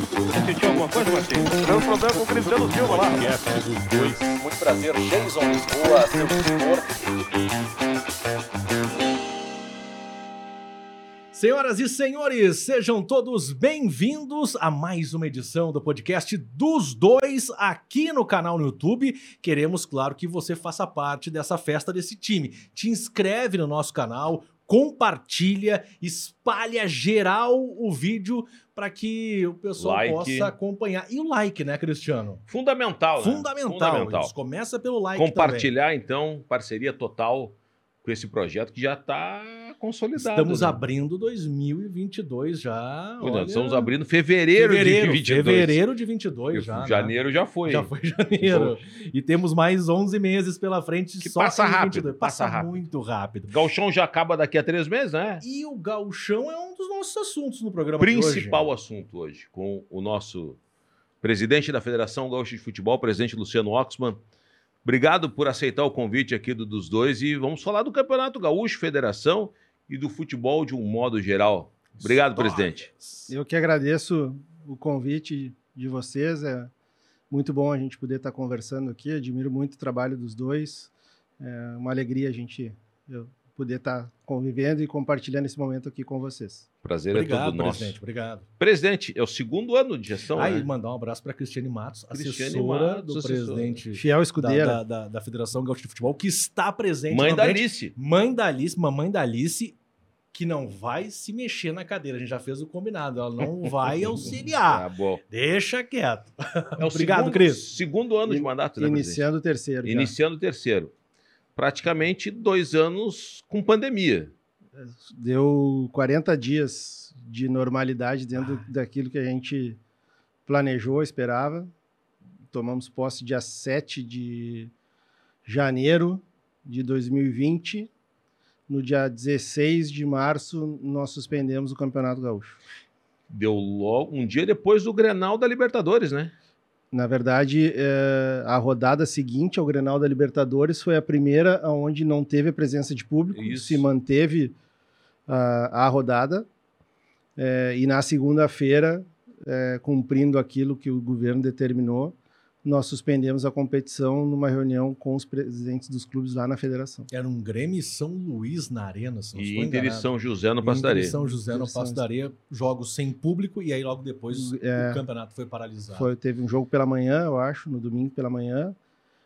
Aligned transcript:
Sentiu 0.00 0.68
alguma 0.68 0.88
coisa, 0.88 1.10
Martins? 1.10 1.50
Deu 1.66 1.80
problema 1.80 2.14
com 2.14 2.22
o 2.22 2.26
Cristiano 2.26 2.72
Silva 2.72 2.96
lá. 2.96 3.10
Muito 4.42 4.56
prazer, 4.58 4.94
Jason 4.94 5.40
Lisboa, 5.40 6.06
seu 6.08 6.26
tutor. 6.26 6.82
Senhoras 11.30 11.80
e 11.80 11.88
senhores, 11.88 12.60
sejam 12.60 13.02
todos 13.02 13.52
bem-vindos 13.52 14.56
a 14.56 14.70
mais 14.70 15.14
uma 15.14 15.26
edição 15.26 15.72
do 15.72 15.80
podcast 15.80 16.36
dos 16.36 16.94
dois 16.94 17.50
aqui 17.56 18.12
no 18.12 18.24
canal 18.24 18.58
no 18.58 18.66
YouTube. 18.66 19.14
Queremos, 19.42 19.86
claro, 19.86 20.14
que 20.14 20.26
você 20.26 20.54
faça 20.56 20.86
parte 20.86 21.30
dessa 21.30 21.56
festa 21.58 21.92
desse 21.92 22.16
time. 22.16 22.50
Te 22.74 22.88
inscreve 22.90 23.58
no 23.58 23.66
nosso 23.66 23.92
canal, 23.92 24.44
compartilha, 24.70 25.84
espalha 26.00 26.86
geral 26.86 27.58
o 27.58 27.90
vídeo 27.90 28.46
para 28.72 28.88
que 28.88 29.44
o 29.44 29.54
pessoal 29.54 29.96
Like. 29.96 30.12
possa 30.14 30.46
acompanhar. 30.46 31.06
E 31.10 31.18
o 31.18 31.28
like, 31.28 31.64
né, 31.64 31.76
Cristiano? 31.76 32.40
Fundamental, 32.46 33.18
né? 33.18 33.24
Fundamental. 33.24 34.32
Começa 34.32 34.78
pelo 34.78 35.00
like 35.00 35.18
Compartilhar, 35.18 35.92
então, 35.96 36.44
parceria 36.48 36.92
total 36.92 37.52
com 38.10 38.12
esse 38.12 38.26
projeto 38.26 38.72
que 38.72 38.80
já 38.80 38.94
está 38.94 39.42
consolidado. 39.78 40.30
Estamos 40.30 40.60
né? 40.60 40.66
abrindo 40.66 41.16
2022 41.16 42.60
já. 42.60 43.18
É, 43.22 43.24
olha, 43.24 43.44
Estamos 43.44 43.72
abrindo 43.72 44.04
fevereiro, 44.04 44.72
fevereiro, 44.72 45.06
de 45.06 45.12
22. 45.12 45.44
fevereiro 45.44 45.94
de 45.94 46.04
22 46.04 46.64
já. 46.64 46.80
né? 46.80 46.86
Janeiro 46.88 47.30
já 47.30 47.46
foi. 47.46 47.70
Já 47.70 47.84
foi 47.84 48.00
janeiro. 48.02 48.76
E 49.14 49.22
temos 49.22 49.54
mais 49.54 49.88
11 49.88 50.18
meses 50.18 50.58
pela 50.58 50.82
frente 50.82 51.18
Que 51.18 51.28
só 51.28 51.40
passa 51.40 51.64
rápido, 51.64 51.94
22. 51.94 52.16
passa 52.18 52.30
Passa, 52.44 52.46
rápido. 52.56 52.70
muito 52.70 53.00
rápido. 53.00 53.48
Galchão 53.48 53.92
já 53.92 54.04
acaba 54.04 54.36
daqui 54.36 54.58
a 54.58 54.62
três 54.62 54.88
meses, 54.88 55.12
né? 55.12 55.38
E 55.44 55.64
o 55.64 55.76
gauchão 55.76 56.50
é 56.50 56.56
um 56.58 56.74
dos 56.74 56.88
nossos 56.88 57.16
assuntos 57.16 57.62
no 57.62 57.70
programa 57.70 58.00
Principal 58.00 58.66
hoje. 58.68 58.74
assunto 58.74 59.18
hoje, 59.18 59.46
com 59.52 59.84
o 59.90 60.00
nosso 60.00 60.56
presidente 61.20 61.70
da 61.70 61.80
Federação 61.80 62.28
Gaúcha 62.30 62.56
de 62.56 62.62
Futebol, 62.62 62.98
presidente 62.98 63.36
Luciano 63.36 63.70
Oxman. 63.70 64.16
Obrigado 64.82 65.28
por 65.30 65.46
aceitar 65.46 65.84
o 65.84 65.90
convite 65.90 66.34
aqui 66.34 66.54
do- 66.54 66.64
dos 66.66 66.88
dois 66.88 67.20
e 67.22 67.36
vamos 67.36 67.62
falar 67.62 67.82
do 67.82 67.92
Campeonato 67.92 68.40
Gaúcho, 68.40 68.78
Federação 68.78 69.52
e 69.88 69.98
do 69.98 70.08
futebol 70.08 70.64
de 70.64 70.74
um 70.74 70.82
modo 70.86 71.20
geral. 71.20 71.72
Obrigado, 71.98 72.30
Histórias. 72.32 72.54
presidente. 72.54 72.92
Eu 73.30 73.44
que 73.44 73.54
agradeço 73.56 74.34
o 74.66 74.76
convite 74.76 75.52
de 75.76 75.88
vocês. 75.88 76.42
É 76.42 76.66
muito 77.30 77.52
bom 77.52 77.70
a 77.72 77.78
gente 77.78 77.98
poder 77.98 78.16
estar 78.16 78.32
conversando 78.32 78.90
aqui. 78.90 79.12
Admiro 79.12 79.50
muito 79.50 79.74
o 79.74 79.78
trabalho 79.78 80.16
dos 80.16 80.34
dois. 80.34 80.90
É 81.40 81.76
uma 81.76 81.90
alegria 81.90 82.28
a 82.28 82.32
gente 82.32 82.72
eu 83.08 83.26
poder 83.60 83.76
estar 83.76 84.10
convivendo 84.24 84.82
e 84.82 84.86
compartilhando 84.86 85.44
esse 85.46 85.58
momento 85.58 85.88
aqui 85.88 86.02
com 86.02 86.18
vocês. 86.18 86.68
Prazer 86.82 87.14
é 87.14 87.18
Obrigado, 87.18 87.44
todo 87.46 87.56
nosso. 87.56 87.78
presidente. 87.78 87.98
Obrigado. 87.98 88.42
Presidente, 88.58 89.12
é 89.16 89.22
o 89.22 89.26
segundo 89.26 89.76
ano 89.76 89.98
de 89.98 90.08
gestão, 90.08 90.40
Aí, 90.40 90.54
né? 90.54 90.62
mandar 90.64 90.90
um 90.90 90.94
abraço 90.94 91.22
para 91.22 91.34
Cristiane 91.34 91.68
Matos, 91.68 92.04
Cristiane 92.04 92.50
assessora 92.50 92.86
Matos, 92.96 93.04
do 93.14 93.18
assessora. 93.18 93.54
presidente 93.54 93.94
Fiel 93.94 94.16
da, 94.18 94.22
escudeira. 94.22 94.66
da, 94.66 94.82
da- 94.84 95.08
da 95.08 95.20
Federação 95.20 95.62
Gaúcha 95.62 95.82
de 95.82 95.88
Futebol, 95.88 96.14
que 96.14 96.26
está 96.26 96.72
presente. 96.72 97.16
Mãe 97.16 97.34
da. 97.34 97.42
Alice. 97.42 97.92
Mãe 97.96 98.34
da 98.34 98.46
Alice, 98.46 98.78
mamãe 98.78 99.10
da 99.10 99.20
Alice, 99.20 99.76
que 100.32 100.46
não 100.46 100.68
vai 100.68 101.10
se 101.10 101.32
mexer 101.32 101.72
na 101.72 101.84
cadeira. 101.84 102.16
A 102.16 102.20
gente 102.20 102.28
já 102.30 102.38
fez 102.38 102.62
o 102.62 102.66
combinado. 102.66 103.20
Ela 103.20 103.30
não 103.34 103.64
vai 103.68 104.02
auxiliar. 104.04 104.84
Ah, 104.84 104.88
bom. 104.88 105.18
Deixa 105.28 105.84
quieto. 105.84 106.32
É 106.78 106.84
Obrigado, 106.86 107.18
segundo, 107.18 107.32
Cris. 107.32 107.76
Segundo 107.76 108.16
ano 108.16 108.32
de 108.32 108.38
In- 108.38 108.42
mandato, 108.42 108.80
né, 108.80 108.86
presidente? 108.86 109.06
Iniciando 109.06 109.36
o 109.36 109.40
terceiro. 109.42 109.86
já. 109.86 109.92
Iniciando 109.92 110.36
o 110.36 110.38
terceiro. 110.38 110.92
Praticamente 111.60 112.30
dois 112.30 112.74
anos 112.74 113.44
com 113.46 113.62
pandemia. 113.62 114.32
Deu 115.14 115.90
40 115.92 116.34
dias 116.34 117.14
de 117.28 117.50
normalidade 117.50 118.26
dentro 118.26 118.58
daquilo 118.66 119.10
que 119.10 119.18
a 119.18 119.24
gente 119.24 119.76
planejou, 120.46 121.02
esperava. 121.02 121.68
Tomamos 122.50 122.88
posse 122.88 123.22
dia 123.26 123.42
7 123.42 124.02
de 124.02 124.70
janeiro 125.44 126.18
de 126.64 126.82
2020. 126.82 127.90
No 128.66 128.82
dia 128.82 129.06
16 129.06 129.90
de 129.90 130.06
março, 130.06 130.78
nós 130.82 131.10
suspendemos 131.10 131.72
o 131.72 131.76
Campeonato 131.76 132.22
Gaúcho. 132.22 132.56
Deu 133.28 133.52
logo 133.52 134.16
um 134.16 134.26
dia 134.26 134.46
depois 134.46 134.84
do 134.84 134.94
Grenal 134.94 135.36
da 135.36 135.46
Libertadores, 135.46 136.10
né? 136.10 136.32
Na 136.92 137.06
verdade, 137.06 137.72
eh, 137.76 138.42
a 138.46 138.56
rodada 138.56 139.06
seguinte 139.06 139.60
ao 139.60 139.66
Grenal 139.66 140.00
da 140.00 140.08
Libertadores 140.08 140.82
foi 140.82 140.96
a 140.96 141.02
primeira 141.02 141.60
onde 141.68 142.04
não 142.04 142.24
teve 142.24 142.48
a 142.48 142.52
presença 142.52 142.94
de 142.96 143.04
público, 143.04 143.40
Isso. 143.40 143.66
se 143.66 143.78
manteve 143.78 144.52
ah, 145.28 145.84
a 145.84 145.88
rodada. 145.88 146.44
Eh, 147.36 147.76
e 147.78 147.86
na 147.86 148.02
segunda-feira, 148.02 149.04
eh, 149.46 149.78
cumprindo 149.80 150.36
aquilo 150.36 150.76
que 150.76 150.90
o 150.90 151.00
governo 151.00 151.40
determinou, 151.40 152.12
nós 152.62 152.84
suspendemos 152.86 153.46
a 153.46 153.50
competição 153.50 154.26
numa 154.26 154.48
reunião 154.48 154.94
com 154.94 155.14
os 155.14 155.24
presidentes 155.24 155.88
dos 155.88 156.04
clubes 156.04 156.34
lá 156.34 156.46
na 156.46 156.56
federação. 156.58 157.06
Era 157.10 157.26
um 157.26 157.40
Grêmio 157.40 157.82
São 157.82 158.08
Luís 158.08 158.68
na 158.68 158.84
Arena, 158.84 159.22
se 159.22 159.34
não 159.34 159.42
E 159.42 159.58
Inter 159.58 159.84
e. 159.86 159.90
São 159.90 160.18
José 160.18 160.52
no 160.52 160.62
Passo 160.62 160.82
da 160.82 160.88
e 160.88 160.90
Areia. 160.90 161.08
São 161.08 161.26
José 161.26 161.56
no 161.56 161.70
Passo 161.70 161.94
da 161.94 162.02
Areia, 162.02 162.30
jogos 162.50 162.94
sem 162.94 163.12
público, 163.12 163.62
e 163.62 163.72
aí 163.72 163.82
logo 163.82 164.02
depois 164.02 164.52
É. 164.60 164.90
o 164.90 164.94
campeonato 164.94 165.34
foi 165.34 165.46
paralisado. 165.46 165.98
Foi, 165.98 166.14
teve 166.14 166.42
um 166.42 166.48
jogo 166.48 166.66
pela 166.66 166.84
manhã, 166.84 167.22
eu 167.24 167.38
acho, 167.38 167.70
no 167.70 167.80
domingo 167.80 168.10
pela 168.10 168.28
manhã. 168.28 168.74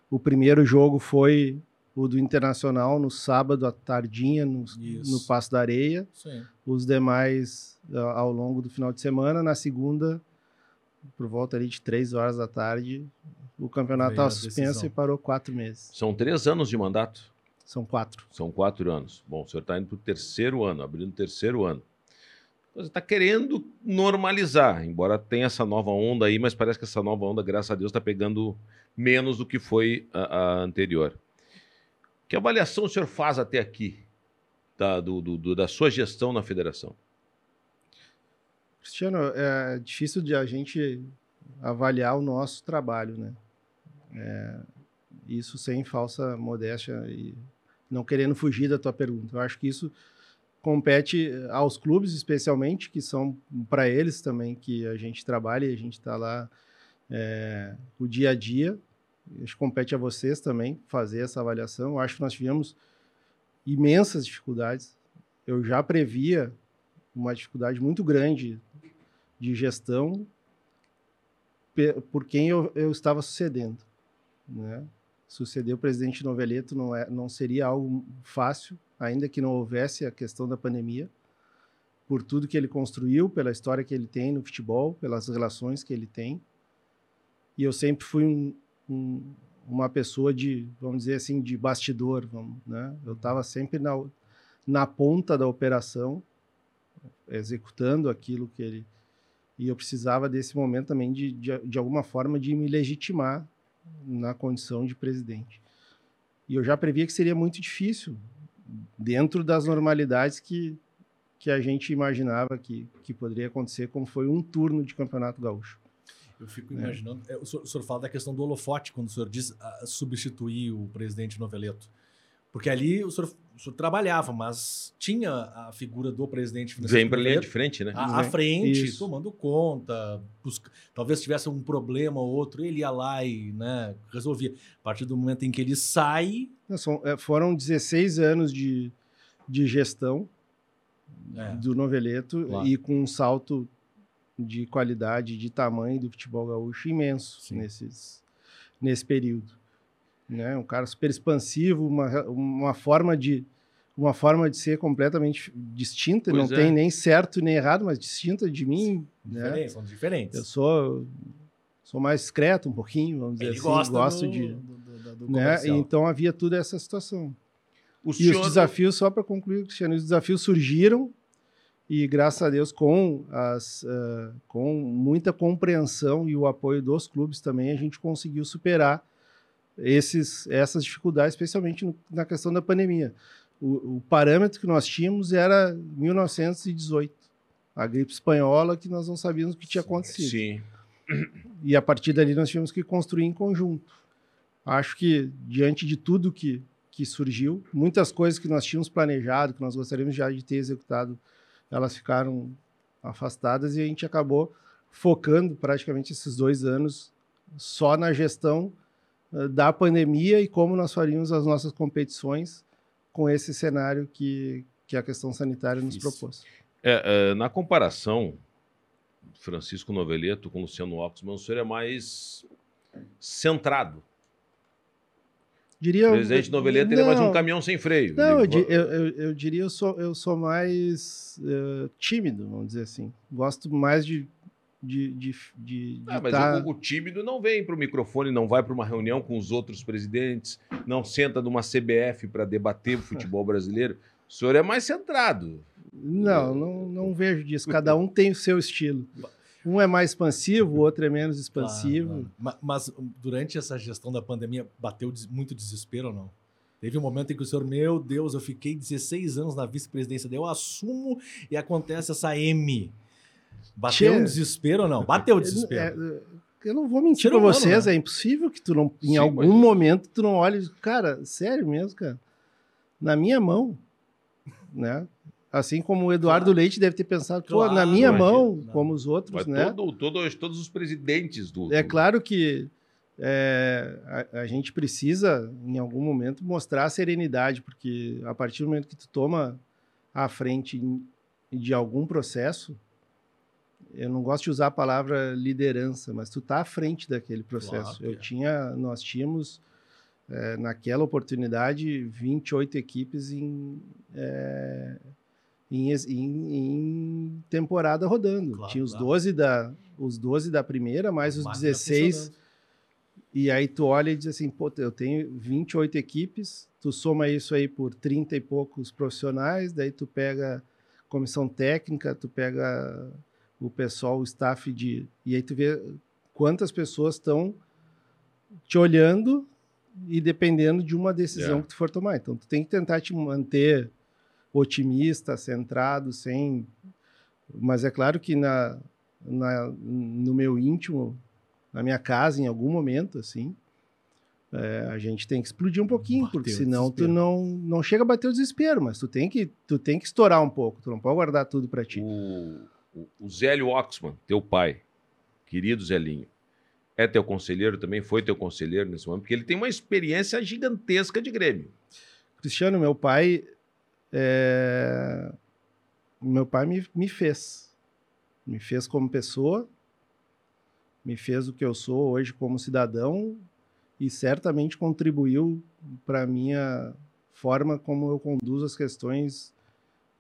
O 0.09 0.19
primeiro 0.21 0.65
jogo 0.65 1.01
foi 1.01 1.59
o 1.97 2.07
do 2.07 2.19
Internacional 2.19 3.01
no 3.01 3.11
sábado 3.11 3.67
à 3.67 3.73
tardinha, 3.73 4.47
no, 4.47 4.65
Isso. 4.65 5.11
no 5.11 5.21
Passo 5.21 5.51
da 5.51 5.61
Areia. 5.61 6.07
Sim. 6.13 6.43
Os 6.65 6.87
demais 6.87 7.77
a- 7.93 8.19
ao 8.21 8.33
longo 8.33 8.63
do 8.63 8.71
final 8.71 8.93
de 8.93 9.01
semana. 9.01 9.43
Na 9.43 9.55
segunda, 9.57 10.21
por 11.17 11.27
volta 11.27 11.57
ali 11.57 11.67
de 11.69 11.81
três 11.81 12.13
horas 12.15 12.37
da 12.37 12.47
tarde, 12.49 13.05
o 13.59 13.69
campeonato 13.69 14.13
estava 14.13 14.31
suspenso 14.31 14.87
e 14.87 14.91
parou 14.91 15.19
quatro 15.19 15.55
meses. 15.55 15.91
São 15.95 16.13
três 16.15 16.47
anos 16.47 16.69
de 16.69 16.77
mandato. 16.77 17.33
São 17.65 17.85
quatro. 17.85 18.25
São 18.31 18.51
quatro 18.51 18.91
anos. 18.93 19.23
Bom, 19.27 19.43
o 19.45 19.49
senhor 19.49 19.63
está 19.63 19.79
indo 19.79 19.87
para 19.87 19.95
o 19.95 19.99
terceiro 19.99 20.65
ano, 20.65 20.83
abrindo 20.83 21.09
o 21.11 21.13
terceiro 21.13 21.65
ano. 21.65 21.83
Você 22.75 22.89
está 22.89 23.01
querendo 23.01 23.65
normalizar, 23.85 24.85
embora 24.85 25.17
tenha 25.19 25.47
essa 25.47 25.65
nova 25.65 25.91
onda 25.91 26.27
aí, 26.27 26.39
mas 26.39 26.55
parece 26.55 26.79
que 26.79 26.85
essa 26.85 27.03
nova 27.03 27.25
onda, 27.25 27.43
graças 27.43 27.71
a 27.71 27.75
Deus, 27.77 27.91
está 27.91 28.01
pegando 28.01 28.57
menos 28.97 29.39
do 29.39 29.47
que 29.47 29.59
foi 29.61 30.07
a, 30.13 30.37
a 30.39 30.59
anterior. 30.63 31.17
Que 32.29 32.35
avaliação 32.37 32.85
o 32.85 32.89
senhor 32.89 33.07
faz 33.07 33.39
até 33.39 33.61
aqui 33.61 33.99
da, 34.77 35.01
do- 35.01 35.21
do- 35.21 35.39
do- 35.39 35.55
da 35.55 35.69
sua 35.69 35.89
gestão 35.91 36.33
na 36.33 36.43
federação? 36.43 36.95
Cristiano, 38.85 39.17
é 39.35 39.79
difícil 39.79 40.21
de 40.21 40.35
a 40.35 40.45
gente 40.45 41.03
avaliar 41.63 42.19
o 42.19 42.21
nosso 42.21 42.63
trabalho, 42.63 43.17
né? 43.17 43.35
É, 44.15 44.61
isso 45.27 45.57
sem 45.57 45.83
falsa 45.83 46.37
modéstia 46.37 47.03
e 47.09 47.35
não 47.91 48.05
querendo 48.05 48.35
fugir 48.35 48.69
da 48.69 48.79
tua 48.79 48.93
pergunta. 48.93 49.35
Eu 49.35 49.41
acho 49.41 49.59
que 49.59 49.67
isso 49.67 49.91
compete 50.61 51.33
aos 51.51 51.79
clubes, 51.79 52.13
especialmente, 52.13 52.91
que 52.91 53.01
são 53.01 53.35
para 53.71 53.89
eles 53.89 54.21
também 54.21 54.55
que 54.55 54.87
a 54.87 54.97
gente 54.97 55.25
trabalha 55.25 55.65
e 55.65 55.73
a 55.73 55.79
gente 55.79 55.95
está 55.95 56.15
lá 56.19 56.51
é, 57.11 57.75
o 57.99 58.07
dia 58.07 58.31
a 58.31 58.35
dia. 58.35 58.79
Acho 59.43 59.55
que 59.55 59.59
compete 59.59 59.95
a 59.95 59.99
vocês 59.99 60.41
também 60.41 60.79
fazer 60.89 61.21
essa 61.21 61.41
avaliação. 61.41 61.93
Eu 61.93 61.99
acho 62.01 62.17
que 62.17 62.21
nós 62.21 62.35
tivemos 62.35 62.77
imensas 63.65 64.27
dificuldades. 64.27 64.95
Eu 65.47 65.65
já 65.65 65.83
previa 65.83 66.53
uma 67.15 67.35
dificuldade 67.35 67.81
muito 67.81 68.05
grande 68.05 68.61
de 69.45 69.55
gestão 69.55 70.27
por 72.11 72.25
quem 72.25 72.49
eu, 72.49 72.71
eu 72.75 72.91
estava 72.91 73.21
sucedendo. 73.21 73.79
Né? 74.49 74.83
Suceder 75.29 75.75
o 75.75 75.79
presidente 75.79 76.25
Noveleto 76.25 76.75
não, 76.75 76.95
é, 76.95 77.11
não 77.11 77.29
seria 77.29 77.67
algo 77.67 78.05
fácil, 78.23 78.79
ainda 78.99 79.29
que 79.29 79.41
não 79.41 79.51
houvesse 79.53 80.07
a 80.07 80.11
questão 80.11 80.49
da 80.49 80.57
pandemia, 80.57 81.11
por 82.07 82.23
tudo 82.23 82.47
que 82.47 82.57
ele 82.57 82.69
construiu, 82.69 83.29
pela 83.29 83.51
história 83.51 83.83
que 83.83 83.95
ele 83.95 84.07
tem 84.07 84.33
no 84.33 84.43
futebol, 84.43 84.95
pelas 84.95 85.27
relações 85.29 85.83
que 85.83 85.93
ele 85.93 86.07
tem. 86.07 86.41
E 87.59 87.65
eu 87.65 87.73
sempre 87.73 88.07
fui 88.07 88.25
um, 88.25 88.55
um- 88.89 89.35
uma 89.67 89.89
pessoa 89.89 90.33
de, 90.33 90.69
vamos 90.81 90.99
dizer 91.05 91.15
assim, 91.17 91.41
de 91.41 91.57
bastidor. 91.57 92.27
Vamos, 92.27 92.59
né? 92.67 92.95
Eu 93.05 93.15
estava 93.15 93.43
sempre 93.43 93.79
na, 93.79 93.93
na 94.67 94.87
ponta 94.87 95.37
da 95.39 95.47
operação, 95.47 96.23
executando 97.29 98.09
aquilo 98.11 98.47
que 98.49 98.63
ele. 98.63 98.87
E 99.59 99.69
eu 99.69 99.77
precisava 99.77 100.29
desse 100.29 100.57
momento 100.57 100.89
também 100.89 101.13
de, 101.13 101.33
de, 101.33 101.59
de 101.59 101.79
alguma 101.79 102.03
forma 102.03 102.39
de 102.39 102.55
me 102.55 102.67
legitimar 102.67 103.47
na 104.05 104.35
condição 104.35 104.85
de 104.85 104.95
presidente. 104.95 105.61
E 106.49 106.55
eu 106.55 106.65
já 106.65 106.77
previa 106.77 107.07
que 107.07 107.13
seria 107.13 107.35
muito 107.35 107.61
difícil, 107.61 108.17
dentro 108.99 109.45
das 109.45 109.67
normalidades 109.67 110.41
que, 110.41 110.77
que 111.39 111.51
a 111.51 111.61
gente 111.61 111.93
imaginava 111.93 112.59
que, 112.59 112.89
que 113.03 113.15
poderia 113.15 113.47
acontecer, 113.47 113.89
como 113.89 114.07
foi 114.07 114.27
um 114.27 114.43
turno 114.43 114.85
de 114.85 114.95
Campeonato 114.95 115.41
Gaúcho. 115.41 115.79
Eu 116.41 116.49
fico 116.49 116.75
imaginando. 116.75 117.23
é, 117.29 117.37
O 117.37 117.47
senhor, 117.47 117.63
o 117.63 117.67
senhor 117.67 117.85
fala 117.85 118.01
da 118.01 118.09
questão 118.09 118.35
do 118.35 118.43
holofote, 118.43 118.93
quando 118.93 119.09
o 119.09 119.11
senhor 119.11 119.29
diz 119.29 119.55
ah, 119.61 119.85
substituir 119.87 120.73
o 120.73 120.89
presidente 120.93 121.39
Noveleto. 121.39 121.89
Porque 122.55 122.71
ali 122.71 123.05
o 123.05 123.11
senhor, 123.11 123.35
o 123.57 123.59
senhor 123.59 123.75
trabalhava, 123.75 124.33
mas 124.33 124.95
tinha 124.97 125.29
a 125.33 125.73
figura 125.73 126.13
do 126.13 126.29
presidente 126.29 126.81
Vem 126.81 127.09
para 127.09 127.19
a 127.19 127.21
linha 127.21 127.35
Noveleta 127.35 127.41
de 127.41 127.47
frente, 127.49 127.83
né? 127.83 127.93
à, 127.97 128.19
à 128.19 128.23
Vem. 128.23 128.31
frente, 128.31 128.85
Isso. 128.85 129.01
tomando 129.01 129.33
conta. 129.33 130.23
busca- 130.41 130.71
talvez 130.95 131.21
tivesse 131.21 131.49
um 131.49 131.61
problema 131.61 132.21
ou 132.21 132.29
outro, 132.31 132.65
ele 132.65 132.79
ia 132.79 132.91
lá 132.93 133.25
e 133.25 133.51
né, 133.53 133.97
resolvia. 134.13 134.55
A 134.81 134.85
partir 134.85 135.05
do 135.05 135.17
momento 135.17 135.43
em 135.45 135.51
que 135.51 135.61
ele 135.61 135.75
sai, 135.75 136.49
são- 136.77 137.03
é, 137.05 137.17
foram 137.17 137.53
16 137.57 138.21
anos 138.21 138.53
de, 138.53 138.93
de 139.49 139.67
gestão 139.67 140.29
É. 141.37 141.57
do 141.57 141.75
Noveleto 141.75 142.47
Claro. 142.47 142.69
e 142.69 142.77
com 142.77 143.03
um 143.03 143.07
salto 143.07 143.69
de 144.39 144.65
qualidade, 144.67 145.37
de 145.37 145.51
tamanho 145.51 145.99
do 145.99 146.09
futebol 146.09 146.47
gaúcho 146.47 146.89
imenso 146.89 147.41
Sim. 147.41 147.57
nesses, 147.57 148.23
nesse 148.81 149.05
período. 149.05 149.55
Né? 150.29 150.57
Um 150.57 150.63
cara 150.63 150.87
super 150.87 151.11
expansivo, 151.11 151.87
uma, 151.87 152.23
uma, 152.25 152.75
forma 152.75 153.17
de, 153.17 153.45
uma 153.97 154.15
forma 154.15 154.49
de 154.49 154.57
ser 154.57 154.79
completamente 154.79 155.53
distinta, 155.55 156.31
Pois 156.31 156.51
não 156.51 156.57
é. 156.57 156.63
tem 156.63 156.73
nem 156.73 156.91
certo 156.91 157.43
nem 157.43 157.57
errado, 157.57 157.85
mas 157.85 157.99
distinta 157.99 158.51
de 158.51 158.65
mim. 158.65 159.07
Né? 159.25 159.69
são 159.69 159.85
diferentes. 159.85 160.39
Eu 160.39 160.45
sou, 160.45 161.07
sou 161.83 162.01
mais 162.01 162.23
discreto 162.23 162.69
um 162.69 162.73
pouquinho, 162.73 163.21
vamos 163.21 163.35
dizer 163.35 163.47
ele 163.47 163.59
assim, 163.59 163.67
gosta 163.67 163.93
gosto 163.93 164.27
do, 164.27 164.31
de... 164.31 164.49
do, 164.49 165.17
do, 165.17 165.31
Né? 165.31 165.67
Então 165.67 166.07
havia 166.07 166.33
toda 166.33 166.57
essa 166.57 166.79
situação. 166.79 167.35
O 168.03 168.11
E 168.19 168.31
os 168.31 168.41
desafios, 168.41 168.97
só 168.97 169.11
para 169.11 169.25
concluir, 169.25 169.63
Cristiano, 169.65 169.95
os 169.95 170.03
desafios 170.03 170.43
surgiram 170.43 171.11
e, 171.89 172.07
graças 172.07 172.43
a 172.43 172.51
Deus, 172.51 172.73
com, 172.73 173.25
as, 173.31 173.85
ah, 173.87 174.33
com 174.49 174.75
muita 174.75 175.33
compreensão 175.33 176.29
e 176.29 176.37
o 176.37 176.47
apoio 176.47 176.81
dos 176.81 177.07
clubes 177.07 177.41
também, 177.41 177.71
a 177.71 177.77
gente 177.77 177.99
conseguiu 177.99 178.45
superar 178.45 179.05
esses, 179.79 180.47
essas 180.49 180.85
dificuldades, 180.85 181.33
especialmente 181.35 181.85
no- 181.85 181.95
na 182.11 182.25
questão 182.25 182.53
da 182.53 182.63
pandemia. 182.63 183.15
O, 183.61 183.97
o 183.97 184.03
parâmetro 184.09 184.61
que 184.61 184.67
nós 184.67 184.87
tínhamos 184.87 185.33
era 185.33 185.73
1918, 185.97 187.13
a 187.75 187.87
gripe 187.87 188.13
espanhola, 188.13 188.77
que 188.77 188.89
nós 188.89 189.09
não 189.09 189.17
sabíamos 189.17 189.55
o 189.55 189.59
que 189.59 189.67
tinha 189.67 189.83
acontecido. 189.83 190.31
Sim. 190.31 190.63
E 191.63 191.75
a 191.75 191.83
partir 191.83 192.13
dali 192.13 192.35
nós 192.35 192.49
tivemos 192.49 192.71
que 192.73 192.83
construir 192.83 193.25
em 193.25 193.33
conjunto. 193.33 193.93
Acho 194.65 194.97
que, 194.97 195.31
diante 195.47 195.85
de 195.87 195.97
tudo 195.97 196.33
que, 196.33 196.63
que 196.91 197.05
surgiu, 197.05 197.63
muitas 197.73 198.11
coisas 198.13 198.39
que 198.39 198.49
nós 198.49 198.65
tínhamos 198.65 198.89
planejado, 198.89 199.53
que 199.55 199.61
nós 199.61 199.77
gostaríamos 199.77 200.15
já 200.15 200.31
de 200.31 200.43
ter 200.43 200.57
executado, 200.57 201.19
elas 201.71 201.97
ficaram 201.97 202.51
afastadas 203.03 203.77
e 203.77 203.83
a 203.83 203.87
gente 203.87 204.07
acabou 204.07 204.55
focando 204.91 205.55
praticamente 205.55 206.13
esses 206.13 206.37
dois 206.37 206.65
anos 206.65 207.13
só 207.57 207.97
na 207.97 208.13
gestão 208.13 208.73
da 209.51 209.73
pandemia 209.73 210.41
e 210.41 210.47
como 210.47 210.77
nós 210.77 210.93
faríamos 210.93 211.33
as 211.33 211.45
nossas 211.45 211.73
competições 211.73 212.65
com 213.13 213.29
esse 213.29 213.53
cenário 213.53 214.09
que, 214.13 214.65
que 214.87 214.97
a 214.97 215.03
questão 215.03 215.33
sanitária 215.33 215.83
nos 215.83 215.95
Difícil. 215.95 216.19
propôs. 216.19 216.45
É, 216.83 217.31
é, 217.31 217.35
na 217.35 217.49
comparação, 217.49 218.35
Francisco 219.35 219.93
Noveleto 219.93 220.51
com 220.51 220.61
Luciano 220.61 220.97
Oxman, 220.97 221.35
o 221.35 221.39
senhor 221.39 221.59
é 221.59 221.65
mais 221.65 222.45
centrado. 223.19 224.03
Diria, 225.81 226.09
O 226.09 226.13
presidente 226.13 226.51
Noveleto 226.51 226.93
ele 226.93 227.03
é 227.03 227.05
mais 227.05 227.21
um 227.21 227.33
caminhão 227.33 227.61
sem 227.61 227.77
freio. 227.77 228.15
Não, 228.15 228.41
eu, 228.41 228.47
eu, 228.47 228.69
eu, 228.69 229.09
eu 229.09 229.35
diria 229.35 229.63
eu 229.63 229.71
sou, 229.71 230.01
eu 230.01 230.15
sou 230.15 230.37
mais 230.37 231.39
eh, 231.45 231.91
tímido, 231.99 232.49
vamos 232.49 232.69
dizer 232.69 232.83
assim. 232.83 233.13
Gosto 233.31 233.69
mais 233.69 234.07
de 234.07 234.27
de, 234.85 235.11
de, 235.13 235.35
de, 235.57 235.99
de 235.99 236.03
Ah, 236.07 236.21
mas 236.21 236.33
tá- 236.33 236.63
o, 236.65 236.71
o 236.71 236.75
tímido 236.75 237.23
não 237.23 237.41
vem 237.41 237.65
para 237.65 237.75
o 237.75 237.79
microfone, 237.79 238.31
não 238.31 238.47
vai 238.49 238.63
para 238.63 238.73
uma 238.73 238.85
reunião 238.85 239.21
com 239.23 239.37
os 239.39 239.51
outros 239.51 239.83
presidentes, 239.83 240.59
não 240.87 241.03
senta 241.05 241.41
numa 241.43 241.61
CBF 241.61 242.29
para 242.29 242.45
debater 242.45 242.99
o 242.99 243.03
futebol 243.03 243.45
brasileiro. 243.45 243.97
O 244.29 244.33
senhor 244.33 244.57
é 244.57 244.63
mais 244.63 244.85
centrado. 244.85 245.61
Não, 245.93 246.55
não, 246.55 246.89
não 246.89 247.15
vejo 247.15 247.45
disso. 247.45 247.69
Cada 247.69 247.95
um 247.95 248.07
tem 248.09 248.31
o 248.31 248.35
seu 248.35 248.59
estilo. 248.59 249.07
Um 249.67 249.81
é 249.81 249.87
mais 249.87 250.11
expansivo, 250.11 250.75
o 250.77 250.81
outro 250.81 251.07
é 251.07 251.09
menos 251.09 251.39
expansivo. 251.41 252.09
Claro, 252.09 252.23
claro. 252.25 252.31
Ma- 252.39 252.59
Mas, 252.61 252.91
um, 252.99 253.09
durante 253.23 253.57
essa 253.57 253.79
gestão 253.79 254.13
da 254.13 254.21
pandemia, 254.21 254.67
bateu 254.79 255.11
muito 255.31 255.55
desespero 255.55 256.09
ou 256.09 256.13
não? 256.15 256.31
Teve 256.83 256.99
um 256.99 257.01
momento 257.01 257.33
em 257.33 257.35
que 257.37 257.43
o 257.43 257.47
senhor, 257.47 257.65
meu 257.67 257.99
Deus, 257.99 258.35
eu 258.35 258.41
fiquei 258.41 258.77
16 258.77 259.39
anos 259.39 259.55
na 259.57 259.65
vice-presidência, 259.65 260.29
daí 260.29 260.37
eu 260.37 260.45
assumo 260.45 261.19
e 261.51 261.57
acontece 261.57 262.11
essa 262.11 262.37
M. 262.37 262.93
Bateu 263.77 264.13
Tchê. 264.13 264.19
um 264.21 264.25
desespero 264.25 264.83
ou 264.85 264.89
não? 264.89 265.05
Bateu 265.05 265.37
o 265.37 265.41
desespero. 265.41 266.23
É, 266.65 266.69
eu 266.69 266.75
não 266.75 266.89
vou 266.89 267.03
mentir 267.03 267.31
humano, 267.33 267.53
vocês, 267.53 267.87
né? 267.87 267.93
é 267.93 267.95
impossível 267.97 268.51
que 268.51 268.61
tu 268.63 268.75
não, 268.75 268.91
em 269.03 269.09
Sim, 269.13 269.17
algum 269.19 269.47
mas- 269.47 269.61
momento, 269.61 270.09
tu 270.09 270.23
não 270.23 270.35
olhe, 270.35 270.67
cara, 270.81 271.23
sério 271.25 271.67
mesmo, 271.67 271.95
cara, 271.95 272.19
na 273.01 273.15
minha 273.17 273.41
mão, 273.41 273.77
né? 274.73 275.07
Assim 275.53 275.81
como 275.81 276.07
o 276.07 276.13
Eduardo 276.13 276.47
Claro. 276.47 276.57
Leite 276.57 276.81
deve 276.81 276.97
ter 276.97 277.05
pensado, 277.05 277.45
pô, 277.45 277.57
Claro, 277.59 277.75
na 277.75 277.87
minha 277.87 278.11
mão, 278.11 278.57
Não. 278.57 278.73
como 278.73 278.93
os 278.93 279.07
outros, 279.07 279.33
Mas 279.35 279.47
né? 279.47 279.67
todo, 279.73 279.93
todo- 279.93 280.31
todos 280.37 280.59
os 280.59 280.69
presidentes 280.69 281.51
do. 281.51 281.73
É 281.73 281.83
claro 281.83 282.21
que 282.21 282.69
é, 283.17 284.27
a, 284.33 284.41
a 284.41 284.47
gente 284.49 284.73
precisa, 284.73 285.53
em 285.65 285.79
algum 285.79 286.01
momento, 286.03 286.43
mostrar 286.43 286.91
serenidade, 286.91 287.63
porque 287.63 288.21
a 288.25 288.35
partir 288.35 288.65
do 288.65 288.69
momento 288.71 288.89
que 288.89 288.97
tu 288.97 289.07
toma 289.09 289.57
a 290.13 290.29
frente 290.29 290.83
de 291.53 291.73
algum 291.73 292.05
processo, 292.05 292.77
eu 293.97 294.09
não 294.09 294.23
gosto 294.23 294.45
de 294.45 294.51
usar 294.51 294.67
a 294.67 294.71
palavra 294.71 295.35
liderança, 295.35 296.13
mas 296.13 296.29
tu 296.31 296.41
tá 296.41 296.59
à 296.61 296.65
frente 296.65 297.09
daquele 297.09 297.43
processo. 297.43 297.99
Claro 297.99 298.05
eu 298.05 298.13
é. 298.13 298.17
tinha, 298.17 298.71
nós 298.77 299.03
tínhamos 299.03 299.61
é, 300.29 300.57
naquela 300.57 301.05
oportunidade 301.05 302.05
28 302.05 302.77
equipes 302.79 303.31
em, 303.31 303.81
é, 304.15 304.97
em, 305.71 305.93
em- 305.93 306.55
em 306.57 307.45
temporada 307.51 308.07
rodando. 308.07 308.57
Claro, 308.57 308.73
tinha 308.73 308.85
os 308.85 308.93
claro. 308.93 309.07
12 309.07 309.33
da 309.33 309.73
os 309.97 310.19
12 310.19 310.51
da 310.51 310.65
primeira, 310.65 311.13
mais 311.13 311.37
os 311.37 311.45
Máquina 311.45 311.63
16 311.63 312.15
funcionando. 312.17 312.35
e 313.33 313.49
aí 313.51 313.69
tu 313.69 313.85
olha 313.85 314.11
e 314.11 314.17
diz 314.17 314.27
assim, 314.27 314.51
pô, 314.51 314.73
eu 314.77 314.91
tenho 314.91 315.31
28 315.39 315.97
equipes, 315.97 316.69
tu 316.81 316.91
soma 316.91 317.29
isso 317.29 317.55
aí 317.55 317.69
por 317.69 317.95
30 317.95 318.35
e 318.35 318.41
poucos 318.41 318.91
profissionais, 318.91 319.73
daí 319.73 319.93
tu 319.93 320.05
pega 320.05 320.61
comissão 321.09 321.47
técnica, 321.49 322.13
tu 322.13 322.29
pega 322.29 323.09
o 323.61 323.71
pessoal, 323.71 324.19
o 324.19 324.25
staff 324.25 324.73
de... 324.73 325.07
E 325.25 325.35
aí 325.35 325.43
tu 325.43 325.55
vê 325.55 325.81
quantas 326.33 326.71
pessoas 326.73 327.15
estão 327.15 327.55
te 328.67 328.77
olhando 328.79 329.47
e 330.09 330.21
dependendo 330.21 330.83
de 330.83 330.97
uma 330.97 331.13
decisão 331.13 331.59
É. 331.59 331.63
que 331.63 331.69
tu 331.69 331.77
for 331.77 331.89
tomar. 331.91 332.17
Então 332.17 332.37
tu 332.37 332.47
tem 332.47 332.65
que 332.65 332.71
tentar 332.71 333.01
te 333.01 333.15
manter 333.15 333.91
otimista, 334.53 335.37
centrado, 335.37 336.13
sem... 336.13 336.67
Mas 337.55 337.85
é 337.85 337.91
claro 337.91 338.19
que 338.19 338.35
na, 338.35 338.79
na, 339.25 339.73
no 339.79 340.35
meu 340.35 340.59
íntimo, 340.59 341.17
na 341.73 341.83
minha 341.83 341.99
casa, 341.99 342.41
em 342.41 342.47
algum 342.47 342.71
momento, 342.71 343.19
assim, 343.19 343.55
é, 344.53 344.87
a 344.91 344.99
gente 344.99 345.27
tem 345.27 345.43
que 345.43 345.49
explodir 345.49 345.83
um 345.83 345.87
pouquinho, 345.87 346.25
Bateu 346.25 346.41
porque 346.41 346.51
senão 346.51 346.91
tu 346.91 347.09
não, 347.09 347.45
não 347.45 347.83
chega 347.83 348.03
a 348.03 348.07
bater 348.07 348.29
o 348.29 348.33
desespero, 348.33 348.81
mas 348.81 348.99
tu 348.99 349.09
tem 349.09 349.29
que, 349.29 349.51
tu 349.67 349.79
tem 349.79 349.99
que 349.99 350.07
estourar 350.07 350.43
um 350.43 350.49
pouco, 350.49 350.81
tu 350.81 350.91
não 350.91 351.01
pode 351.01 351.17
guardar 351.17 351.45
tudo 351.47 351.69
para 351.69 351.85
ti. 351.85 352.01
O, 352.01 352.61
o, 352.95 353.29
Zélio 353.29 353.69
Oxman, 353.69 354.17
teu 354.27 354.41
pai, 354.41 354.83
querido 355.47 355.85
Zelinho, 355.85 356.27
é 356.97 357.09
teu 357.09 357.25
conselheiro 357.25 357.77
também, 357.77 358.01
foi 358.01 358.23
teu 358.23 358.37
conselheiro 358.37 358.89
nesse 358.89 359.07
momento, 359.07 359.23
porque 359.23 359.35
ele 359.35 359.45
tem 359.45 359.57
uma 359.57 359.69
experiência 359.69 360.41
gigantesca 360.43 361.21
de 361.21 361.31
Grêmio. 361.31 361.71
Cristiano, 362.37 362.79
meu 362.79 362.95
pai, 362.95 363.45
é, 364.13 365.33
meu 366.23 366.47
pai 366.47 366.67
me, 366.67 366.87
me 366.95 367.09
fez, 367.09 367.75
me 368.47 368.61
fez 368.61 368.87
como 368.87 369.11
pessoa, 369.11 369.69
me 371.05 371.17
fez 371.17 371.49
o 371.49 371.53
que 371.53 371.65
eu 371.65 371.75
sou 371.75 372.13
hoje 372.13 372.33
como 372.33 372.59
cidadão 372.59 373.37
e 373.99 374.09
certamente 374.09 374.79
contribuiu 374.79 375.63
para 376.07 376.23
a 376.23 376.27
minha 376.27 376.95
forma 377.33 377.79
como 377.79 378.11
eu 378.11 378.19
conduzo 378.19 378.65
as 378.65 378.77
questões 378.77 379.53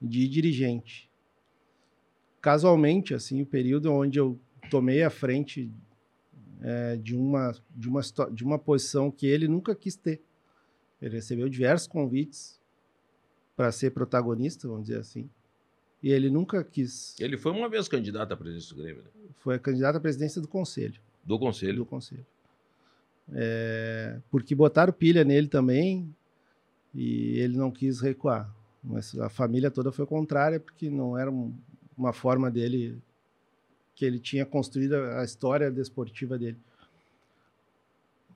de 0.00 0.28
dirigente. 0.28 1.08
Casualmente, 2.44 3.14
assim, 3.14 3.40
o 3.40 3.46
período 3.46 3.90
onde 3.90 4.18
eu 4.18 4.38
tomei 4.70 5.02
a 5.02 5.08
frente 5.08 5.72
é, 6.60 6.94
de, 6.96 7.16
uma, 7.16 7.54
de, 7.74 7.88
uma, 7.88 8.02
de 8.30 8.44
uma 8.44 8.58
posição 8.58 9.10
que 9.10 9.26
ele 9.26 9.48
nunca 9.48 9.74
quis 9.74 9.96
ter. 9.96 10.20
Ele 11.00 11.14
recebeu 11.14 11.48
diversos 11.48 11.88
convites 11.88 12.60
para 13.56 13.72
ser 13.72 13.92
protagonista, 13.92 14.68
vamos 14.68 14.88
dizer 14.88 14.98
assim, 15.00 15.26
e 16.02 16.12
ele 16.12 16.28
nunca 16.28 16.62
quis. 16.62 17.18
Ele 17.18 17.38
foi 17.38 17.50
uma 17.50 17.66
vez 17.66 17.88
candidato 17.88 18.32
à 18.32 18.36
presidência 18.36 18.76
do 18.76 18.82
Grêmio, 18.82 19.02
né? 19.04 19.08
Foi 19.38 19.58
candidato 19.58 19.96
à 19.96 20.00
presidência 20.00 20.38
do 20.38 20.46
conselho. 20.46 21.00
do 21.24 21.36
do 21.36 21.38
conselho. 21.38 21.86
conselho. 21.86 22.26
É, 23.32 24.20
porque 24.30 24.54
botaram 24.54 24.92
pilha 24.92 25.24
nele 25.24 25.48
também 25.48 26.14
e 26.94 27.38
ele 27.38 27.56
não 27.56 27.70
quis 27.70 28.00
recuar. 28.00 28.54
Mas 28.82 29.18
a 29.18 29.30
família 29.30 29.70
toda 29.70 29.90
foi 29.90 30.04
contrária 30.04 30.60
porque 30.60 30.90
não 30.90 31.16
era 31.16 31.30
um- 31.30 31.54
uma 31.96 32.12
forma 32.12 32.50
dele 32.50 33.00
que 33.94 34.04
ele 34.04 34.18
tinha 34.18 34.44
construído 34.44 34.94
a 34.94 35.24
história 35.24 35.70
desportiva 35.70 36.36
dele. 36.36 36.58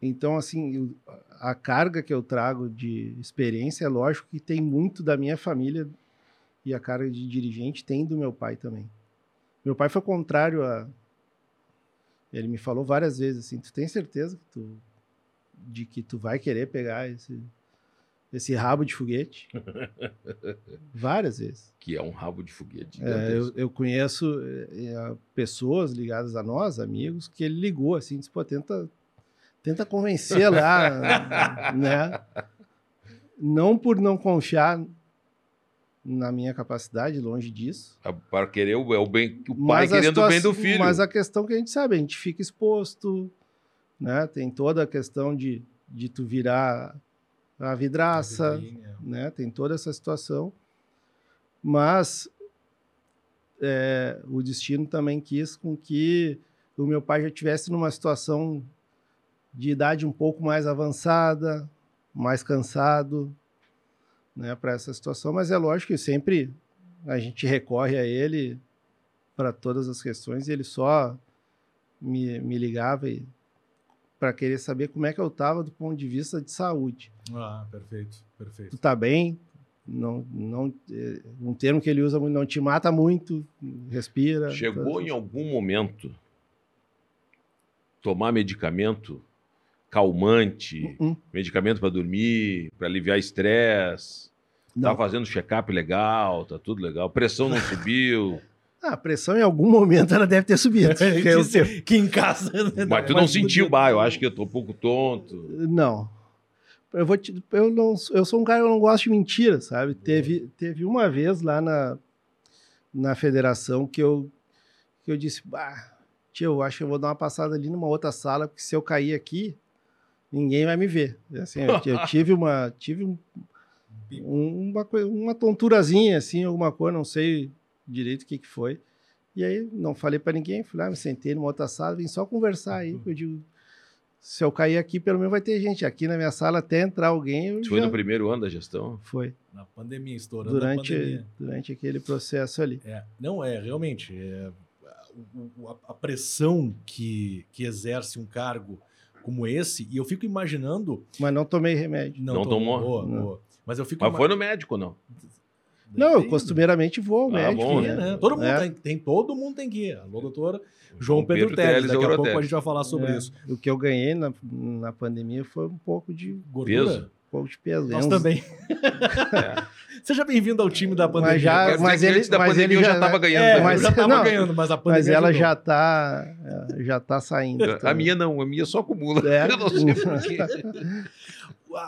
Então, 0.00 0.36
assim, 0.36 0.94
a 1.40 1.54
carga 1.54 2.02
que 2.02 2.14
eu 2.14 2.22
trago 2.22 2.68
de 2.68 3.16
experiência, 3.18 3.84
é 3.84 3.88
lógico 3.88 4.28
que 4.30 4.38
tem 4.38 4.60
muito 4.60 5.02
da 5.02 5.16
minha 5.16 5.36
família 5.36 5.88
e 6.64 6.72
a 6.72 6.78
carga 6.78 7.10
de 7.10 7.26
dirigente 7.28 7.84
tem 7.84 8.04
do 8.04 8.16
meu 8.16 8.32
pai 8.32 8.54
também. 8.56 8.88
Meu 9.64 9.74
pai 9.74 9.88
foi 9.88 10.00
contrário 10.00 10.62
a. 10.62 10.88
Ele 12.32 12.46
me 12.46 12.58
falou 12.58 12.84
várias 12.84 13.18
vezes 13.18 13.46
assim: 13.46 13.58
tu 13.58 13.72
tem 13.72 13.88
certeza 13.88 14.36
que 14.36 14.44
tu, 14.52 14.80
de 15.52 15.84
que 15.84 16.02
tu 16.02 16.16
vai 16.16 16.38
querer 16.38 16.68
pegar 16.68 17.08
esse, 17.08 17.42
esse 18.32 18.54
rabo 18.54 18.84
de 18.84 18.94
foguete? 18.94 19.48
várias 20.92 21.38
vezes. 21.38 21.72
Que 21.78 21.96
é 21.96 22.02
um 22.02 22.10
rabo 22.10 22.42
de 22.42 22.52
foguete. 22.52 23.02
É, 23.02 23.36
eu, 23.36 23.52
eu 23.56 23.70
conheço 23.70 24.40
é, 24.42 24.84
é, 24.86 25.16
pessoas 25.34 25.92
ligadas 25.92 26.36
a 26.36 26.42
nós, 26.42 26.78
amigos, 26.78 27.28
que 27.28 27.44
ele 27.44 27.58
ligou 27.60 27.94
assim, 27.94 28.18
disse, 28.18 28.30
pô, 28.30 28.44
tenta, 28.44 28.88
tenta 29.62 29.86
convencer 29.86 30.50
lá, 30.50 31.72
né? 31.72 32.20
Não 33.40 33.78
por 33.78 34.00
não 34.00 34.18
confiar 34.18 34.84
na 36.04 36.32
minha 36.32 36.54
capacidade, 36.54 37.20
longe 37.20 37.50
disso. 37.50 37.98
Para 38.30 38.46
querer 38.46 38.76
o, 38.76 38.94
é 38.94 38.98
o 38.98 39.06
bem, 39.06 39.42
o 39.48 39.54
pai 39.54 39.86
Mas 39.86 39.90
querendo 39.90 40.22
o 40.22 40.28
bem 40.28 40.40
do 40.40 40.54
filho. 40.54 40.78
Mas 40.78 40.98
a 41.00 41.06
questão 41.06 41.46
que 41.46 41.52
a 41.52 41.56
gente 41.56 41.70
sabe, 41.70 41.94
a 41.94 41.98
gente 41.98 42.16
fica 42.16 42.40
exposto, 42.40 43.30
né? 44.00 44.26
Tem 44.26 44.50
toda 44.50 44.82
a 44.82 44.86
questão 44.86 45.36
de, 45.36 45.62
de 45.88 46.08
tu 46.08 46.24
virar 46.26 46.96
a 47.58 47.74
vidraça, 47.74 48.56
Vidrinha. 48.56 48.96
né? 49.00 49.30
Tem 49.30 49.50
toda 49.50 49.74
essa 49.74 49.92
situação. 49.92 50.52
Mas 51.62 52.28
é, 53.60 54.20
o 54.28 54.42
destino 54.42 54.86
também 54.86 55.20
quis 55.20 55.56
com 55.56 55.76
que 55.76 56.40
o 56.76 56.86
meu 56.86 57.02
pai 57.02 57.22
já 57.22 57.28
estivesse 57.28 57.70
numa 57.72 57.90
situação 57.90 58.64
de 59.52 59.70
idade 59.70 60.06
um 60.06 60.12
pouco 60.12 60.42
mais 60.42 60.66
avançada, 60.66 61.68
mais 62.14 62.42
cansado, 62.42 63.34
né, 64.36 64.54
para 64.54 64.72
essa 64.72 64.94
situação. 64.94 65.32
Mas 65.32 65.50
é 65.50 65.56
lógico 65.56 65.92
que 65.92 65.98
sempre 65.98 66.54
a 67.04 67.18
gente 67.18 67.46
recorre 67.46 67.98
a 67.98 68.04
ele 68.06 68.60
para 69.36 69.52
todas 69.52 69.88
as 69.88 70.00
questões 70.00 70.46
e 70.46 70.52
ele 70.52 70.64
só 70.64 71.18
me, 72.00 72.38
me 72.40 72.56
ligava 72.56 73.08
para 74.18 74.32
querer 74.32 74.58
saber 74.58 74.88
como 74.88 75.06
é 75.06 75.12
que 75.12 75.20
eu 75.20 75.28
estava 75.28 75.62
do 75.62 75.70
ponto 75.70 75.96
de 75.96 76.08
vista 76.08 76.40
de 76.40 76.50
saúde 76.50 77.12
Ah, 77.34 77.66
perfeito, 77.70 78.18
perfeito. 78.36 78.70
tu 78.70 78.78
tá 78.78 78.94
bem, 78.96 79.38
não, 79.86 80.26
não, 80.32 80.74
é, 80.90 81.20
um 81.40 81.54
termo 81.54 81.80
que 81.80 81.88
ele 81.88 82.02
usa 82.02 82.18
muito, 82.20 82.34
não 82.34 82.44
te 82.44 82.60
mata 82.60 82.90
muito, 82.92 83.46
respira. 83.90 84.50
Chegou 84.50 84.84
todas 84.84 85.06
em 85.06 85.10
algum 85.10 85.50
momento 85.50 86.14
tomar 88.02 88.32
medicamento 88.32 89.22
calmante, 89.90 90.96
Hum, 91.00 91.16
medicamento 91.32 91.80
para 91.80 91.88
dormir, 91.88 92.70
para 92.78 92.86
aliviar 92.86 93.18
estresse. 93.18 94.28
Tá 94.80 94.94
fazendo 94.94 95.26
check-up 95.26 95.72
legal, 95.72 96.44
tá 96.44 96.56
tudo 96.58 96.80
legal. 96.82 97.10
Pressão 97.10 97.48
não 97.48 97.56
subiu. 97.60 98.40
Ah, 98.82 98.90
a 98.92 98.96
pressão 98.96 99.36
em 99.36 99.42
algum 99.42 99.68
momento 99.68 100.14
ela 100.14 100.26
deve 100.26 100.46
ter 100.46 100.56
subido. 100.56 100.94
porque 100.94 101.28
eu- 101.28 101.44
que, 101.44 101.82
que 101.82 101.96
em 101.96 102.08
casa. 102.08 102.52
né, 102.52 102.84
Mas 102.88 103.06
tu 103.06 103.12
não 103.12 103.20
mais 103.20 103.32
sentiu, 103.32 103.66
do- 103.66 103.70
bah, 103.70 103.90
eu 103.90 103.98
acho 104.00 104.18
que 104.18 104.26
eu 104.26 104.30
tô 104.34 104.44
um 104.44 104.48
pouco 104.48 104.72
tonto. 104.72 105.34
Não. 105.48 106.08
Eu 106.92 107.04
vou 107.04 107.16
te, 107.18 107.34
eu 107.52 107.70
não, 107.70 107.94
eu 108.12 108.24
sou 108.24 108.40
um 108.40 108.44
cara 108.44 108.62
que 108.62 108.68
não 108.68 108.78
gosto 108.78 109.04
de 109.04 109.10
mentira, 109.10 109.60
sabe? 109.60 109.94
Teve, 109.94 110.48
teve 110.56 110.84
uma 110.86 111.10
vez 111.10 111.42
lá 111.42 111.60
na, 111.60 111.98
na 112.94 113.14
federação 113.14 113.86
que 113.86 114.02
eu 114.02 114.30
que 115.04 115.10
eu 115.12 115.16
disse, 115.16 115.42
bah, 115.44 115.92
tio, 116.32 116.52
eu 116.52 116.62
acho 116.62 116.78
que 116.78 116.84
eu 116.84 116.88
vou 116.88 116.98
dar 116.98 117.08
uma 117.08 117.14
passada 117.14 117.54
ali 117.54 117.68
numa 117.68 117.86
outra 117.86 118.12
sala, 118.12 118.46
porque 118.48 118.62
se 118.62 118.74
eu 118.76 118.80
cair 118.82 119.12
aqui, 119.14 119.54
ninguém 120.32 120.64
vai 120.66 120.76
me 120.76 120.86
ver. 120.86 121.18
Assim, 121.34 121.60
eu, 121.62 121.80
eu 121.84 122.04
tive 122.06 122.32
uma 122.32 122.72
tive 122.78 123.04
um, 123.04 123.18
um- 124.12 124.70
uma, 124.70 124.88
uma 125.06 125.34
tonturazinha, 125.34 126.16
assim, 126.18 126.44
alguma 126.44 126.72
coisa, 126.72 126.96
não 126.96 127.04
sei 127.04 127.50
direito 127.88 128.22
o 128.22 128.26
que, 128.26 128.38
que 128.38 128.46
foi. 128.46 128.80
E 129.34 129.44
aí, 129.44 129.68
não 129.72 129.94
falei 129.94 130.18
para 130.18 130.32
ninguém, 130.32 130.62
fui 130.64 130.78
lá, 130.78 130.90
me 130.90 130.96
sentei 130.96 131.34
numa 131.34 131.46
outra 131.46 131.68
sala, 131.68 131.96
vim 131.96 132.08
só 132.08 132.26
conversar 132.26 132.78
aí. 132.78 132.98
Eu 133.06 133.14
digo, 133.14 133.40
se 134.20 134.42
eu 134.42 134.50
cair 134.50 134.76
aqui, 134.78 134.98
pelo 134.98 135.18
menos 135.18 135.30
vai 135.30 135.40
ter 135.40 135.60
gente. 135.60 135.84
Aqui 135.86 136.08
na 136.08 136.16
minha 136.16 136.32
sala, 136.32 136.58
até 136.58 136.80
entrar 136.82 137.08
alguém, 137.08 137.60
Isso 137.60 137.70
foi 137.70 137.78
já- 137.78 137.86
no 137.86 137.92
primeiro 137.92 138.28
ano 138.30 138.42
da 138.42 138.48
gestão? 138.48 138.98
Foi, 139.04 139.32
Na 139.52 139.64
pandemia, 139.64 140.16
estourando 140.16 140.58
durante, 140.58 140.92
a 140.92 140.96
pandemia. 140.98 141.26
durante 141.38 141.72
aquele 141.72 142.00
processo 142.00 142.60
ali. 142.62 142.80
É, 142.84 143.04
não, 143.20 143.42
é, 143.44 143.60
realmente. 143.60 144.12
é, 144.16 144.50
a, 145.66 145.76
a 145.88 145.94
pressão 145.94 146.74
que, 146.84 147.44
que 147.52 147.64
exerce 147.64 148.18
um 148.18 148.26
cargo 148.26 148.78
como 149.22 149.46
esse, 149.46 149.86
e 149.90 149.98
eu 149.98 150.04
fico 150.04 150.24
imaginando. 150.24 151.04
Mas 151.20 151.32
não 151.34 151.44
tomei 151.44 151.74
remédio. 151.74 152.22
Não, 152.24 152.34
Não 152.34 152.42
tomou? 152.44 152.80
boa, 152.80 153.06
Não. 153.06 153.22
boa. 153.22 153.42
Mas 153.66 153.78
eu 153.78 153.84
fico 153.84 154.02
Mas 154.04 154.16
foi 154.16 154.26
no 154.28 154.36
médico, 154.36 154.76
não? 154.78 154.96
Não, 155.94 156.06
eu 156.08 156.12
Depende. 156.16 156.30
costumeiramente 156.30 157.00
vou 157.00 157.22
ao 157.22 157.28
Ah, 157.28 157.32
médico. 157.32 157.62
bom, 157.62 157.82
É, 157.84 157.88
né? 157.88 157.94
né? 157.96 158.18
Todo 158.20 158.36
mundo 158.36 158.44
É. 158.46 158.58
tem, 158.60 158.70
tem- 158.70 158.98
todo 158.98 159.34
mundo 159.34 159.56
tem 159.56 159.70
que 159.70 159.86
ir. 159.88 159.98
Alô, 159.98 160.20
doutor 160.20 160.60
João 161.00 161.24
Pedro, 161.24 161.48
Pedro 161.50 161.56
Teles. 161.56 161.72
Teles 161.74 161.90
Daqui 161.92 162.04
a 162.04 162.16
pouco 162.16 162.38
a 162.38 162.42
gente 162.42 162.50
vai 162.50 162.62
falar 162.62 162.84
sobre 162.84 163.12
É. 163.12 163.16
isso. 163.18 163.32
O 163.48 163.56
que 163.56 163.70
eu 163.70 163.76
ganhei 163.76 164.14
na, 164.14 164.32
na 164.52 164.92
pandemia 164.92 165.44
foi 165.44 165.66
um 165.66 165.78
pouco 165.78 166.12
de, 166.12 166.32
um 166.32 166.42
Gordura? 166.52 166.84
Peso? 166.84 167.10
pouco 167.30 167.46
de 167.48 167.58
peso. 167.58 167.86
Nós 167.88 168.06
Uns- 168.06 168.10
também. 168.10 168.42
É. 168.70 169.62
Seja 170.02 170.24
bem-vindo 170.24 170.62
ao 170.62 170.70
time 170.70 170.94
da 170.94 171.06
pandemia. 171.08 171.34
Mas 171.34 171.42
já- 171.42 171.76
mas 171.78 172.02
ele- 172.02 172.16
antes 172.18 172.28
da 172.28 172.38
mas 172.38 172.48
pandemia 172.50 172.64
ele 172.66 172.76
eu 172.76 172.86
já 172.88 172.94
já- 172.94 173.00
tava 173.00 173.18
ganhando. 173.18 173.44
É, 173.44 173.60
mas- 173.60 173.82
eu 173.82 173.88
já 173.90 173.94
tava 173.94 174.08
não, 174.08 174.24
ganhando, 174.24 174.54
mas 174.54 174.70
a 174.70 174.76
pandemia. 174.78 174.98
Mas 175.04 175.08
ela 175.14 175.28
ajudou. 175.28 175.46
já 175.48 175.56
tá, 175.56 176.34
já 176.78 177.00
tá 177.00 177.20
saindo. 177.20 177.64
A 177.86 177.92
minha 177.94 178.14
não, 178.14 178.40
a 178.40 178.46
minha 178.46 178.64
só 178.64 178.78
acumula. 178.78 179.20
É. 179.28 179.46
Eu 179.50 179.58
não 179.58 179.68
sei 180.20 180.38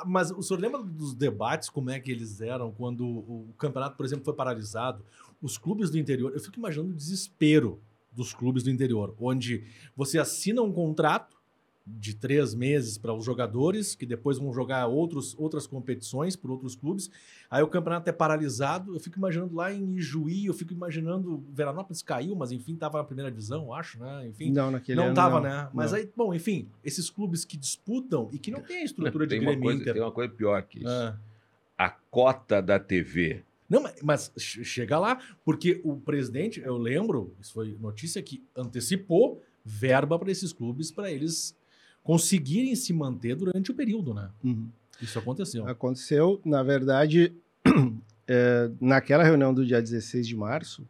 Mas 0.07 0.31
o 0.31 0.43
senhor 0.43 0.61
lembra 0.61 0.83
dos 0.83 1.15
debates, 1.15 1.71
como 1.71 1.91
é 1.91 1.99
que 1.99 2.11
eles 2.11 2.41
eram 2.41 2.71
quando 2.71 3.07
o 3.07 3.55
campeonato, 3.59 3.97
por 3.97 4.05
exemplo, 4.05 4.25
foi 4.25 4.35
paralisado? 4.35 5.05
Os 5.41 5.57
clubes 5.57 5.91
do 5.91 5.99
interior, 5.99 6.33
eu 6.33 6.41
fico 6.41 6.59
imaginando 6.59 6.91
o 6.91 6.95
desespero 6.95 7.81
dos 8.13 8.35
clubes 8.35 8.63
do 8.63 8.71
interior, 8.71 9.15
onde 9.19 9.65
você 9.97 10.19
assina 10.19 10.61
um 10.63 10.73
contrato 10.73 11.40
de 11.87 12.15
três 12.15 12.55
meses 12.55 12.97
para 12.99 13.13
os 13.13 13.25
jogadores, 13.25 13.95
que 13.95 14.07
depois 14.07 14.39
vão 14.39 14.53
jogar 14.53 14.87
outros, 14.87 15.35
outras 15.39 15.67
competições 15.67 16.37
por 16.37 16.51
outros 16.51 16.77
clubes. 16.77 17.11
Aí 17.51 17.63
o 17.63 17.69
campeonato 17.69 18.09
é 18.09 18.13
paralisado. 18.13 18.95
Eu 18.95 19.01
fico 19.01 19.19
imaginando 19.19 19.55
lá 19.57 19.73
em 19.73 19.97
Ijuí, 19.97 20.47
eu 20.47 20.55
fico 20.55 20.73
imaginando. 20.73 21.43
Veranópolis 21.53 22.03
caiu, 22.03 22.37
mas 22.37 22.53
enfim, 22.53 22.75
estava 22.75 22.99
na 22.99 23.05
primeira 23.05 23.31
divisão, 23.31 23.65
eu 23.65 23.75
acho, 23.75 23.99
né? 23.99 24.27
Enfim. 24.29 24.53
Não, 24.53 24.71
naquele 24.71 24.97
Não 24.97 25.07
ano 25.07 25.15
tava, 25.15 25.37
não. 25.37 25.43
né? 25.43 25.69
Mas 25.75 25.91
Não. 25.93 25.99
aí, 25.99 26.09
bom, 26.17 26.35
enfim, 26.35 26.69
esses 26.85 27.11
clubes 27.11 27.45
que 27.45 27.57
disputam 27.57 28.29
e 28.33 28.39
que 28.39 28.51
não 28.51 28.61
tem 28.63 28.83
a 28.83 28.85
estrutura 28.85 29.27
de 29.27 29.31
tem, 29.31 29.41
uma 29.41 29.47
Grêmio 29.53 29.63
coisa, 29.65 29.81
Inter. 29.81 29.93
tem 29.95 30.03
uma 30.03 30.13
coisa 30.13 30.33
pior 30.33 30.63
que 30.63 30.79
isso. 30.81 30.89
Ah. 30.89 31.17
A 31.77 31.89
cota 31.91 32.61
da 32.61 32.79
TV. 32.79 33.43
Não, 33.69 33.83
mas, 33.83 34.03
mas 34.03 34.33
che- 34.37 34.63
chega 34.65 34.99
lá, 34.99 35.19
porque 35.45 35.81
o 35.83 35.97
presidente, 35.97 36.61
eu 36.61 36.77
lembro, 36.77 37.35
isso 37.41 37.53
foi 37.55 37.77
notícia 37.81 38.23
que 38.23 38.45
antecipou 38.55 39.43
verba 39.65 40.19
para 40.19 40.31
esses 40.31 40.53
clubes 40.53 40.91
para 40.91 41.11
eles 41.11 41.57
conseguirem 42.11 42.75
se 42.75 42.93
manter 42.93 43.37
durante 43.37 43.71
o 43.71 43.75
período, 43.75 44.13
né? 44.13 44.29
Uhum. 44.43 44.69
Isso 45.01 45.17
aconteceu. 45.17 45.65
Aconteceu, 45.69 46.41
na 46.45 46.61
verdade, 46.61 47.33
é, 48.27 48.69
naquela 48.81 49.23
reunião 49.23 49.55
do 49.55 49.65
dia 49.65 49.81
16 49.81 50.27
de 50.27 50.35
março, 50.35 50.85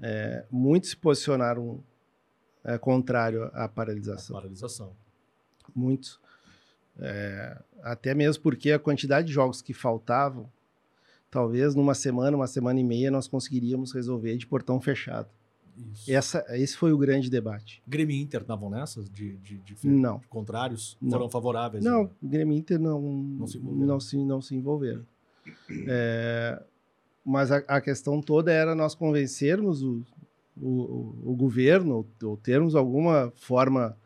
é, 0.00 0.44
muitos 0.48 0.90
se 0.90 0.96
posicionaram 0.96 1.82
é, 2.62 2.78
contrário 2.78 3.50
à 3.54 3.64
A 3.64 3.68
paralisação. 3.68 4.36
paralisação. 4.36 4.92
Muitos. 5.74 6.20
É, 6.96 7.60
até 7.82 8.14
mesmo 8.14 8.40
porque 8.40 8.70
a 8.70 8.78
quantidade 8.78 9.26
de 9.26 9.32
jogos 9.32 9.60
que 9.60 9.74
faltavam, 9.74 10.48
talvez 11.28 11.74
numa 11.74 11.92
semana, 11.92 12.36
uma 12.36 12.46
semana 12.46 12.78
e 12.78 12.84
meia, 12.84 13.10
nós 13.10 13.26
conseguiríamos 13.26 13.90
resolver 13.90 14.36
de 14.36 14.46
portão 14.46 14.80
fechado. 14.80 15.28
Isso. 15.92 16.10
Essa, 16.12 16.44
esse 16.50 16.76
foi 16.76 16.92
o 16.92 16.98
grande 16.98 17.28
debate. 17.28 17.82
Grêmio 17.86 18.14
e 18.16 18.20
Inter 18.20 18.40
estavam 18.40 18.70
nessas 18.70 19.08
de, 19.10 19.36
de, 19.38 19.58
de, 19.58 19.74
de 19.74 19.88
Não. 19.88 20.20
contrários? 20.28 20.96
Não. 21.00 21.10
Foram 21.10 21.28
favoráveis? 21.28 21.84
Não, 21.84 22.04
né? 22.04 22.10
Grêmio 22.22 22.54
e 22.54 22.58
Inter 22.58 22.78
não, 22.78 23.00
Não 23.00 23.46
se 23.46 23.58
envolveram. 23.58 23.86
não 23.86 24.00
se, 24.00 24.16
não 24.24 24.40
se 24.42 24.54
envolveram. 24.54 25.06
É, 25.86 26.62
mas 27.24 27.50
a, 27.52 27.58
a 27.68 27.80
questão 27.80 28.20
toda 28.20 28.52
era 28.52 28.74
nós 28.74 28.94
convencermos 28.94 29.82
o, 29.82 30.02
o, 30.60 31.14
o- 31.24 31.34
governo, 31.36 32.06
ou, 32.22 32.36
termos 32.36 32.74
alguma 32.74 33.32
forma 33.36 33.96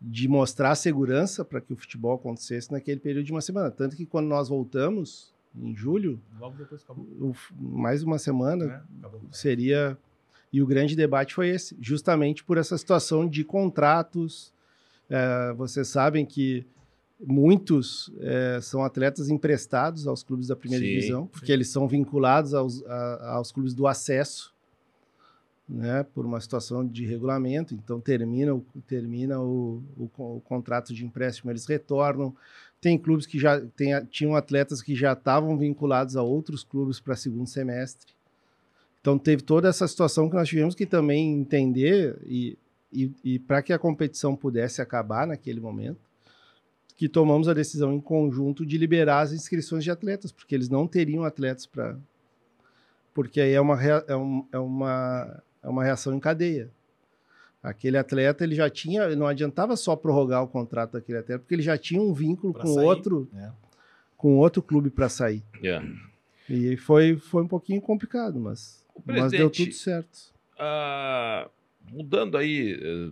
de 0.00 0.26
mostrar 0.26 0.74
segurança 0.74 1.44
para 1.44 1.60
que 1.60 1.72
o 1.72 1.76
futebol 1.76 2.14
acontecesse 2.14 2.72
naquele 2.72 2.98
período 2.98 3.24
de 3.24 3.32
uma 3.32 3.40
semana. 3.40 3.70
Tanto 3.70 3.94
que 3.96 4.04
quando 4.04 4.26
nós 4.26 4.48
voltamos, 4.48 5.32
em 5.54 5.74
julho, 5.76 6.20
Logo 6.40 6.56
depois 6.56 6.82
acabou. 6.82 7.06
mais 7.56 8.02
uma 8.02 8.18
semana? 8.18 8.84
Acabou. 8.98 9.20
seria. 9.30 9.96
E 10.52 10.60
o 10.60 10.66
grande 10.66 10.94
debate 10.94 11.34
foi 11.34 11.48
esse, 11.48 11.76
justamente 11.80 12.44
por 12.44 12.58
essa 12.58 12.76
situação 12.76 13.26
de 13.26 13.42
contratos. 13.44 14.52
É, 15.08 15.52
vocês 15.54 15.88
sabem 15.88 16.26
que 16.26 16.66
muitos 17.24 18.12
é, 18.20 18.58
são 18.60 18.84
atletas 18.84 19.30
emprestados 19.30 20.06
aos 20.06 20.22
clubes 20.22 20.48
da 20.48 20.56
primeira 20.56 20.84
Sim, 20.84 20.90
divisão, 20.90 21.26
porque 21.26 21.46
sim. 21.46 21.52
eles 21.52 21.68
são 21.68 21.88
vinculados 21.88 22.52
aos, 22.52 22.84
a- 22.84 23.34
aos 23.36 23.50
clubes 23.52 23.72
do 23.74 23.86
acesso. 23.86 24.52
né, 25.68 26.02
por 26.12 26.26
uma 26.26 26.40
situação 26.40 26.86
de 26.86 27.06
regulamento, 27.06 27.72
então 27.72 27.98
termina, 27.98 28.54
o, 28.54 28.62
termina 28.86 29.40
o, 29.40 29.82
o, 29.96 30.10
o 30.36 30.40
contrato 30.40 30.92
de 30.92 31.04
empréstimo, 31.06 31.50
eles 31.50 31.64
retornam. 31.64 32.34
Tem 32.80 32.98
clubes 32.98 33.24
que 33.26 33.38
já 33.38 33.58
tem, 33.74 33.92
tinham 34.06 34.34
atletas 34.34 34.82
que 34.82 34.94
já 34.94 35.12
estavam 35.14 35.56
vinculados 35.56 36.14
a 36.16 36.22
outros 36.22 36.62
clubes 36.62 37.00
para 37.00 37.16
segundo 37.16 37.46
semestre. 37.46 38.12
Então 39.02 39.18
teve 39.18 39.42
toda 39.42 39.68
essa 39.68 39.86
situação 39.86 40.30
que 40.30 40.36
nós 40.36 40.48
tivemos 40.48 40.76
que 40.76 40.86
também 40.86 41.34
entender 41.34 42.16
e, 42.24 42.56
e, 42.92 43.10
e 43.24 43.38
para 43.38 43.60
que 43.60 43.72
a 43.72 43.78
competição 43.78 44.36
pudesse 44.36 44.80
acabar 44.80 45.26
naquele 45.26 45.60
momento, 45.60 45.98
que 46.96 47.08
tomamos 47.08 47.48
a 47.48 47.52
decisão 47.52 47.92
em 47.92 48.00
conjunto 48.00 48.64
de 48.64 48.78
liberar 48.78 49.22
as 49.22 49.32
inscrições 49.32 49.82
de 49.82 49.90
atletas, 49.90 50.30
porque 50.30 50.54
eles 50.54 50.68
não 50.68 50.86
teriam 50.86 51.24
atletas 51.24 51.66
para. 51.66 51.98
Porque 53.12 53.40
aí 53.40 53.52
é 53.52 53.60
uma, 53.60 53.82
é, 53.82 54.16
um, 54.16 54.46
é, 54.52 54.58
uma, 54.58 55.42
é 55.64 55.68
uma 55.68 55.82
reação 55.82 56.14
em 56.14 56.20
cadeia. 56.20 56.70
Aquele 57.60 57.98
atleta 57.98 58.44
ele 58.44 58.54
já 58.54 58.70
tinha, 58.70 59.14
não 59.16 59.26
adiantava 59.26 59.76
só 59.76 59.96
prorrogar 59.96 60.44
o 60.44 60.48
contrato 60.48 60.92
daquele 60.92 61.18
atleta, 61.18 61.40
porque 61.40 61.54
ele 61.54 61.62
já 61.62 61.76
tinha 61.76 62.00
um 62.00 62.12
vínculo 62.12 62.52
Pra 62.52 62.62
com 62.62 62.74
sair, 62.74 62.84
outro, 62.84 63.28
É. 63.36 63.50
com 64.16 64.38
outro 64.38 64.62
clube 64.62 64.88
para 64.88 65.08
sair. 65.08 65.42
Yeah. 65.62 65.84
E 66.48 66.76
foi, 66.76 67.16
foi 67.16 67.42
um 67.42 67.48
pouquinho 67.48 67.80
complicado, 67.80 68.38
mas, 68.38 68.81
mas 69.04 69.30
deu 69.32 69.50
tudo 69.50 69.72
certo. 69.72 70.32
Ah, 70.58 71.48
mudando 71.90 72.36
aí, 72.36 72.78
eh, 72.80 73.10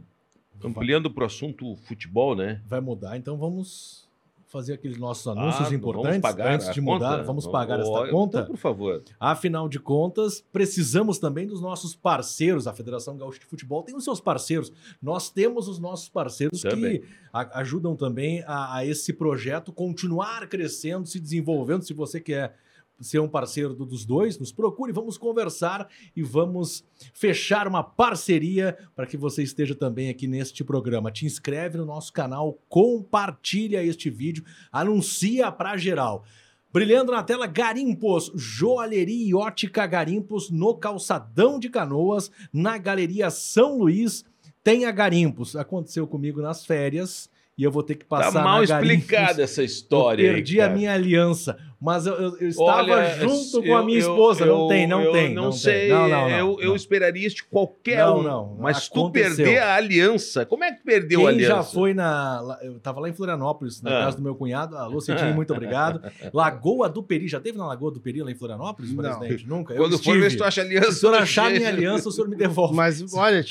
ampliando 0.65 1.11
para 1.11 1.23
o 1.25 1.27
assunto 1.27 1.77
futebol, 1.77 2.35
né? 2.37 2.61
Vai 2.67 2.81
mudar, 2.81 3.17
então 3.17 3.37
vamos 3.37 4.09
fazer 4.47 4.73
aqueles 4.73 4.99
nossos 4.99 5.27
anúncios 5.29 5.71
Ah, 5.71 5.75
importantes 5.75 6.35
antes 6.41 6.75
de 6.75 6.81
mudar. 6.81 7.11
conta? 7.19 7.23
Vamos 7.23 7.47
pagar 7.47 7.79
esta 7.79 7.89
Olha, 7.93 8.11
conta. 8.11 8.39
Então, 8.39 8.51
por 8.51 8.57
favor. 8.57 9.01
Afinal 9.21 9.69
de 9.69 9.79
contas, 9.79 10.45
precisamos 10.53 11.19
também 11.19 11.47
dos 11.47 11.61
nossos 11.61 11.95
parceiros. 11.95 12.67
A 12.67 12.73
Federação 12.73 13.17
Gaúcha 13.17 13.39
de 13.39 13.47
Futebol 13.47 13.85
tem 13.85 13.95
os 13.95 14.03
seus 14.03 14.21
parceiros. 14.21 14.73
Nós 15.01 15.31
temos 15.31 15.69
os 15.69 15.79
nossos 15.79 16.09
parceiros 16.09 16.63
Também. 16.63 17.01
que 17.01 17.07
a- 17.33 17.61
ajudam 17.61 17.95
também 17.95 18.43
a, 18.45 18.79
a 18.79 18.85
esse 18.85 19.13
projeto 19.13 19.73
continuar 19.73 20.49
crescendo, 20.49 21.07
se 21.07 21.21
desenvolvendo. 21.21 21.83
Se 21.85 21.95
você 21.95 22.21
quer 22.21 22.57
ser 23.01 23.19
um 23.21 23.29
parceiro 23.29 23.75
do- 23.75 23.87
dos 23.87 24.05
dois, 24.05 24.39
nos 24.39 24.53
procure, 24.53 24.93
vamos 24.93 25.17
conversar 25.17 25.89
e 26.15 26.23
vamos 26.23 26.85
fechar 27.15 27.67
uma 27.67 27.83
parceria 27.83 28.77
para 28.95 29.07
que 29.07 29.17
você 29.17 29.43
esteja 29.43 29.75
também 29.75 30.09
aqui 30.09 30.27
neste 30.27 30.63
programa. 30.63 31.11
Te 31.11 31.25
inscreve 31.27 31.79
no 31.79 31.87
nosso 31.87 32.13
canal, 32.13 32.59
compartilha 32.69 33.83
este 33.83 34.11
vídeo, 34.11 34.45
anuncia 34.71 35.51
para 35.51 35.77
geral. 35.77 36.25
Brilhando 36.73 37.11
na 37.11 37.23
tela, 37.23 37.47
Garimpos, 37.49 38.31
Joalheria 38.35 39.29
e 39.29 39.35
Ótica 39.35 39.87
Garimpos, 39.87 40.51
no 40.51 40.75
Calçadão 40.77 41.59
de 41.59 41.69
Canoas, 41.69 42.31
na 42.53 42.79
Galeria 42.79 43.29
São 43.31 43.79
Luís, 43.79 44.25
tem 44.63 44.85
a 44.85 44.93
Garimpos. 44.93 45.57
Aconteceu 45.57 46.07
comigo 46.07 46.41
nas 46.41 46.65
férias 46.65 47.29
e 47.59 47.65
eu 47.65 47.73
vou 47.73 47.83
ter 47.83 47.97
que 47.97 48.05
passar 48.05 48.33
tá 48.35 48.45
mal 48.45 48.63
explicada 48.63 49.43
essa 49.43 49.65
história. 49.65 50.23
Eu 50.23 50.35
perdi 50.35 50.61
aí, 50.61 50.69
a 50.69 50.73
minha 50.73 50.93
aliança, 50.95 51.59
mas 51.81 52.07
eu, 52.07 52.15
eu- 52.15 52.37
eu 52.39 52.49
estava 52.49 52.83
Olha, 52.83 53.15
junto 53.19 53.63
com 53.63 53.77
a 53.77 53.83
minha 53.85 53.99
esposa. 53.99 54.45
eu- 54.45 54.59
não 54.59 54.69
tem, 54.69 54.87
não 54.87 55.01
eu 55.03 55.13
tem. 55.13 55.35
Não, 55.35 55.51
tem. 55.51 55.53
sei. 55.59 55.89
Não, 55.89 56.09
não, 56.09 56.29
não, 56.29 56.31
eu, 56.31 56.59
eu 56.61 56.69
não. 56.69 56.77
esperaria 56.77 57.27
isso 57.27 57.37
de 57.37 57.45
qualquer 57.45 57.99
Não, 57.99 58.19
um. 58.19 58.23
não, 58.23 58.57
Mas 58.61 58.89
tu 58.89 59.01
aconteceu. 59.01 59.37
perder 59.45 59.59
a 59.63 59.75
aliança. 59.77 60.45
Como 60.45 60.63
é 60.65 60.73
que 60.73 60.83
perdeu 60.85 61.21
a 61.21 61.31
Quem 61.31 61.39
aliança? 61.45 61.55
já 61.57 61.63
foi 61.63 61.95
na. 61.95 62.59
Eu 62.63 62.79
tava 62.81 63.01
lá 63.01 63.09
em 63.09 63.13
Florianópolis, 63.13 63.81
na 63.83 63.91
Ah. 63.99 64.05
casa 64.05 64.17
do 64.19 64.23
meu 64.23 64.35
cunhado. 64.35 64.77
Alô, 64.77 65.01
Cetinho, 65.01 65.35
muito 65.35 65.53
obrigado. 65.53 66.01
Lagoa 66.35 66.89
do 66.89 67.03
Peri. 67.03 67.27
Já 67.29 67.41
teve 67.41 67.57
na 67.57 67.67
Lagoa 67.67 67.91
do 67.91 68.01
Peri 68.01 68.23
lá 68.23 68.31
em 68.31 68.35
Florianópolis, 68.35 68.93
Não. 68.93 69.03
presidente? 69.03 69.49
Nunca. 69.49 69.73
Eu 69.75 69.79
Quando 69.85 69.99
for 70.03 70.19
ver 70.19 70.31
se 70.31 70.37
tu 70.37 70.45
acha 70.45 70.61
aliança. 70.61 70.91
Se 70.93 70.99
o 70.99 71.01
senhor 71.01 71.13
do 71.17 71.23
achar 71.23 71.45
jeito. 71.49 71.59
minha 71.61 71.69
aliança, 71.71 72.09
o 72.09 72.13
senhor 72.13 72.29
me 72.29 72.37
devolve. 72.37 72.75
Mas 72.75 73.03
olha, 73.15 73.43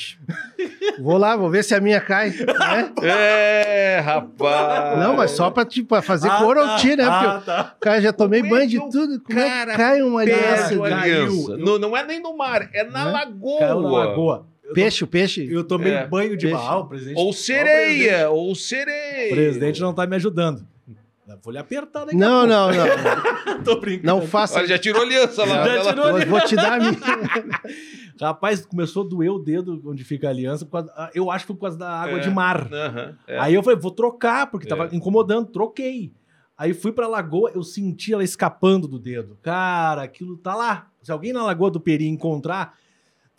vou 1.00 1.16
lá, 1.18 1.36
vou 1.36 1.50
ver 1.50 1.64
se 1.64 1.74
a 1.74 1.80
minha 1.80 2.00
cai. 2.00 2.30
né? 2.30 2.92
É, 3.02 4.00
rapaz. 4.00 4.98
Não, 4.98 5.16
mas 5.16 5.32
só 5.32 5.50
para 5.50 5.64
tipo, 5.64 6.00
fazer 6.02 6.28
Ah, 6.30 6.38
cor 6.38 6.56
tá. 6.56 6.66
né? 6.66 6.72
Porque 6.80 7.00
Ah, 7.02 7.42
tá. 7.44 7.74
o 7.76 7.80
cara 7.80 8.00
já 8.00 8.12
tomei 8.24 8.40
é 8.40 8.48
banho 8.48 8.68
de 8.68 8.78
tudo. 8.90 9.20
Como 9.20 9.38
é 9.38 9.48
cara 9.48 9.76
cai 9.76 10.02
uma 10.02 10.20
aliança? 10.20 10.84
Aliança. 10.84 11.56
Não, 11.56 11.78
não 11.78 11.96
é 11.96 12.04
nem 12.04 12.20
no 12.22 12.36
mar, 12.36 12.68
é 12.72 12.84
na 12.84 13.04
Né? 13.06 13.10
lagoa. 13.12 13.58
Caiu 13.58 13.80
na 13.80 13.90
lagoa. 13.90 14.46
Eu 14.64 14.72
Peixe, 14.74 15.02
o 15.02 15.06
peixe. 15.06 15.48
Eu 15.50 15.64
tomei 15.64 15.92
É, 15.92 16.06
banho 16.06 16.36
de 16.36 16.46
peixe. 16.48 16.62
presidente. 16.88 17.18
Ou 17.18 17.32
sereia, 17.32 18.30
ou 18.30 18.54
sereia. 18.54 19.32
O 19.32 19.34
presidente 19.36 19.80
não 19.80 19.92
tá 19.92 20.06
me 20.06 20.14
ajudando. 20.16 20.64
Vou 21.44 21.52
lhe 21.52 21.58
apertar 21.58 22.04
daqui 22.04 22.16
a 22.16 22.18
Não, 22.18 22.46
pouco. 22.46 22.74
não, 22.76 23.54
não. 23.56 23.62
Tô 23.64 23.80
brincando. 23.80 24.06
Não 24.08 24.22
faça. 24.26 24.58
Olha, 24.58 24.66
já 24.66 24.78
tirou 24.78 25.00
aliança 25.02 25.44
lá. 25.44 25.64
Já 25.64 25.74
Ela- 25.74 25.92
tirou 25.92 26.10
Vou, 26.12 26.26
vou 26.26 26.40
te 26.40 26.56
dar 26.56 26.72
a 26.72 26.78
minha. 26.80 26.92
Rapaz, 28.20 28.64
começou 28.66 29.04
a 29.04 29.08
doer 29.08 29.30
o 29.30 29.38
dedo 29.38 29.80
onde 29.86 30.04
fica 30.04 30.26
a 30.26 30.30
aliança. 30.30 30.64
por 30.66 30.72
causa- 30.72 31.10
Eu 31.14 31.30
acho 31.30 31.44
que 31.44 31.46
foi 31.48 31.56
por 31.56 31.62
causa 31.62 31.78
da 31.78 31.88
água 31.88 32.18
É. 32.18 32.20
de 32.20 32.30
mar. 32.30 32.68
Aham, 32.72 33.14
é. 33.26 33.38
Aí 33.38 33.54
eu 33.54 33.62
falei, 33.62 33.78
vou 33.78 33.90
trocar, 33.90 34.50
porque 34.50 34.66
tava 34.66 34.86
É. 34.86 34.88
incomodando, 34.94 35.46
troquei. 35.46 36.12
Aí 36.60 36.74
fui 36.74 36.92
pra 36.92 37.08
lagoa, 37.08 37.50
eu 37.54 37.62
senti 37.62 38.12
ela 38.12 38.22
escapando 38.22 38.86
do 38.86 38.98
dedo. 38.98 39.38
Cara, 39.40 40.02
aquilo 40.02 40.36
tá 40.36 40.54
lá. 40.54 40.90
Se 41.02 41.10
alguém 41.10 41.32
na 41.32 41.42
Lagoa 41.42 41.70
do 41.70 41.80
Peri 41.80 42.06
encontrar, 42.06 42.78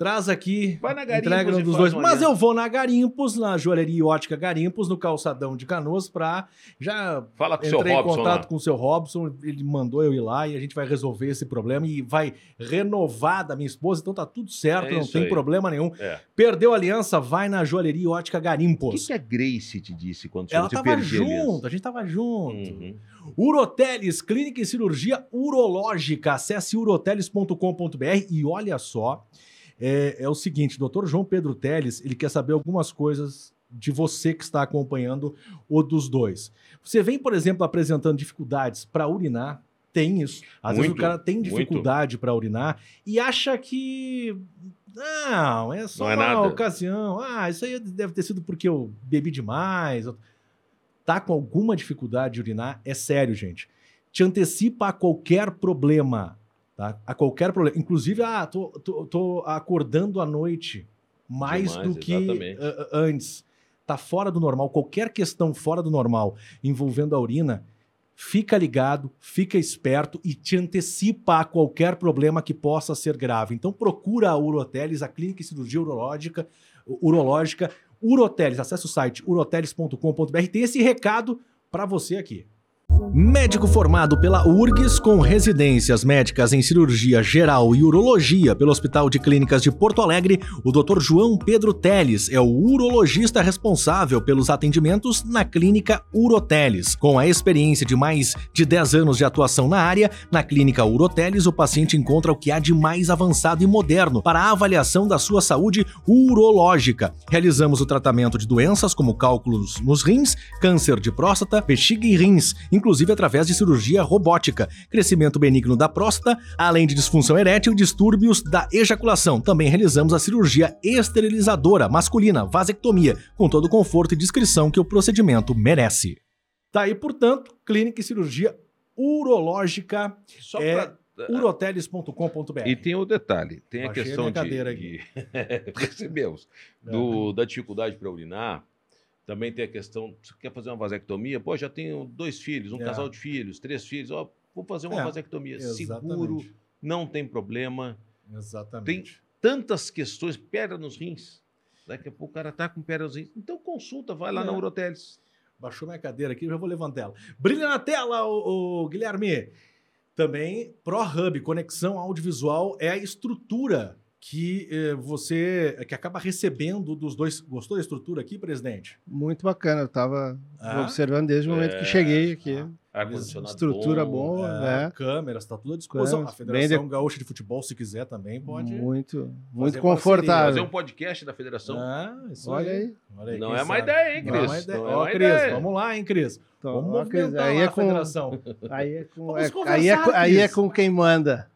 traz 0.02 0.28
aqui, 0.28 0.80
Vai 0.82 0.96
na 0.96 1.06
Garimpos 1.06 1.28
entrega 1.32 1.56
um 1.58 1.62
dos 1.62 1.76
dois. 1.78 1.94
Mas 1.94 2.24
eu 2.24 2.34
vou 2.36 2.56
na 2.56 2.68
Garimpos, 2.68 3.38
na 3.38 3.56
joalheria 3.56 4.00
e 4.00 4.02
ótica 4.02 4.36
Garimpos, 4.36 4.90
no 4.90 4.98
calçadão 4.98 5.56
de 5.56 5.64
Canoas, 5.68 6.10
pra 6.10 6.48
já 6.80 7.24
Fala 7.36 7.56
com 7.56 7.68
o 7.68 7.70
seu 7.70 7.78
Entrei 7.80 7.94
em 7.94 7.96
Robson 7.98 8.16
contato 8.16 8.42
lá. 8.42 8.48
com 8.48 8.56
o 8.56 8.60
seu 8.60 8.76
Robson, 8.76 9.32
ele 9.44 9.64
mandou 9.64 10.04
eu 10.04 10.12
ir 10.12 10.20
lá 10.20 10.48
e 10.48 10.56
a 10.56 10.60
gente 10.60 10.74
vai 10.74 10.88
resolver 10.88 11.28
esse 11.28 11.46
problema 11.46 11.86
e 11.86 12.02
vai 12.02 12.34
renovar 12.60 13.46
da 13.46 13.56
minha 13.56 13.68
esposa, 13.68 14.02
então 14.02 14.12
tá 14.12 14.26
tudo 14.26 14.50
certo, 14.50 14.88
É 14.88 14.94
não 14.98 15.06
tem 15.06 15.22
aí. 15.24 15.30
problema 15.30 15.70
nenhum. 15.70 15.92
É. 16.00 16.20
Perdeu 16.36 16.74
a 16.74 16.76
aliança, 16.78 17.20
vai 17.20 17.48
na 17.48 17.64
joalheria 17.64 18.02
e 18.02 18.08
ótica 18.08 18.40
O 18.40 18.42
Garimpos. 18.42 19.02
que, 19.02 19.08
que 19.08 19.14
a 19.14 19.18
Grace 19.20 19.80
te 19.80 19.94
disse 19.94 20.28
quando 20.28 20.52
Ela 20.52 20.68
você 20.68 20.76
tava 20.78 20.84
perdia 20.84 21.20
a 21.20 21.24
aliança? 21.24 21.46
junto, 21.46 21.68
a 21.68 21.70
gente 21.70 21.82
tava 21.82 22.04
junto. 22.08 22.72
Uhum. 22.72 22.96
Uroteles, 23.38 24.20
clínica 24.20 24.60
e 24.62 24.66
cirurgia 24.66 25.24
urológica. 25.32 26.34
Acesse 26.34 26.76
uroteles.com.br 26.76 28.26
e 28.32 28.44
olha 28.44 28.78
só, 28.80 29.26
é, 29.82 30.16
é 30.20 30.30
o 30.30 30.36
seguinte, 30.36 30.78
doutor 30.78 31.08
João 31.08 31.26
Pedro 31.26 31.56
Teles, 31.56 32.00
ele 32.06 32.16
quer 32.16 32.30
saber 32.30 32.54
algumas 32.54 32.92
coisas 32.92 33.52
de 33.70 33.90
você 33.92 34.34
que 34.34 34.44
está 34.44 34.62
acompanhando 34.62 35.34
o 35.68 35.82
dos 35.82 36.08
dois. 36.08 36.52
Você 36.84 37.02
vem, 37.02 37.18
por 37.18 37.34
exemplo, 37.34 37.64
apresentando 37.64 38.18
dificuldades 38.18 38.86
para 38.86 39.08
urinar, 39.08 39.64
tem 39.94 40.22
isso. 40.22 40.44
Às 40.62 40.78
vezes 40.78 40.86
o 40.86 40.90
Muito, 40.92 41.02
cara 41.02 41.18
tem 41.18 41.36
muito. 41.38 41.50
dificuldade 41.50 42.18
para 42.18 42.34
urinar 42.34 42.80
e 43.06 43.20
acha 43.20 43.58
que 43.58 44.38
não, 44.94 45.74
é 45.74 45.88
só 45.88 46.04
Não 46.06 46.12
é 46.12 46.16
uma 46.16 46.28
nada. 46.36 46.48
ocasião. 46.48 47.20
Ah, 47.20 47.50
isso 47.50 47.66
aí 47.66 47.80
deve 47.80 48.14
ter 48.14 48.24
sido 48.24 48.42
porque 48.42 48.68
eu 48.68 48.94
bebi 49.04 49.32
demais. 49.32 50.06
Tá 51.06 51.20
com 51.20 51.34
alguma 51.34 51.76
dificuldade 51.76 52.36
de 52.36 52.42
urinar, 52.42 52.80
é 52.86 52.94
sério, 52.94 53.34
gente. 53.34 53.68
Te 54.12 54.24
antecipa 54.24 54.90
a 54.90 54.94
qualquer 54.94 55.52
problema, 55.52 56.38
tá? 56.82 57.00
A 57.06 57.14
qualquer 57.14 57.54
problema. 57.54 57.78
Inclusive, 57.78 58.24
ah, 58.24 58.48
tô, 58.48 58.70
tô, 58.80 59.06
tô 59.06 59.44
acordando 59.46 60.20
à 60.20 60.26
noite 60.26 60.88
mais 61.30 61.72
Demais, 61.74 61.88
do 61.88 61.96
que 62.00 62.58
ah, 62.60 62.88
antes. 62.92 63.46
Tá 63.86 63.98
fora 63.98 64.32
do 64.32 64.40
normal. 64.40 64.70
Qualquer 64.70 65.14
questão 65.14 65.54
fora 65.54 65.84
do 65.84 65.92
normal 65.92 66.36
envolvendo 66.64 67.16
a 67.16 67.20
urina, 67.20 67.64
fica 68.16 68.58
ligado, 68.58 69.12
fica 69.20 69.58
esperto 69.58 70.20
e 70.24 70.34
te 70.34 70.58
antecipa 70.58 71.40
a 71.40 71.46
qualquer 71.46 71.98
problema 71.98 72.42
que 72.42 72.54
possa 72.54 72.96
ser 72.96 73.16
grave. 73.16 73.54
Então 73.54 73.72
procura 73.72 74.30
a 74.30 74.38
Uroteles, 74.38 75.04
a 75.04 75.08
clínica 75.08 75.42
e 75.42 75.46
cirurgia 75.46 75.82
urológica, 75.82 76.48
urológica, 76.88 77.70
Uroteles, 78.02 78.60
acesse 78.60 78.86
o 78.86 78.90
site 78.90 79.24
uroteles.com.br. 79.28 80.48
Tem 80.52 80.64
esse 80.64 80.82
recado 80.82 81.40
para 81.70 81.86
você 81.86 82.18
aqui. 82.18 82.48
Médico 83.14 83.68
formado 83.68 84.18
pela 84.18 84.48
URGS 84.48 84.98
com 84.98 85.20
residências 85.20 86.02
médicas 86.02 86.54
em 86.54 86.62
cirurgia 86.62 87.22
geral 87.22 87.76
e 87.76 87.84
urologia 87.84 88.56
pelo 88.56 88.72
Hospital 88.72 89.10
de 89.10 89.20
Clínicas 89.20 89.62
de 89.62 89.70
Porto 89.70 90.02
Alegre, 90.02 90.40
o 90.64 90.72
Dr. 90.72 91.02
João 91.02 91.38
Pedro 91.38 91.74
Teles 91.74 92.30
é 92.32 92.40
o 92.40 92.46
urologista 92.46 93.42
responsável 93.42 94.22
pelos 94.22 94.50
atendimentos 94.50 95.26
na 95.26 95.44
clínica 95.44 96.02
Uroteles. 96.16 96.96
Com 96.96 97.20
a 97.20 97.28
experiência 97.28 97.86
de 97.86 97.98
mais 97.98 98.34
de 98.54 98.64
10 98.64 98.96
anos 98.96 99.18
de 99.18 99.26
atuação 99.26 99.68
na 99.68 99.82
área, 99.82 100.10
na 100.32 100.42
clínica 100.42 100.86
Uroteles 100.86 101.46
o 101.46 101.52
paciente 101.52 101.98
encontra 101.98 102.32
o 102.32 102.38
que 102.38 102.50
há 102.50 102.60
de 102.60 102.74
mais 102.74 103.10
avançado 103.10 103.62
e 103.62 103.68
moderno 103.68 104.24
para 104.24 104.40
a 104.40 104.52
avaliação 104.52 105.06
da 105.06 105.20
sua 105.20 105.42
saúde 105.42 105.86
urológica. 106.08 107.14
Realizamos 107.30 107.82
o 107.82 107.86
tratamento 107.86 108.38
de 108.38 108.48
doenças 108.48 108.94
como 108.94 109.16
cálculos 109.16 109.82
nos 109.82 110.02
rins, 110.02 110.38
câncer 110.62 110.98
de 110.98 111.12
próstata, 111.12 111.60
bexiga 111.60 112.08
e 112.08 112.16
rins, 112.16 112.56
inclusive 112.82 113.12
através 113.14 113.46
de 113.46 113.54
cirurgia 113.54 114.02
robótica, 114.02 114.68
crescimento 114.90 115.38
benigno 115.38 115.78
da 115.78 115.88
próstata, 115.88 116.38
além 116.58 116.88
de 116.88 116.96
disfunção 116.96 117.38
erétil 117.38 117.74
e 117.74 117.76
distúrbios 117.76 118.42
da 118.42 118.68
ejaculação. 118.74 119.40
Também 119.40 119.70
realizamos 119.70 120.14
a 120.14 120.20
cirurgia 120.20 120.76
esterilizadora 120.84 121.88
masculina, 121.88 122.44
vasectomia, 122.44 123.16
com 123.38 123.48
todo 123.48 123.66
o 123.66 123.70
conforto 123.70 124.14
e 124.14 124.18
discrição 124.18 124.72
que 124.72 124.80
o 124.80 124.86
procedimento 124.86 125.54
merece. 125.54 126.18
Tá 126.72 126.82
aí, 126.82 126.96
portanto, 126.96 127.54
clínica 127.66 128.02
e 128.02 128.04
cirurgia 128.04 128.56
urológica 128.98 130.16
Só 130.40 130.60
É- 130.60 130.74
pra 130.76 130.98
uroteles.com.br. 131.30 132.64
E 132.66 132.76
tem 132.76 132.96
o 132.96 133.06
detalhe, 133.06 133.62
tem 133.70 133.84
a 133.84 133.88
Baixei 133.88 134.02
a 134.02 134.06
questão 134.06 134.32
minha 134.32 134.74
de, 134.74 134.76
de- 134.76 135.02
percebemos, 135.74 136.48
do- 136.82 137.32
da 137.34 137.46
dificuldade 137.46 137.96
para 137.98 138.10
urinar. 138.10 138.64
Também 139.32 139.50
tem 139.50 139.64
a 139.64 139.68
questão, 139.70 140.14
você 140.22 140.34
quer 140.42 140.52
fazer 140.52 140.70
uma 140.72 140.76
vasectomia? 140.76 141.40
Pô, 141.40 141.56
já 141.56 141.70
tenho 141.70 142.04
dois 142.04 142.42
filhos, 142.42 142.74
um 142.74 142.82
É. 142.82 142.84
casal 142.84 143.08
de 143.08 143.18
filhos, 143.18 143.60
três 143.62 143.88
filhos, 143.88 144.12
ó, 144.12 144.30
vou 144.54 144.66
fazer 144.66 144.88
uma 144.88 145.00
É, 145.00 145.04
vasectomia. 145.06 145.58
Seguro, 145.58 145.82
Exatamente. 146.42 146.56
não 146.82 147.08
tem 147.08 147.26
problema. 147.26 147.98
Exatamente. 148.30 149.24
Tantas 149.40 149.90
questões, 149.90 150.36
pedra 150.36 150.78
nos 150.78 150.98
rins. 150.98 151.42
Daqui 151.88 152.10
a 152.10 152.12
pouco 152.12 152.32
o 152.32 152.34
cara 152.34 152.52
tá 152.52 152.68
com 152.68 152.82
pedra 152.82 153.08
nos 153.08 153.16
rins. 153.16 153.32
Então 153.34 153.58
consulta, 153.58 154.14
vai 154.14 154.34
lá 154.34 154.42
É. 154.42 154.44
na 154.44 154.52
Uroteles. 154.52 155.18
Baixou 155.58 155.88
minha 155.88 155.98
cadeira 155.98 156.34
aqui, 156.34 156.44
eu 156.44 156.50
já 156.50 156.58
vou 156.58 156.68
levantar 156.68 157.02
ela. 157.04 157.14
Brilha 157.40 157.70
na 157.70 157.80
tela, 157.80 158.26
o, 158.28 158.86
Guilherme. 158.90 159.50
Também 160.14 160.76
ProHub, 160.84 161.40
conexão 161.40 161.98
audiovisual, 161.98 162.76
é 162.82 162.90
a 162.90 162.98
estrutura 162.98 163.98
que 164.24 164.70
eh, 164.72 164.94
você 164.94 165.84
que 165.88 165.96
acaba 165.96 166.20
recebendo 166.20 166.96
dos 166.96 167.16
dois. 167.16 167.40
Gostou 167.42 167.76
da 167.76 167.82
estrutura 167.82 168.22
aqui, 168.22 168.38
presidente? 168.38 169.00
Muito 169.06 169.44
bacana. 169.44 169.82
Eu 169.82 169.88
estava 169.88 170.40
Ah? 170.60 170.82
observando 170.84 171.28
desde 171.28 171.50
o 171.50 171.54
momento 171.54 171.74
É. 171.74 171.80
que 171.80 171.86
cheguei 171.86 172.32
aqui. 172.34 172.64
Ar-condicionado 172.94 173.50
Estrutura 173.52 174.04
bom. 174.06 174.12
boa, 174.36 174.48
É, 174.50 174.62
né? 174.86 174.92
Câmeras, 174.94 175.44
está 175.44 175.58
tudo 175.58 175.74
à 175.74 175.78
disposição. 175.78 176.20
Câmeras, 176.20 176.34
a 176.34 176.38
Federação 176.38 176.88
Gaúcha 176.90 177.18
de 177.18 177.24
Futebol, 177.24 177.64
se 177.64 177.74
quiser 177.74 178.06
também, 178.06 178.40
pode. 178.40 178.72
Muito, 178.74 179.34
muito 179.52 179.80
confortável. 179.80 180.50
Fazer 180.50 180.60
um 180.60 180.70
podcast 180.70 181.24
da 181.26 181.34
federação. 181.34 181.80
Ah, 181.80 182.14
isso 182.30 182.52
Olha 182.52 182.70
aí. 182.72 182.94
Olha 183.18 183.32
aí, 183.34 183.40
Não 183.40 183.56
é 183.56 183.66
sabe? 183.66 183.80
ideia, 183.80 184.18
hein, 184.18 184.24
Não 184.26 184.36
é 184.36 184.40
Cris? 184.48 184.64
ideia. 184.64 184.78
Não 184.80 184.90
é 184.90 184.96
Ó, 184.96 185.06
Cris, 185.06 185.16
ideia. 185.16 185.54
vamos 185.56 185.74
lá, 185.74 185.98
hein, 185.98 186.04
Cris? 186.04 186.40
Então, 186.60 186.74
Vamos 186.82 187.08
Cris, 187.10 187.22
movimentar 187.24 187.48
aí 187.50 187.58
é 187.58 187.64
a 187.64 187.68
com, 187.70 187.82
federação. 187.82 188.40
aí 188.70 188.94
é 188.94 189.04
com, 189.06 189.26
Vamos 189.26 189.42
é- 189.42 189.50
conversar, 189.50 189.74
aí, 189.80 189.90
é, 189.90 189.98
com- 189.98 190.12
aí 190.12 190.38
é 190.38 190.42
Cris. 190.44 190.54
com 190.56 190.70
quem 190.70 190.90
manda. 190.92 191.50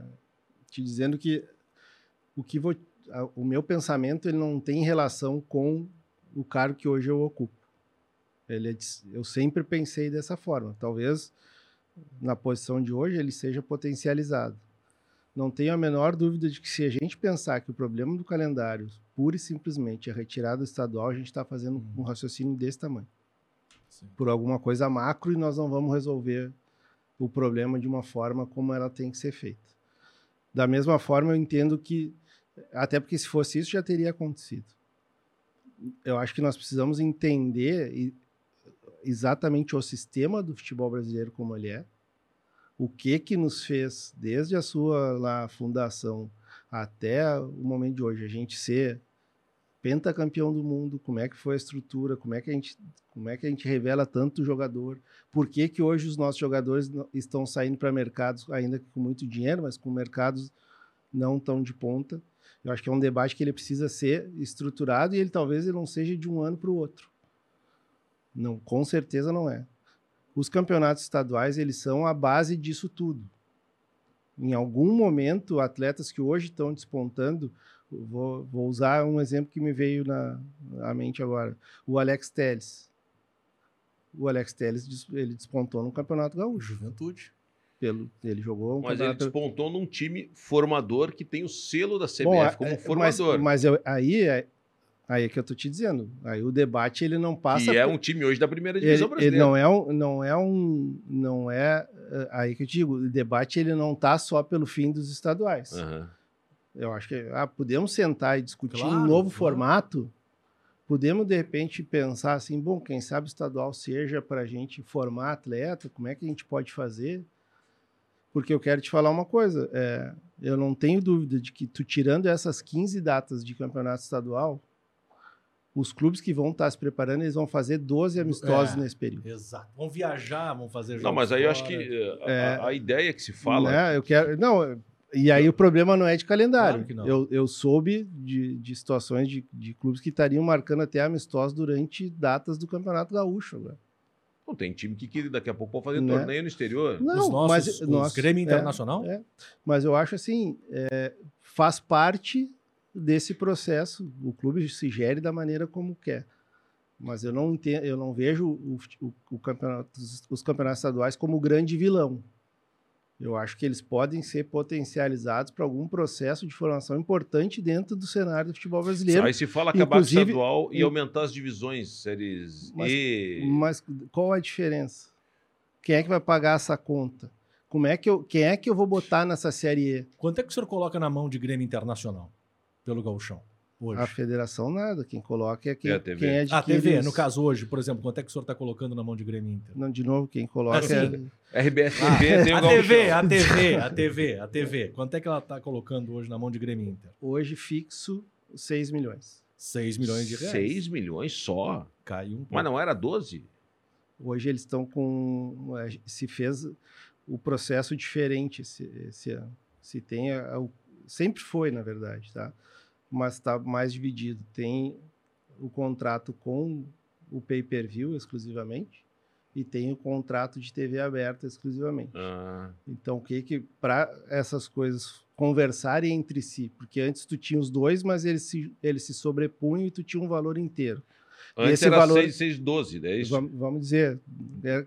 te 0.69 0.83
dizendo 0.83 1.17
que 1.17 1.41
o 2.35 2.43
que 2.43 2.59
vou, 2.59 2.75
a- 3.11 3.29
o 3.35 3.43
meu 3.45 3.61
pensamento 3.61 4.27
ele 4.27 4.37
não 4.37 4.59
tem 4.59 4.83
relação 4.83 5.41
com 5.41 5.87
o 6.35 6.43
cargo 6.43 6.75
que 6.75 6.87
hoje 6.87 7.09
eu 7.09 7.21
ocupo. 7.21 7.53
Ele 8.47 8.69
é 8.69 8.73
de- 8.73 9.01
eu 9.11 9.23
sempre 9.23 9.63
pensei 9.63 10.09
dessa 10.09 10.35
forma. 10.35 10.75
Talvez 10.79 11.31
na 12.21 12.35
posição 12.35 12.81
de 12.81 12.91
hoje 12.93 13.17
ele 13.17 13.31
seja 13.31 13.61
potencializado. 13.61 14.57
Não 15.35 15.49
tenho 15.49 15.73
a 15.73 15.77
menor 15.77 16.15
dúvida 16.15 16.49
de 16.49 16.59
que 16.59 16.67
se 16.69 16.83
a 16.83 16.89
gente 16.89 17.17
pensar 17.17 17.61
que 17.61 17.71
o 17.71 17.73
problema 17.73 18.17
do 18.17 18.23
calendário 18.23 18.89
pura 19.15 19.35
e 19.35 19.39
simplesmente 19.39 20.09
é 20.09 20.13
retirada 20.13 20.63
estadual, 20.63 21.09
a 21.09 21.13
gente 21.13 21.27
está 21.27 21.45
fazendo 21.45 21.81
um 21.97 22.01
raciocínio 22.01 22.55
desse 22.57 22.79
tamanho. 22.79 23.07
Por 24.17 24.27
alguma 24.29 24.59
coisa 24.59 24.89
macro 24.89 25.31
e 25.31 25.37
nós 25.37 25.57
não 25.57 25.69
vamos 25.69 25.93
resolver 25.93 26.51
o 27.19 27.29
problema 27.29 27.79
de 27.79 27.87
uma 27.87 28.01
forma 28.03 28.45
como 28.45 28.73
ela 28.73 28.89
tem 28.89 29.11
que 29.11 29.17
ser 29.17 29.31
feita. 29.31 29.59
Da 30.53 30.67
mesma 30.67 30.97
forma, 30.99 31.31
eu 31.31 31.35
entendo 31.35 31.77
que, 31.77 32.13
até 32.73 32.99
porque 32.99 33.17
se 33.17 33.27
fosse 33.27 33.59
isso, 33.59 33.71
já 33.71 33.83
teria 33.83 34.11
acontecido. 34.11 34.65
Eu 36.05 36.17
acho 36.17 36.33
que 36.33 36.41
nós 36.41 36.55
precisamos 36.55 36.99
entender 36.99 38.13
exatamente 39.03 39.75
o 39.75 39.81
sistema 39.81 40.43
do 40.43 40.55
futebol 40.55 40.91
brasileiro 40.91 41.31
como 41.31 41.55
ele 41.55 41.69
é, 41.69 41.85
o 42.77 42.89
que 42.89 43.19
que 43.19 43.37
nos 43.37 43.63
fez, 43.63 44.13
desde 44.17 44.55
a 44.55 44.61
sua 44.61 45.13
lá, 45.13 45.47
fundação 45.47 46.31
até 46.71 47.39
o 47.39 47.63
momento 47.63 47.95
de 47.95 48.03
hoje, 48.03 48.25
a 48.25 48.27
gente 48.27 48.57
ser 48.57 49.01
pentacampeão 49.81 50.53
do 50.53 50.63
mundo, 50.63 50.99
como 50.99 51.19
é 51.19 51.27
que 51.27 51.35
foi 51.35 51.55
a 51.55 51.57
estrutura, 51.57 52.15
como 52.15 52.33
é 52.33 52.41
que 52.41 52.49
a 52.49 52.53
gente, 52.53 52.77
como 53.09 53.29
é 53.29 53.35
que 53.35 53.45
a 53.45 53.49
gente 53.49 53.67
revela 53.67 54.05
tanto 54.05 54.45
jogador, 54.45 54.99
por 55.31 55.47
que, 55.47 55.67
que 55.67 55.81
hoje 55.81 56.07
os 56.07 56.17
nossos 56.17 56.39
jogadores 56.39 56.91
estão 57.13 57.45
saindo 57.45 57.77
para 57.77 57.91
mercados, 57.91 58.49
ainda 58.51 58.81
com 58.93 58.99
muito 58.99 59.27
dinheiro, 59.27 59.63
mas 59.63 59.77
com 59.77 59.89
mercados 59.91 60.51
não 61.11 61.39
tão 61.39 61.61
de 61.61 61.73
ponta. 61.73 62.21
Eu 62.63 62.71
acho 62.71 62.83
que 62.83 62.89
é 62.89 62.91
um 62.91 62.99
debate 62.99 63.35
que 63.35 63.43
ele 63.43 63.53
precisa 63.53 63.89
ser 63.89 64.29
estruturado 64.37 65.15
e 65.15 65.19
ele 65.19 65.29
talvez 65.29 65.63
ele 65.65 65.73
não 65.75 65.85
seja 65.85 66.15
de 66.15 66.29
um 66.29 66.41
ano 66.41 66.57
para 66.57 66.69
o 66.69 66.75
outro. 66.75 67.09
Não, 68.35 68.59
com 68.59 68.83
certeza 68.85 69.31
não 69.31 69.49
é. 69.49 69.65
Os 70.35 70.47
campeonatos 70.47 71.03
estaduais, 71.03 71.57
eles 71.57 71.77
são 71.77 72.05
a 72.05 72.13
base 72.13 72.55
disso 72.55 72.87
tudo. 72.87 73.21
Em 74.37 74.53
algum 74.53 74.93
momento, 74.95 75.59
atletas 75.59 76.11
que 76.11 76.21
hoje 76.21 76.45
estão 76.47 76.73
despontando, 76.73 77.51
vou, 77.91 78.45
vou 78.45 78.67
usar 78.69 79.05
um 79.05 79.19
exemplo 79.19 79.51
que 79.51 79.59
me 79.59 79.73
veio 79.73 80.05
na, 80.05 80.39
à 80.81 80.93
mente 80.93 81.21
agora, 81.21 81.57
o 81.85 81.99
Alex 81.99 82.29
Telles. 82.29 82.89
O 84.17 84.27
Alex 84.27 84.53
Telles 84.53 84.87
des- 84.87 85.07
ele 85.11 85.33
despontou 85.35 85.83
no 85.83 85.91
Campeonato 85.91 86.37
Gaúcho. 86.37 86.73
Juventude. 86.75 87.33
Pelo, 87.81 88.07
ele 88.23 88.41
jogou 88.43 88.77
um 88.77 88.81
Mas 88.83 88.99
ele 88.99 89.15
despontou 89.15 89.67
num 89.71 89.87
time 89.87 90.29
formador 90.35 91.11
que 91.15 91.25
tem 91.25 91.43
o 91.43 91.49
selo 91.49 91.97
da 91.97 92.05
CBF 92.07 92.25
Bom, 92.25 92.55
como 92.57 92.69
é- 92.69 92.77
formador. 92.77 93.33
Mas, 93.39 93.41
mas 93.41 93.63
eu- 93.65 93.81
aí, 93.83 94.21
é, 94.21 94.45
aí 95.09 95.23
é 95.23 95.27
que 95.27 95.39
eu 95.39 95.43
tô 95.43 95.55
te 95.55 95.67
dizendo. 95.67 96.07
Aí 96.23 96.43
o 96.43 96.51
debate 96.51 97.03
ele 97.03 97.17
não 97.17 97.35
passa. 97.35 97.71
que 97.71 97.75
é 97.77 97.83
por- 97.83 97.91
um 97.91 97.97
time 97.97 98.23
hoje 98.23 98.39
da 98.39 98.47
primeira 98.47 98.77
ele, 98.77 98.85
divisão 98.85 99.07
ele 99.07 99.15
brasileira. 99.15 99.43
não 99.45 99.57
é 99.57 99.67
um, 99.67 99.91
não 99.91 100.23
é 100.23 100.37
um, 100.37 101.01
não 101.07 101.49
é 101.49 101.87
é, 102.11 102.27
aí 102.31 102.55
que 102.55 102.61
eu 102.61 102.67
te 102.67 102.73
digo. 102.73 102.93
O 102.97 103.09
debate 103.09 103.59
ele 103.59 103.73
não 103.73 103.95
tá 103.95 104.15
só 104.19 104.43
pelo 104.43 104.67
fim 104.67 104.91
dos 104.91 105.11
estaduais. 105.11 105.73
Aham. 105.73 106.07
Eu 106.75 106.93
acho 106.93 107.07
que 107.07 107.15
ah, 107.33 107.47
podemos 107.47 107.93
sentar 107.93 108.37
e 108.37 108.43
discutir 108.43 108.77
Claro, 108.81 108.95
um 108.95 109.05
novo 109.07 109.23
claro. 109.29 109.31
formato. 109.31 110.13
podemos 110.87 111.25
de 111.25 111.35
repente 111.35 111.81
pensar 111.83 112.33
assim, 112.33 112.59
bom, 112.61 112.79
quem 112.79 113.01
sabe 113.01 113.25
o 113.25 113.29
estadual 113.29 113.73
seja 113.73 114.21
para 114.21 114.41
a 114.41 114.45
gente 114.45 114.83
formar 114.83 115.31
atleta, 115.31 115.89
como 115.89 116.07
é 116.07 116.13
que 116.15 116.25
a 116.25 116.27
gente 116.27 116.45
pode 116.45 116.71
fazer? 116.71 117.23
Porque 118.33 118.53
eu 118.53 118.59
quero 118.59 118.79
te 118.81 118.89
falar 118.89 119.09
uma 119.09 119.25
coisa, 119.25 119.69
é, 119.73 120.13
eu 120.41 120.55
não 120.55 120.73
tenho 120.73 121.01
dúvida 121.01 121.39
de 121.39 121.51
que 121.51 121.67
tu 121.67 121.83
tirando 121.83 122.27
essas 122.27 122.61
15 122.61 123.01
datas 123.01 123.43
de 123.43 123.53
campeonato 123.53 124.01
estadual, 124.03 124.61
os 125.73 125.93
clubes 125.93 126.19
que 126.19 126.33
vão 126.33 126.51
estar 126.51 126.69
se 126.69 126.77
preparando, 126.77 127.21
eles 127.23 127.35
vão 127.35 127.47
fazer 127.47 127.77
12 127.77 128.19
amistosos 128.19 128.75
É. 128.75 128.79
nesse 128.79 128.95
período. 128.95 129.27
Exato. 129.27 129.67
Vão 129.75 129.89
viajar, 129.89 130.53
vão 130.53 130.69
fazer 130.69 130.95
Não, 130.95 131.01
jogos 131.01 131.15
mas 131.15 131.31
aí 131.31 131.43
eu 131.43 131.49
acho 131.51 131.65
que 131.65 131.73
eh, 131.75 132.17
a, 132.25 132.31
É. 132.31 132.55
a- 132.55 132.67
a 132.67 132.73
ideia 132.73 133.13
que 133.13 133.21
se 133.21 133.31
fala. 133.31 133.71
Né? 133.71 133.97
Eu 133.97 134.03
quero, 134.03 134.37
não, 134.37 134.81
e 135.13 135.31
aí 135.31 135.47
o 135.47 135.53
problema 135.53 135.95
não 135.95 136.05
é 136.07 136.17
de 136.17 136.25
calendário. 136.25 136.85
Claro 136.85 136.87
que 136.87 136.93
não. 136.93 137.07
Eu, 137.07 137.27
eu 137.31 137.47
soube 137.47 138.03
de, 138.11 138.57
de 138.59 138.75
situações 138.75 139.29
de, 139.29 139.45
de 139.51 139.73
clubes 139.73 140.01
que 140.01 140.09
estariam 140.09 140.43
marcando 140.43 140.81
até 140.83 141.01
amistosos 141.01 141.53
durante 141.53 142.09
datas 142.09 142.57
do 142.57 142.67
Campeonato 142.67 143.13
Gaúcho. 143.13 143.55
Agora. 143.57 143.77
Não, 144.47 144.55
tem 144.55 144.73
time 144.73 144.95
que, 144.95 145.07
que 145.07 145.29
daqui 145.29 145.49
a 145.49 145.53
pouco 145.53 145.71
pode 145.71 145.85
fazer 145.85 146.01
Né? 146.01 146.17
torneio 146.17 146.41
no 146.41 146.47
exterior. 146.47 146.99
Não, 147.01 147.19
os 147.25 147.29
nossos, 147.29 147.47
mas 147.47 147.81
os 148.07 148.13
Grêmio 148.13 148.41
é, 148.41 148.43
Internacional? 148.43 149.05
é. 149.05 149.21
Mas 149.65 149.83
eu 149.85 149.95
acho 149.95 150.15
assim, 150.15 150.59
é, 150.69 151.13
faz 151.41 151.79
parte 151.79 152.49
desse 152.93 153.33
processo. 153.33 154.11
O 154.21 154.33
clube 154.33 154.67
se 154.67 154.89
gere 154.89 155.21
da 155.21 155.31
maneira 155.31 155.65
como 155.67 155.95
quer. 155.95 156.27
Mas 156.99 157.23
eu 157.23 157.31
não 157.33 157.53
entendo, 157.53 157.83
eu 157.85 157.95
não 157.97 158.13
vejo 158.13 158.47
o, 158.47 158.77
o- 158.99 159.13
o 159.31 159.39
campeonato, 159.39 159.89
os 160.29 160.41
campeonatos 160.43 160.79
estaduais 160.79 161.15
como 161.15 161.37
o 161.37 161.39
grande 161.39 161.77
vilão. 161.77 162.23
Eu 163.21 163.35
acho 163.35 163.55
que 163.55 163.65
eles 163.65 163.81
podem 163.81 164.23
ser 164.23 164.45
potencializados 164.45 165.51
para 165.51 165.63
algum 165.63 165.87
processo 165.87 166.47
de 166.47 166.53
formação 166.55 166.99
importante 166.99 167.61
dentro 167.61 167.95
do 167.95 168.07
cenário 168.07 168.51
do 168.51 168.55
futebol 168.55 168.83
brasileiro. 168.83 169.23
Aí 169.23 169.33
se 169.33 169.45
fala 169.45 169.69
acabar 169.69 169.85
com 169.85 169.93
o 169.95 169.97
Inclusive- 169.99 170.21
estadual 170.21 170.69
e 170.73 170.81
aumentar 170.81 171.21
as 171.23 171.31
divisões, 171.33 171.89
séries 172.01 172.71
Mas- 172.75 172.91
E. 172.91 173.41
Mas 173.47 173.83
qual 174.11 174.33
a 174.33 174.39
diferença? 174.39 175.09
Quem 175.83 175.95
é 175.95 176.03
que 176.03 176.09
vai 176.09 176.19
pagar 176.19 176.55
essa 176.55 176.75
conta? 176.75 177.31
Como 177.69 177.85
é 177.87 177.95
que 177.95 178.09
eu, 178.09 178.23
quem 178.23 178.43
é 178.43 178.57
que 178.57 178.69
eu 178.69 178.75
vou 178.75 178.87
botar 178.87 179.25
nessa 179.25 179.51
série 179.51 179.99
E? 179.99 180.05
Quanto 180.17 180.39
é 180.39 180.43
que 180.43 180.49
o 180.49 180.51
senhor 180.51 180.65
coloca 180.65 180.99
na 180.99 181.09
mão 181.09 181.29
de 181.29 181.37
Grêmio 181.39 181.63
Internacional 181.63 182.31
pelo 182.83 183.01
Gauchão? 183.03 183.41
Hoje. 183.83 183.99
A 183.99 184.05
federação 184.05 184.69
nada, 184.69 185.03
quem 185.03 185.19
coloca 185.19 185.67
é 185.69 185.73
quem 185.73 185.89
É 185.89 185.95
é, 185.95 185.97
a 185.97 185.99
TV. 185.99 186.19
quem 186.45 186.51
A 186.57 186.61
TV, 186.61 186.99
os- 186.99 187.05
no 187.05 187.11
caso 187.11 187.41
hoje, 187.41 187.65
por 187.65 187.79
exemplo, 187.79 188.03
quanto 188.03 188.19
é 188.19 188.23
que 188.23 188.29
o 188.29 188.31
senhor 188.31 188.43
está 188.43 188.53
colocando 188.53 188.93
na 188.93 189.03
mão 189.03 189.15
de 189.15 189.23
Grêmio 189.23 189.51
Inter? 189.53 189.75
Não, 189.75 189.89
de 189.91 190.03
novo, 190.03 190.27
quem 190.27 190.45
coloca 190.45 190.77
Assim, 190.77 191.29
é, 191.51 191.61
RBS 191.61 191.97
TV 191.99 192.43
tem 192.43 192.53
o 192.53 192.57
A 192.57 192.61
TV, 192.61 193.09
a 193.09 193.27
TV, 193.27 193.75
a 193.75 193.89
TV, 193.89 194.39
a 194.39 194.47
TV. 194.47 194.87
Quanto 194.89 195.15
é 195.15 195.19
que 195.19 195.27
ela 195.27 195.39
está 195.39 195.59
colocando 195.59 196.13
hoje 196.13 196.29
na 196.29 196.37
mão 196.37 196.51
de 196.51 196.59
Grêmio 196.59 196.87
Inter? 196.89 197.09
hoje 197.19 197.55
fixo 197.55 198.23
6 198.53 198.91
milhões. 198.91 199.41
6 199.57 199.97
milhões 199.97 200.27
de 200.27 200.35
reais. 200.35 200.51
6 200.51 200.87
milhões 200.87 201.33
só. 201.33 201.87
Caiu 202.05 202.33
um 202.33 202.37
pouco. 202.39 202.53
Mas 202.53 202.63
não 202.63 202.79
era 202.79 202.93
12? 202.93 203.43
Hoje 204.19 204.47
eles 204.49 204.61
estão 204.61 204.85
com. 204.85 205.75
é, 205.79 205.89
Se 206.05 206.27
fez 206.27 206.67
o 207.27 207.37
processo 207.39 207.95
diferente 207.95 208.61
esse, 208.61 208.83
esse 209.07 209.31
ano. 209.31 209.55
Se 209.81 209.99
tem. 209.99 210.31
a- 210.33 210.59
o- 210.59 210.71
sempre 211.07 211.41
foi, 211.41 211.71
na 211.71 211.81
verdade, 211.81 212.31
tá? 212.31 212.53
Mas 213.11 213.33
está 213.33 213.59
mais 213.59 213.91
dividido. 213.93 214.43
Tem 214.53 214.95
o 215.59 215.69
contrato 215.69 216.31
com 216.33 216.85
o 217.31 217.41
pay 217.41 217.61
per 217.61 217.87
view 217.87 218.15
exclusivamente 218.15 219.03
e 219.55 219.63
tem 219.63 219.91
o 219.91 219.95
contrato 219.97 220.59
de 220.59 220.71
TV 220.73 220.99
aberta 220.99 221.45
exclusivamente. 221.45 222.11
Ah, 222.15 222.71
Então, 222.87 223.17
o 223.17 223.21
que 223.21 223.41
que 223.41 223.59
para 223.81 224.09
essas 224.29 224.67
coisas 224.67 225.21
conversarem 225.35 226.13
entre 226.13 226.41
si, 226.41 226.69
porque 226.77 227.01
antes 227.01 227.25
tu 227.25 227.37
tinha 227.37 227.59
os 227.59 227.69
dois, 227.69 228.01
mas 228.03 228.23
eles 228.25 228.43
se, 228.43 228.71
eles 228.81 229.03
se 229.03 229.13
sobrepunham 229.13 229.87
e 229.87 229.91
tu 229.91 230.03
tinha 230.03 230.23
um 230.23 230.27
valor 230.27 230.57
inteiro. 230.57 231.01
antes 231.57 231.73
esse 231.73 231.85
era 231.85 231.97
valor- 231.97 232.21
6, 232.21 232.35
6, 232.35 232.59
12, 232.59 233.05
é 233.05 233.19
isso? 233.19 233.31
Vamos, 233.31 233.51
vamos 233.53 233.81
dizer, 233.81 234.19
é, 234.63 234.85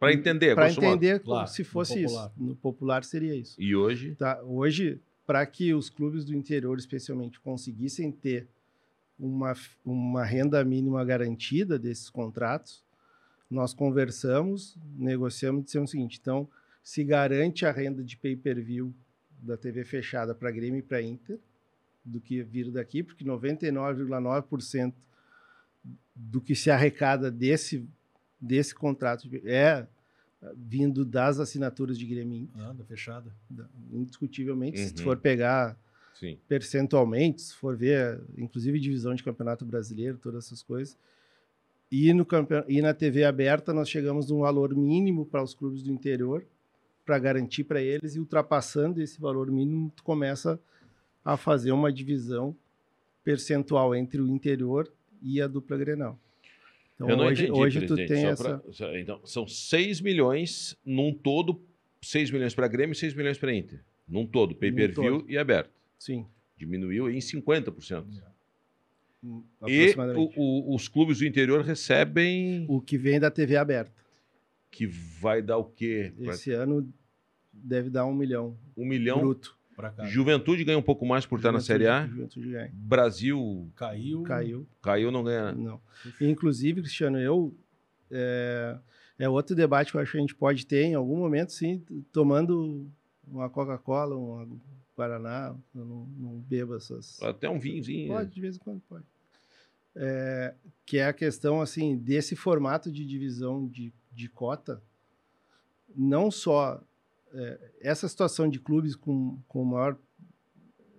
Para 0.00 0.12
entender, 0.12 0.54
para 0.56 0.70
entender 0.70 1.20
como 1.20 1.34
Claro, 1.36 1.48
se 1.48 1.62
no 1.62 1.68
fosse 1.68 2.02
popular. 2.02 2.26
isso. 2.34 2.42
No 2.44 2.56
popular 2.56 3.04
seria 3.04 3.34
isso. 3.36 3.54
E 3.60 3.76
hoje? 3.76 4.14
Tá? 4.16 4.42
Hoje, 4.42 4.98
para 5.26 5.44
que 5.46 5.72
os 5.72 5.88
clubes 5.88 6.24
do 6.24 6.34
interior, 6.34 6.78
especialmente, 6.78 7.40
conseguissem 7.40 8.10
ter 8.10 8.48
uma, 9.18 9.54
uma 9.84 10.24
renda 10.24 10.64
mínima 10.64 11.04
garantida 11.04 11.78
desses 11.78 12.10
contratos, 12.10 12.82
nós 13.50 13.74
conversamos, 13.74 14.76
negociamos 14.96 15.62
e 15.62 15.64
dissemos 15.64 15.90
o 15.90 15.92
seguinte: 15.92 16.18
então, 16.20 16.48
se 16.82 17.04
garante 17.04 17.64
a 17.64 17.70
renda 17.70 18.02
de 18.02 18.16
pay-per-view 18.16 18.92
da 19.40 19.56
TV 19.56 19.84
fechada 19.84 20.34
para 20.34 20.50
Grêmio 20.50 20.78
e 20.78 20.82
para 20.82 21.02
Inter, 21.02 21.38
do 22.04 22.20
que 22.20 22.42
vir 22.42 22.70
daqui, 22.70 23.02
porque 23.02 23.24
99,9% 23.24 24.92
do 26.14 26.40
que 26.40 26.54
se 26.54 26.70
arrecada 26.70 27.30
desse, 27.30 27.86
desse 28.40 28.74
contrato 28.74 29.28
é 29.44 29.86
vindo 30.56 31.04
das 31.04 31.38
assinaturas 31.38 31.98
de 31.98 32.06
Grêmio 32.06 32.36
Inter 32.38 32.62
Anda 32.64 32.84
fechada. 32.84 33.32
indiscutivelmente. 33.92 34.78
Se 34.80 34.92
tu 34.94 34.98
Uhum. 35.00 35.04
for 35.04 35.16
pegar 35.18 35.76
Sim. 36.14 36.38
percentualmente, 36.48 37.42
se 37.42 37.54
for 37.54 37.76
ver, 37.76 38.20
inclusive 38.36 38.78
divisão 38.78 39.14
de 39.14 39.22
campeonato 39.22 39.64
brasileiro, 39.64 40.18
todas 40.18 40.46
essas 40.46 40.62
coisas. 40.62 40.96
E, 41.90 42.12
no 42.14 42.24
campe... 42.24 42.54
e 42.68 42.80
na 42.80 42.94
TV 42.94 43.24
aberta, 43.24 43.72
nós 43.72 43.88
chegamos 43.88 44.30
num 44.30 44.40
valor 44.40 44.74
mínimo 44.74 45.26
para 45.26 45.42
os 45.42 45.54
clubes 45.54 45.82
do 45.82 45.92
interior, 45.92 46.44
para 47.04 47.18
garantir 47.18 47.64
para 47.64 47.82
eles, 47.82 48.14
e 48.14 48.18
ultrapassando 48.20 49.00
esse 49.02 49.20
valor 49.20 49.50
mínimo, 49.50 49.92
tu 49.94 50.02
começa 50.02 50.58
a 51.24 51.36
fazer 51.36 51.70
uma 51.72 51.92
divisão 51.92 52.56
percentual 53.24 53.94
entre 53.94 54.20
o 54.20 54.28
interior 54.28 54.90
e 55.20 55.40
a 55.40 55.46
dupla 55.46 55.76
Grenal. 55.76 56.18
Então, 56.94 57.08
Eu 57.08 57.16
não 57.16 57.26
hoje, 57.26 57.44
entendi, 57.44 57.58
hoje 57.60 57.80
tu 57.80 57.94
presidente, 57.94 58.08
tem 58.08 58.26
essa. 58.26 58.58
pra- 58.58 58.98
então, 59.00 59.20
são 59.24 59.46
6 59.48 60.00
milhões 60.00 60.76
num 60.84 61.12
todo, 61.12 61.60
6 62.02 62.30
milhões 62.30 62.54
para 62.54 62.68
Grêmio 62.68 62.92
e 62.92 62.96
6 62.96 63.14
milhões 63.14 63.38
para 63.38 63.54
Inter. 63.54 63.80
Num 64.06 64.26
todo, 64.26 64.54
pay-per-view 64.54 65.24
e 65.28 65.36
aberto. 65.38 65.70
Sim, 65.98 66.26
Diminuiu 66.56 67.10
em 67.10 67.20
50%. 67.20 68.06
E 69.24 69.30
aproximadamente. 69.60 70.34
o- 70.38 70.42
o- 70.72 70.74
os 70.74 70.88
clubes 70.88 71.18
do 71.18 71.26
interior 71.26 71.62
recebem 71.64 72.64
o 72.68 72.80
que 72.80 72.96
vem 72.98 73.18
da 73.20 73.30
TV 73.30 73.56
aberta. 73.56 73.92
que 74.70 74.86
vai 74.86 75.42
dar 75.42 75.58
o 75.58 75.64
quê? 75.64 76.12
Pra- 76.22 76.32
Esse 76.32 76.50
ano 76.52 76.90
deve 77.52 77.90
dar 77.90 78.06
um 78.06 78.14
milhão 78.14 78.56
Um 78.76 78.86
milhão. 78.86 79.18
bruto. 79.20 79.56
Pra 79.82 79.90
cá. 79.90 80.04
Juventude 80.04 80.62
ganha 80.62 80.78
um 80.78 80.82
pouco 80.82 81.04
mais 81.04 81.26
por 81.26 81.40
estar 81.40 81.50
na 81.50 81.58
Série 81.58 81.88
A. 81.88 82.06
Juventude 82.06 82.52
ganha. 82.52 82.70
Brasil 82.72 83.68
Caiu. 83.74 84.22
Caiu. 84.22 84.68
caiu, 84.80 85.10
não 85.10 85.24
ganha. 85.24 85.50
Não. 85.50 85.80
Inclusive, 86.20 86.82
Cristiano, 86.82 87.18
eu. 87.18 87.52
É, 88.08 88.78
é 89.18 89.28
outro 89.28 89.56
debate 89.56 89.90
que 89.90 89.96
eu 89.96 90.00
acho 90.00 90.12
que 90.12 90.18
a 90.18 90.20
gente 90.20 90.36
pode 90.36 90.66
ter 90.66 90.84
em 90.84 90.94
algum 90.94 91.16
momento, 91.16 91.50
sim, 91.50 91.84
tomando 92.12 92.88
uma 93.26 93.50
Coca-Cola, 93.50 94.16
um 94.16 94.56
Guaraná. 94.96 95.52
Eu 95.74 95.84
não, 95.84 96.06
não 96.16 96.38
bebo 96.38 96.76
essas. 96.76 97.20
Até 97.20 97.50
um 97.50 97.58
vinhozinho. 97.58 98.12
Pode, 98.12 98.30
de 98.30 98.40
vez 98.40 98.54
em 98.54 98.60
quando 98.60 98.80
pode. 98.88 99.04
É, 99.96 100.54
que 100.86 100.98
é 100.98 101.06
a 101.06 101.12
questão, 101.12 101.60
assim, 101.60 101.98
desse 101.98 102.36
formato 102.36 102.88
de 102.92 103.04
divisão 103.04 103.66
de, 103.66 103.92
de 104.12 104.28
cota, 104.28 104.80
não 105.92 106.30
só 106.30 106.80
é, 107.34 107.58
essa 107.80 108.08
situação 108.08 108.48
de 108.48 108.58
clubes 108.60 108.94
com, 108.96 109.38
com 109.48 109.64
maior 109.64 109.96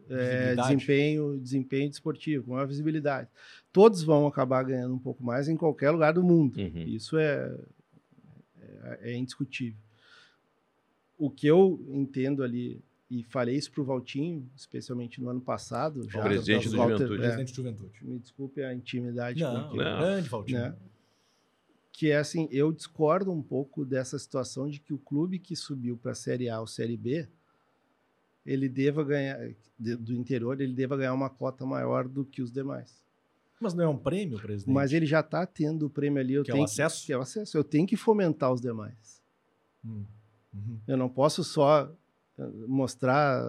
é, 0.09 0.55
desempenho, 0.55 1.39
desempenho 1.39 1.89
desportivo, 1.89 2.45
com 2.45 2.51
maior 2.53 2.67
visibilidade. 2.67 3.29
Todos 3.71 4.03
vão 4.03 4.27
acabar 4.27 4.63
ganhando 4.63 4.93
um 4.93 4.99
pouco 4.99 5.23
mais 5.23 5.47
em 5.47 5.55
qualquer 5.55 5.91
lugar 5.91 6.13
do 6.13 6.23
mundo. 6.23 6.59
Uhum. 6.59 6.83
Isso 6.83 7.17
é, 7.17 7.55
é, 8.83 8.99
é 9.11 9.15
indiscutível. 9.15 9.79
O 11.17 11.29
que 11.29 11.47
eu 11.47 11.79
entendo 11.89 12.43
ali, 12.43 12.81
e 13.09 13.23
falei 13.23 13.55
isso 13.55 13.71
para 13.71 13.81
o 13.81 13.85
Valtinho, 13.85 14.47
especialmente 14.55 15.21
no 15.21 15.29
ano 15.29 15.39
passado, 15.41 16.07
já 16.09 16.21
presidente 16.21 16.67
do 16.69 16.77
Walter- 16.77 16.97
Juventude. 16.97 17.13
é, 17.21 17.23
Presidente 17.25 17.49
de 17.49 17.55
Juventude. 17.55 17.93
me 18.01 18.19
desculpe 18.19 18.61
a 18.63 18.73
intimidade 18.73 19.39
Não, 19.39 19.69
com 19.69 19.75
Não. 19.77 19.99
grande 19.99 20.29
Valtinho. 20.29 20.59
né? 20.59 20.75
Que 21.93 22.09
é 22.09 22.17
assim, 22.17 22.49
eu 22.51 22.71
discordo 22.73 23.31
um 23.31 23.41
pouco 23.41 23.85
dessa 23.85 24.17
situação 24.19 24.67
de 24.67 24.79
que 24.79 24.93
o 24.93 24.97
clube 24.97 25.37
que 25.39 25.55
subiu 25.55 25.95
para 25.95 26.11
a 26.11 26.15
Série 26.15 26.49
A 26.49 26.59
ou 26.59 26.65
Série 26.67 26.97
B, 26.97 27.27
ele 28.45 28.67
deva 28.67 29.03
ganhar 29.03 29.37
de- 29.79 29.95
do 29.95 30.13
interior, 30.13 30.59
ele 30.59 30.73
deva 30.73 30.97
ganhar 30.97 31.13
uma 31.13 31.29
cota 31.29 31.65
maior 31.65 32.07
do 32.07 32.25
que 32.25 32.41
os 32.41 32.51
demais. 32.51 33.01
Mas 33.61 33.73
não 33.73 33.83
é 33.83 33.87
um 33.87 33.97
prêmio, 33.97 34.37
presidente? 34.41 34.73
Mas 34.73 34.91
ele 34.91 35.05
já 35.05 35.19
está 35.21 35.45
tendo 35.45 35.85
o 35.85 35.89
prêmio 35.89 36.19
ali, 36.19 36.33
eu 36.33 36.43
Que 36.43 36.49
é 36.51 36.53
o 36.53 36.55
tenho 36.57 36.65
acesso? 36.65 37.05
que 37.05 37.13
é 37.13 37.17
o 37.17 37.21
acesso. 37.21 37.55
Eu 37.57 37.63
tenho 37.63 37.87
que 37.87 37.95
fomentar 37.95 38.51
os 38.51 38.59
demais. 38.59 39.21
Hum. 39.85 40.03
Uhum. 40.53 40.79
Eu 40.87 40.97
não 40.97 41.07
posso 41.07 41.43
só 41.43 41.89
eh, 42.37 42.47
mostrar 42.67 43.41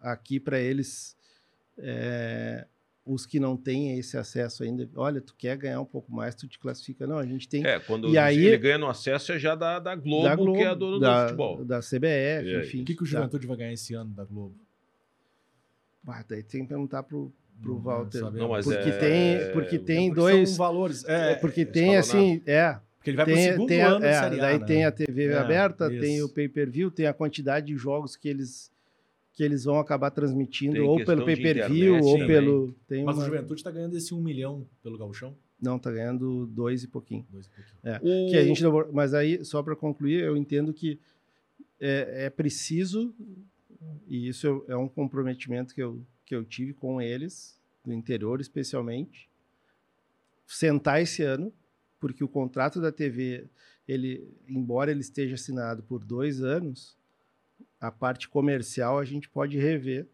aqui 0.00 0.40
para 0.40 0.58
eles 0.58 1.14
eh, 1.78 2.66
os 3.06 3.26
que 3.26 3.38
não 3.38 3.56
têm 3.56 3.98
esse 3.98 4.16
acesso 4.16 4.62
ainda. 4.62 4.88
Olha, 4.96 5.20
tu 5.20 5.34
quer 5.36 5.56
ganhar 5.58 5.80
um 5.80 5.84
pouco 5.84 6.10
mais, 6.10 6.34
tu 6.34 6.48
te 6.48 6.58
classifica. 6.58 7.06
Não, 7.06 7.18
a 7.18 7.26
gente 7.26 7.46
tem 7.48 7.64
É, 7.66 7.78
quando 7.78 8.08
E 8.08 8.16
aí- 8.16 8.46
ele 8.46 8.56
ganha 8.58 8.78
no 8.78 8.88
acesso 8.88 9.32
é 9.32 9.38
já 9.38 9.54
da, 9.54 9.78
da, 9.78 9.94
Globo, 9.94 10.24
da 10.24 10.34
Globo, 10.34 10.52
que 10.54 10.64
é 10.64 10.66
a 10.68 10.74
dona 10.74 10.98
da, 11.00 11.22
do 11.22 11.28
futebol. 11.28 11.64
da 11.64 11.80
CBF, 11.80 12.46
E 12.48 12.60
enfim. 12.60 12.82
O 12.82 12.84
que, 12.84 12.94
que 12.94 13.02
o 13.02 13.04
da- 13.04 13.10
Juventude 13.10 13.46
vai 13.46 13.56
ganhar 13.58 13.72
esse 13.74 13.92
ano 13.94 14.10
da 14.14 14.24
Globo? 14.24 14.54
Ah, 16.06 16.24
daí 16.28 16.42
tem 16.42 16.62
que 16.62 16.68
perguntar 16.68 17.02
pro, 17.02 17.32
pro 17.62 17.74
Não 17.74 17.80
Walter. 17.82 18.18
sabemos. 18.20 18.40
Não, 18.40 18.48
mas 18.48 18.64
porque 18.64 18.88
é- 18.90 18.98
tem, 18.98 19.52
porque 19.52 19.78
tem 19.78 20.08
Porque 20.08 20.20
dois. 20.20 20.48
São 20.50 20.58
valores. 20.58 21.04
É, 21.06 21.32
É, 21.32 21.34
porque 21.36 21.60
é 21.62 21.64
tem 21.66 21.96
assim, 21.96 22.42
é. 22.46 22.78
porque 22.96 23.10
ele 23.10 23.16
vai 23.16 23.26
pro 23.26 23.34
Tem, 23.34 23.44
segundo 23.52 23.68
tem 23.68 23.80
ano 23.82 24.04
é, 24.04 24.12
Série 24.14 24.38
A, 24.38 24.42
daí 24.42 24.58
né? 24.58 24.66
tem 24.66 24.84
a 24.84 24.92
TV 24.92 25.26
É, 25.26 25.36
aberta, 25.38 25.88
tem 25.88 26.16
isso. 26.16 26.26
o 26.26 26.28
pay-per-view, 26.30 26.90
tem 26.90 27.06
a 27.06 27.12
quantidade 27.14 27.66
de 27.66 27.76
jogos 27.76 28.16
que 28.16 28.28
eles 28.28 28.70
que 29.34 29.42
eles 29.42 29.64
vão 29.64 29.78
acabar 29.78 30.10
transmitindo 30.10 30.74
Tem 30.74 30.82
ou 30.82 31.04
pelo 31.04 31.24
pay-per-view 31.24 31.96
ou 31.96 32.12
também. 32.12 32.26
pelo 32.28 32.72
tem 32.86 33.04
Mas 33.04 33.16
uma- 33.16 33.22
o 33.24 33.26
Juventude 33.26 33.64
tá 33.64 33.70
ganhando 33.70 33.96
esse 33.96 34.14
um 34.14 34.20
milhão 34.20 34.66
pelo 34.82 34.96
gauchão. 34.96 35.36
não 35.60 35.78
tá 35.78 35.90
ganhando 35.90 36.46
dois 36.46 36.82
e 36.84 36.88
pouquinho. 36.88 37.26
Dois 37.30 37.46
e 37.46 37.50
pouquinho. 37.50 37.78
É, 37.82 37.96
O- 37.98 38.30
que 38.30 38.36
a 38.36 38.44
gente 38.44 38.62
não- 38.62 38.92
mas 38.92 39.12
aí 39.14 39.44
só 39.44 39.62
para 39.62 39.74
concluir, 39.74 40.22
eu 40.22 40.36
entendo 40.36 40.72
que 40.72 40.98
é, 41.80 42.26
é 42.26 42.30
preciso 42.30 43.12
e 44.06 44.28
isso 44.28 44.64
é 44.68 44.76
um 44.76 44.88
comprometimento 44.88 45.74
que 45.74 45.82
eu 45.82 46.00
que 46.26 46.34
eu 46.34 46.42
tive 46.44 46.72
com 46.72 47.02
eles 47.02 47.58
do 47.84 47.92
interior 47.92 48.40
especialmente 48.40 49.28
sentar 50.46 51.02
esse 51.02 51.22
ano 51.22 51.52
porque 52.00 52.22
o 52.22 52.28
contrato 52.28 52.80
da 52.80 52.92
TV 52.92 53.46
ele 53.86 54.26
embora 54.48 54.90
ele 54.90 55.00
esteja 55.00 55.34
assinado 55.34 55.82
por 55.82 56.02
dois 56.04 56.42
anos 56.42 56.96
a 57.86 57.90
parte 57.90 58.28
comercial 58.28 58.98
a 58.98 59.04
gente 59.04 59.28
pode 59.28 59.58
rever 59.58 60.06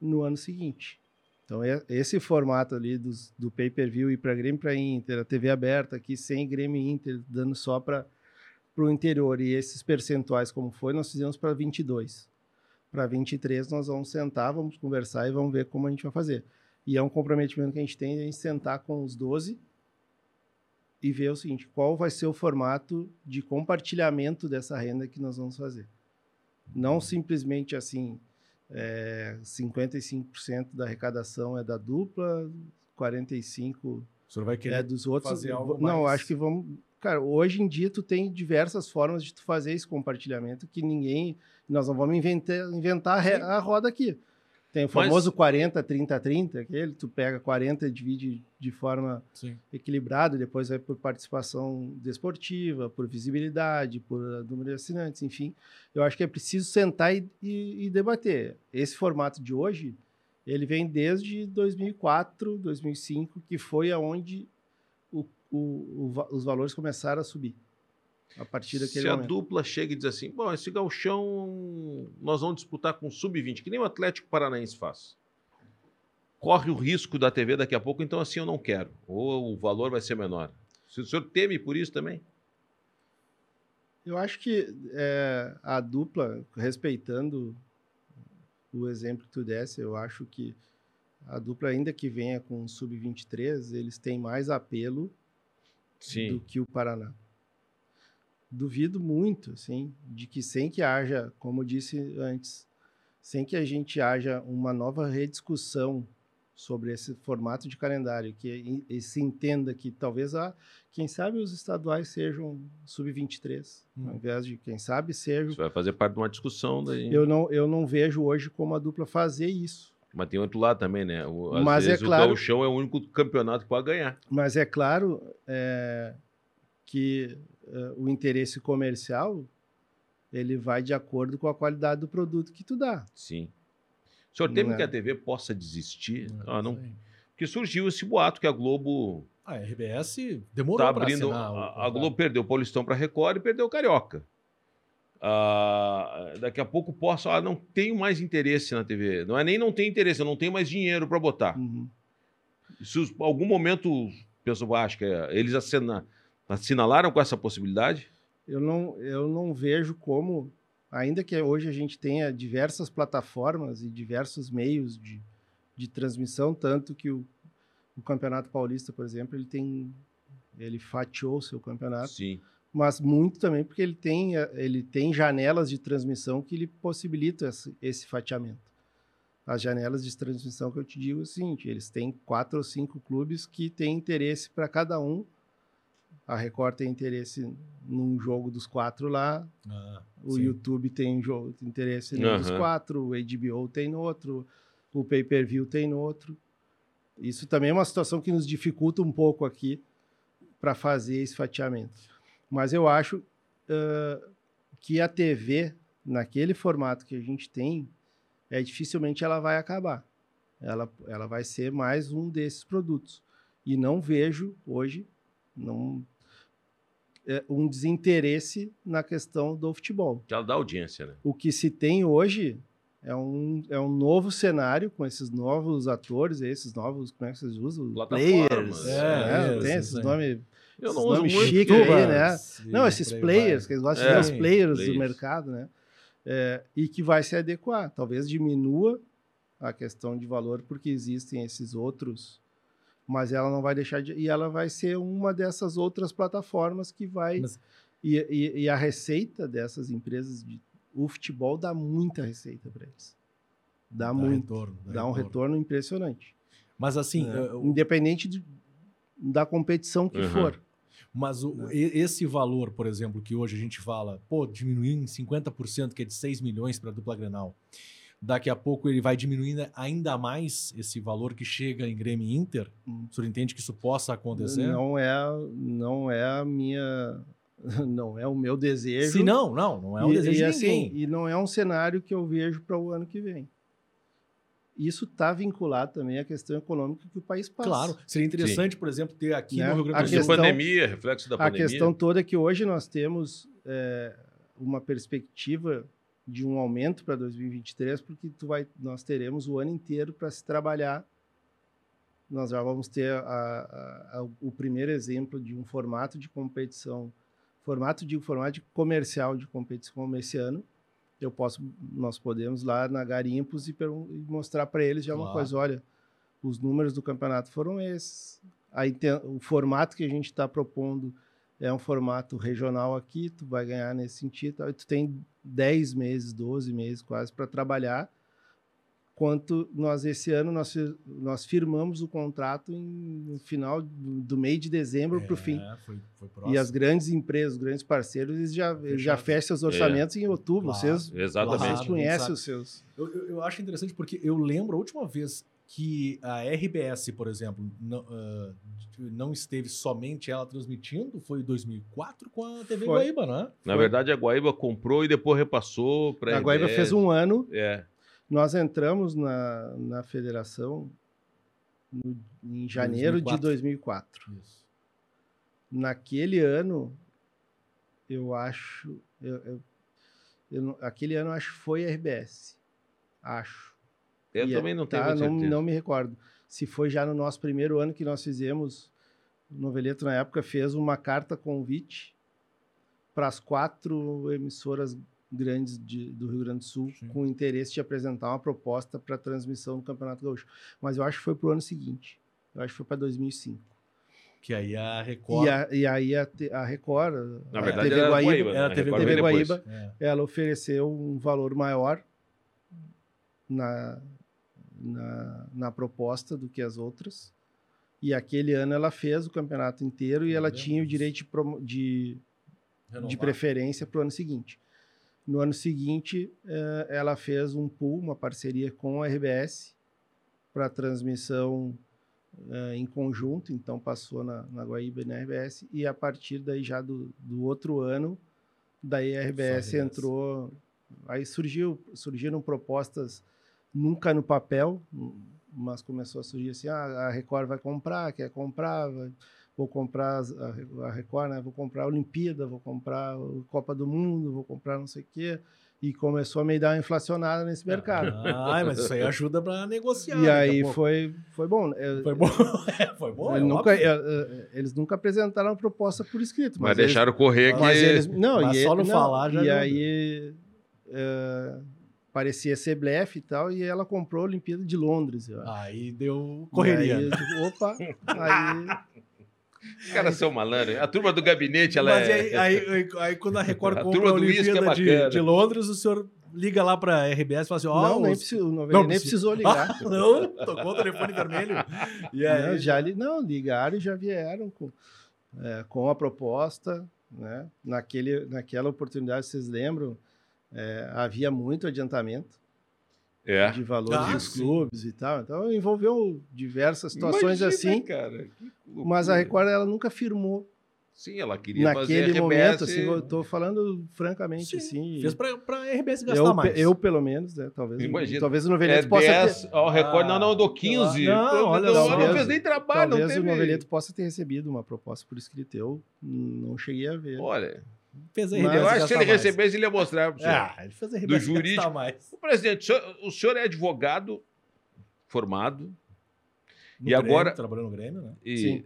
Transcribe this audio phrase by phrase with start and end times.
[0.00, 1.00] no ano seguinte.
[1.44, 6.16] Então esse formato ali do pay-per-view e para Grêmio para Inter a TV aberta aqui
[6.16, 8.04] sem Grêmio Inter dando só para
[8.76, 12.28] o interior e esses percentuais como foi nós fizemos para 22
[12.90, 16.44] para 23 nós vamos sentar vamos conversar e vamos ver como a gente vai fazer.
[16.84, 19.56] E é um comprometimento que a gente tem a gente sentar com os 12
[21.00, 25.36] e ver o seguinte, qual vai ser o formato de compartilhamento dessa renda que nós
[25.36, 25.86] vamos fazer.
[26.74, 28.20] Não simplesmente assim,
[28.70, 32.50] é, 55% da arrecadação é da dupla,
[32.96, 35.30] 45% O senhor vai querer é dos outros.
[35.30, 36.66] fazer algo Não, mais- acho que vamos.
[37.00, 41.36] Cara, hoje em dia tu tem diversas formas de tu fazer esse compartilhamento que ninguém.
[41.68, 44.18] Nós não vamos inventar, inventar a roda aqui.
[44.76, 49.22] Tem o Mas- famoso 40, 30, 30, aquele, tu pega 40 e divide de forma
[49.32, 49.56] Sim.
[49.72, 55.54] equilibrada, depois vai por participação desportiva, por visibilidade, por número de assinantes, enfim.
[55.94, 58.58] Eu acho que é preciso sentar e, e- e debater.
[58.70, 59.94] Esse formato de hoje,
[60.46, 64.46] ele vem desde 2004, 2005, que foi aonde
[65.10, 67.54] o- o- o os valores começaram a subir.
[68.38, 69.28] A partir daquele Se a momento.
[69.28, 73.80] dupla chega e diz assim, bom, esse gauchão nós vamos disputar com sub-20, que nem
[73.80, 75.16] o Atlético Paranaense faz.
[76.38, 78.90] Corre o risco da TV daqui a pouco, então assim eu não quero.
[79.06, 80.52] Ou o valor vai ser menor.
[80.88, 82.20] Se o senhor teme por isso também?
[84.04, 87.56] Eu acho que é, a dupla, respeitando
[88.72, 90.54] o exemplo que tu desse, eu acho que
[91.26, 95.10] a dupla, ainda que venha com o sub-23, eles têm mais apelo
[96.30, 97.12] do que o Paraná.
[98.50, 102.66] Duvido muito, assim, de que sem que haja, como eu disse antes,
[103.20, 106.06] sem que a gente haja uma nova rediscussão
[106.54, 110.54] sobre esse formato de calendário, que se entenda que talvez a,
[110.90, 114.08] quem sabe os estaduais sejam sub-23, Hum.
[114.08, 115.50] ao invés de quem sabe sejam.
[115.50, 116.82] Isso vai fazer parte de uma discussão.
[116.82, 117.12] Daí.
[117.12, 119.92] Eu não, eu não vejo hoje como a dupla fazer isso.
[120.14, 121.26] Mas tem outro lado também, né?
[121.26, 124.18] O, às Mas é vezes claro- o gauchão é o único campeonato que pode ganhar.
[124.30, 126.14] Mas é claro é,
[126.86, 127.36] que
[127.68, 129.44] é, o interesse comercial
[130.32, 133.06] ele vai de acordo com a qualidade do produto que tu dá.
[133.14, 133.48] Sim.
[134.32, 134.76] O senhor teme Não é.
[134.76, 136.30] que a TV possa desistir?
[136.46, 136.78] Ah, não.
[137.30, 140.16] Porque surgiu esse boato que a Globo A RBS
[140.52, 141.30] demorou tá pra abrindo.
[141.30, 141.90] assinar o A, a.
[141.90, 144.22] Globo perdeu o Paulistão para Record e perdeu o Carioca.
[145.20, 147.28] Ah, daqui a pouco posso.
[147.30, 149.24] Ah, não tenho mais interesse na TV.
[149.24, 151.58] Não é nem não tenho interesse, eu não tenho mais dinheiro para botar.
[151.58, 151.88] Uhum.
[152.84, 154.08] Se algum momento,
[154.44, 156.06] pessoal, acho que é, eles assina,
[156.48, 158.10] assinalaram com essa possibilidade?
[158.46, 160.52] Eu não, eu não vejo como,
[160.90, 165.20] ainda que hoje a gente tenha diversas plataformas e diversos meios de,
[165.76, 167.24] de transmissão, tanto que o,
[167.96, 169.92] o Campeonato Paulista, por exemplo, ele tem,
[170.58, 172.40] ele fatiou o seu campeonato, Sim.
[172.72, 177.76] mas muito também porque ele tem, ele tem janelas de transmissão que lhe possibilitam esse,
[177.82, 178.66] esse fatiamento.
[179.46, 182.64] As janelas de transmissão que eu te digo é o seguinte, eles têm quatro ou
[182.64, 185.24] cinco clubes que têm interesse para cada um.
[186.26, 187.48] A Record tem interesse
[187.84, 190.42] num jogo dos quatro lá, Ah, o sim.
[190.42, 194.46] YouTube tem jogo, interesse num dos quatro, o HBO tem no outro,
[194.92, 196.36] o pay-per-view tem no outro.
[197.16, 199.80] Isso também é uma situação que nos dificulta um pouco aqui
[200.60, 201.94] para fazer esse fatiamento.
[202.50, 203.22] Mas eu acho
[203.68, 204.20] ãh,
[204.80, 207.88] que a TV, naquele formato que a gente tem,
[208.50, 210.04] é, dificilmente ela vai acabar.
[210.60, 213.22] Ela, ela vai ser mais um desses produtos.
[213.64, 215.06] E não vejo hoje
[215.56, 216.04] não,
[217.48, 220.22] um desinteresse na questão do futebol.
[220.26, 221.14] Que ela dá audiência, né?
[221.22, 222.58] O que se tem hoje
[223.02, 227.38] é um, é um novo cenário com esses novos atores, esses novos, como é que
[227.38, 227.92] vocês usam?
[228.08, 228.86] Players.
[228.86, 229.52] É, né?
[229.56, 230.38] isso, tem esses nomes
[230.78, 231.46] Eu não uso muito.
[231.46, 232.36] chique aí, né?
[232.36, 233.66] Sim, Não, esses players, vai.
[233.68, 234.92] que eles gostam de É, ver os players, players.
[234.94, 235.68] do mercado, né?
[236.24, 237.90] É, e que vai se adequar.
[237.90, 239.00] Talvez diminua
[239.60, 242.40] a questão de valor, porque existem esses outros,
[243.06, 244.12] mas ela não vai deixar de.
[244.14, 247.40] E ela vai ser uma dessas outras plataformas que vai.
[247.40, 247.58] Mas-
[248.04, 250.60] E, e- e a receita dessas empresas, de,
[250.94, 253.16] o futebol dá muita receita para eles.
[253.90, 254.42] Dá, muito.
[254.54, 256.34] retorno, dá um retorno impressionante.
[256.78, 257.36] Mas assim, né?
[257.46, 258.44] eh, o- independente de-
[259.16, 260.28] da competição que Uhum.
[260.30, 260.60] for.
[261.12, 261.74] mas o- Né?
[261.74, 266.04] esse valor, por exemplo, que hoje a gente fala, pô, diminuir em 50%, que é
[266.04, 267.56] de 6 milhões para a dupla Grenal.
[268.20, 272.34] Daqui a pouco ele vai diminuindo ainda mais esse valor que chega em Grêmio e
[272.34, 272.70] Inter.
[272.86, 273.06] Hum.
[273.10, 274.66] O senhor entende que isso possa acontecer?
[274.66, 275.12] Não é,
[275.54, 277.20] não é a minha,
[277.86, 279.12] não é o meu desejo.
[279.12, 281.02] Se não, não, não é o e, desejo e, de assim, ninguém.
[281.02, 283.46] e não é um cenário que eu vejo para o ano que vem.
[284.76, 287.68] Isso está vinculado também à questão econômica que o país passa.
[287.68, 289.68] Claro, seria interessante, por exemplo, ter aqui Né?
[289.68, 290.18] no Rio Grande A do Sul.
[290.18, 291.66] questão- pandemia, reflexo da A pandemia.
[291.66, 294.14] questão toda é que hoje nós temos é,
[294.58, 295.86] uma perspectiva
[296.26, 300.42] de um aumento para 2023, porque tu vai, nós teremos o ano inteiro para se
[300.44, 301.06] trabalhar.
[302.28, 307.12] Nós já vamos ter a- a- a- o primeiro exemplo de um formato de competição,
[307.62, 310.64] formato de formato de comercial de competição como esse ano.
[311.20, 311.62] Eu posso,
[311.92, 315.38] nós podemos lá na Garimpos e, pergun- e mostrar para eles já uma Claro.
[315.38, 315.82] coisa, olha,
[316.42, 318.40] os números do campeonato foram esses.
[318.72, 318.86] A
[319.24, 321.14] o formato que a gente está propondo
[321.60, 324.56] é um formato regional aqui, tu vai ganhar nesse sentido.
[324.56, 328.10] tal, e Tu tem 10 meses, 12 meses quase para trabalhar.
[329.14, 330.76] Quanto nós, esse ano, nós,
[331.06, 332.82] nós firmamos o contrato em,
[333.26, 335.58] no final do, do mês de dezembro para o fim.
[335.58, 339.54] É, foi, foi E as grandes empresas, os grandes parceiros, eles já, eles já fecham
[339.54, 340.64] os orçamentos em outubro.
[340.70, 340.80] Claro.
[340.98, 341.58] Vocês, Exatamente.
[341.58, 341.76] Claro.
[341.76, 342.32] vocês conhecem sabe.
[342.34, 342.84] os seus.
[342.94, 347.26] Eu, eu- eu acho interessante porque eu lembro a última vez que a RBS, por
[347.26, 348.52] exemplo, não, ah,
[348.98, 352.94] não esteve somente ela transmitindo, foi em 2004 com a TV Foi.
[352.94, 353.50] Guaíba, né?
[353.64, 353.82] Na Foi.
[353.82, 357.84] verdade, a Guaíba comprou e depois repassou para A Guaíba fez um ano É.
[358.30, 360.90] Nós entramos na, na federação
[361.92, 363.36] no- em janeiro 2004.
[363.36, 364.32] de 2004.
[364.42, 364.64] Isso.
[365.70, 366.96] Naquele ano,
[368.08, 369.00] eu acho.
[369.20, 369.60] eu- eu-
[370.50, 372.56] eu aquele ano, eu acho que foi RBS.
[373.22, 373.75] Acho.
[374.40, 375.50] Eu E, também não tenho tá, muita não, certeza.
[375.50, 376.16] não me recordo.
[376.48, 378.90] Se foi já no nosso primeiro ano que nós fizemos,
[379.50, 382.14] o Noveleto, na época, fez uma carta convite
[383.14, 384.96] para as quatro emissoras
[385.32, 387.08] grandes de- do Rio Grande do Sul, Sim.
[387.08, 390.46] com interesse de apresentar uma proposta para transmissão do Campeonato Gaúcho.
[390.80, 392.20] Mas eu acho que foi para o ano seguinte.
[392.54, 393.58] Eu acho que foi para 2005.
[394.40, 395.46] Que aí a Record.
[395.46, 397.14] E, a- e aí a, a Record,
[397.52, 398.52] Na a verdade, TV era Guaíba, Guaíba.
[398.52, 398.60] né?
[398.60, 399.20] A TV TV.
[399.20, 399.64] Guaíba.
[399.66, 399.92] É.
[400.06, 402.00] ela ofereceu um valor maior
[403.48, 404.00] na,
[404.80, 407.32] na, na proposta do que as outras.
[408.00, 411.24] E aquele ano ela fez o campeonato inteiro e ela tinha o direito
[411.62, 412.18] de,
[412.90, 414.60] de, de preferência para o ano seguinte.
[415.26, 419.74] No ano seguinte, eh, ela fez um pool, uma parceria com a RBS
[420.54, 421.76] para transmissão
[422.48, 426.62] eh, em conjunto, então passou na, na Guaíba e na RBS, e a partir daí
[426.62, 428.16] já do, do outro ano,
[428.80, 429.74] daí a RBS RBS.
[429.74, 430.52] entrou,
[431.08, 433.24] aí surgiu, surgiram propostas
[433.76, 434.80] nunca no papel,
[435.52, 439.12] mas começou a surgir assim, ah, a Record vai comprar, quer comprar, vai-
[439.56, 440.54] vou comprar as- a,
[440.86, 441.40] a Record, né?
[441.42, 443.18] Vou comprar a Olimpíada, vou comprar a
[443.48, 445.38] Copa do Mundo, vou comprar não sei o quê.
[445.82, 448.08] E começou a meio dar uma inflacionada nesse mercado.
[448.26, 450.18] Ah, mas isso aí ajuda para negociar.
[450.22, 451.70] e aí foi, foi bom.
[451.74, 452.26] Eu- Foi bom.
[452.80, 453.36] É, foi bom.
[453.36, 456.54] é nunca, eu- eu- eles nunca apresentaram a proposta por escrito.
[456.60, 457.60] Mas, Mas, eles- deixaram correr que...
[457.60, 459.60] mas eles, não, Mas e só ele- no falar já E ajuda.
[459.60, 460.34] aí
[460.88, 461.58] eh,
[462.16, 465.28] parecia ser blefe e tal, e ela comprou a Olimpíada de Londres.
[465.28, 465.50] Eu acho.
[465.52, 466.96] Aí deu correria.
[466.96, 468.66] aí digo, opa, aí
[469.80, 470.76] Os caras são malandros.
[470.78, 472.12] A turma do gabinete, ela Mas é...
[472.14, 475.10] aí, aí, aí- aí quando a Record A compra turma a é Olimpíada de, bacana.
[475.10, 478.18] de Londres, o senhor liga lá pra RBS e fala assim: ó, não, nem, os-
[478.18, 479.70] precisou, o Novelli Não nem precisou ligar.
[479.72, 481.54] Ah, não, tocou o telefone vermelho.
[482.14, 484.72] E aí, Não, já li, não, ligaram e já vieram com,
[485.42, 486.82] é, com a proposta.
[487.10, 487.46] Né?
[487.62, 489.98] Naquele, naquela oportunidade, vocês lembram,
[490.52, 492.38] é, havia muito adiantamento
[493.24, 493.50] É.
[493.50, 494.40] de valores Ah, dos sim.
[494.40, 495.20] clubes e tal.
[495.20, 497.82] Então, envolveu diversas situações Imagina, assim.
[497.82, 498.24] cara.
[498.24, 499.16] que Mas a.
[499.16, 500.48] Record ela nunca firmou
[500.94, 502.54] Sim, ela queria fazer naquele a momento.
[502.54, 502.62] RBS.
[502.62, 504.98] Assim, eu tô falando francamente Sim, assim.
[505.02, 506.58] fez pra, pra RBS gastar eu, mais.
[506.58, 507.50] eu, pelo menos, né?
[507.54, 508.18] Talvez, Imagina.
[508.20, 509.48] talvez o Noveleto possa 10, ter.
[509.52, 511.04] ó, o recorde, não, não, eu dou Ah, 15.
[511.04, 511.98] não, olha não, só.
[511.98, 513.28] não fez nem trabalho, não Talvez teve...
[513.28, 515.54] o Noveleto possa ter recebido uma proposta por escrito.
[515.54, 517.20] Eu não cheguei a ver.
[517.20, 517.62] Olha,
[518.12, 519.08] Fez a Mas eu acho que se ele mais.
[519.22, 520.32] recebesse, ele ia mostrar pro senhor.
[520.34, 521.70] Ah, ele fez a RBS jurídico.
[521.70, 522.12] mais.
[522.12, 524.22] O presidente, o senhor, o senhor é advogado
[525.06, 525.74] formado,
[526.80, 528.12] No E agora- Trabalhou no Grêmio, né?
[528.24, 528.64] e, Sim.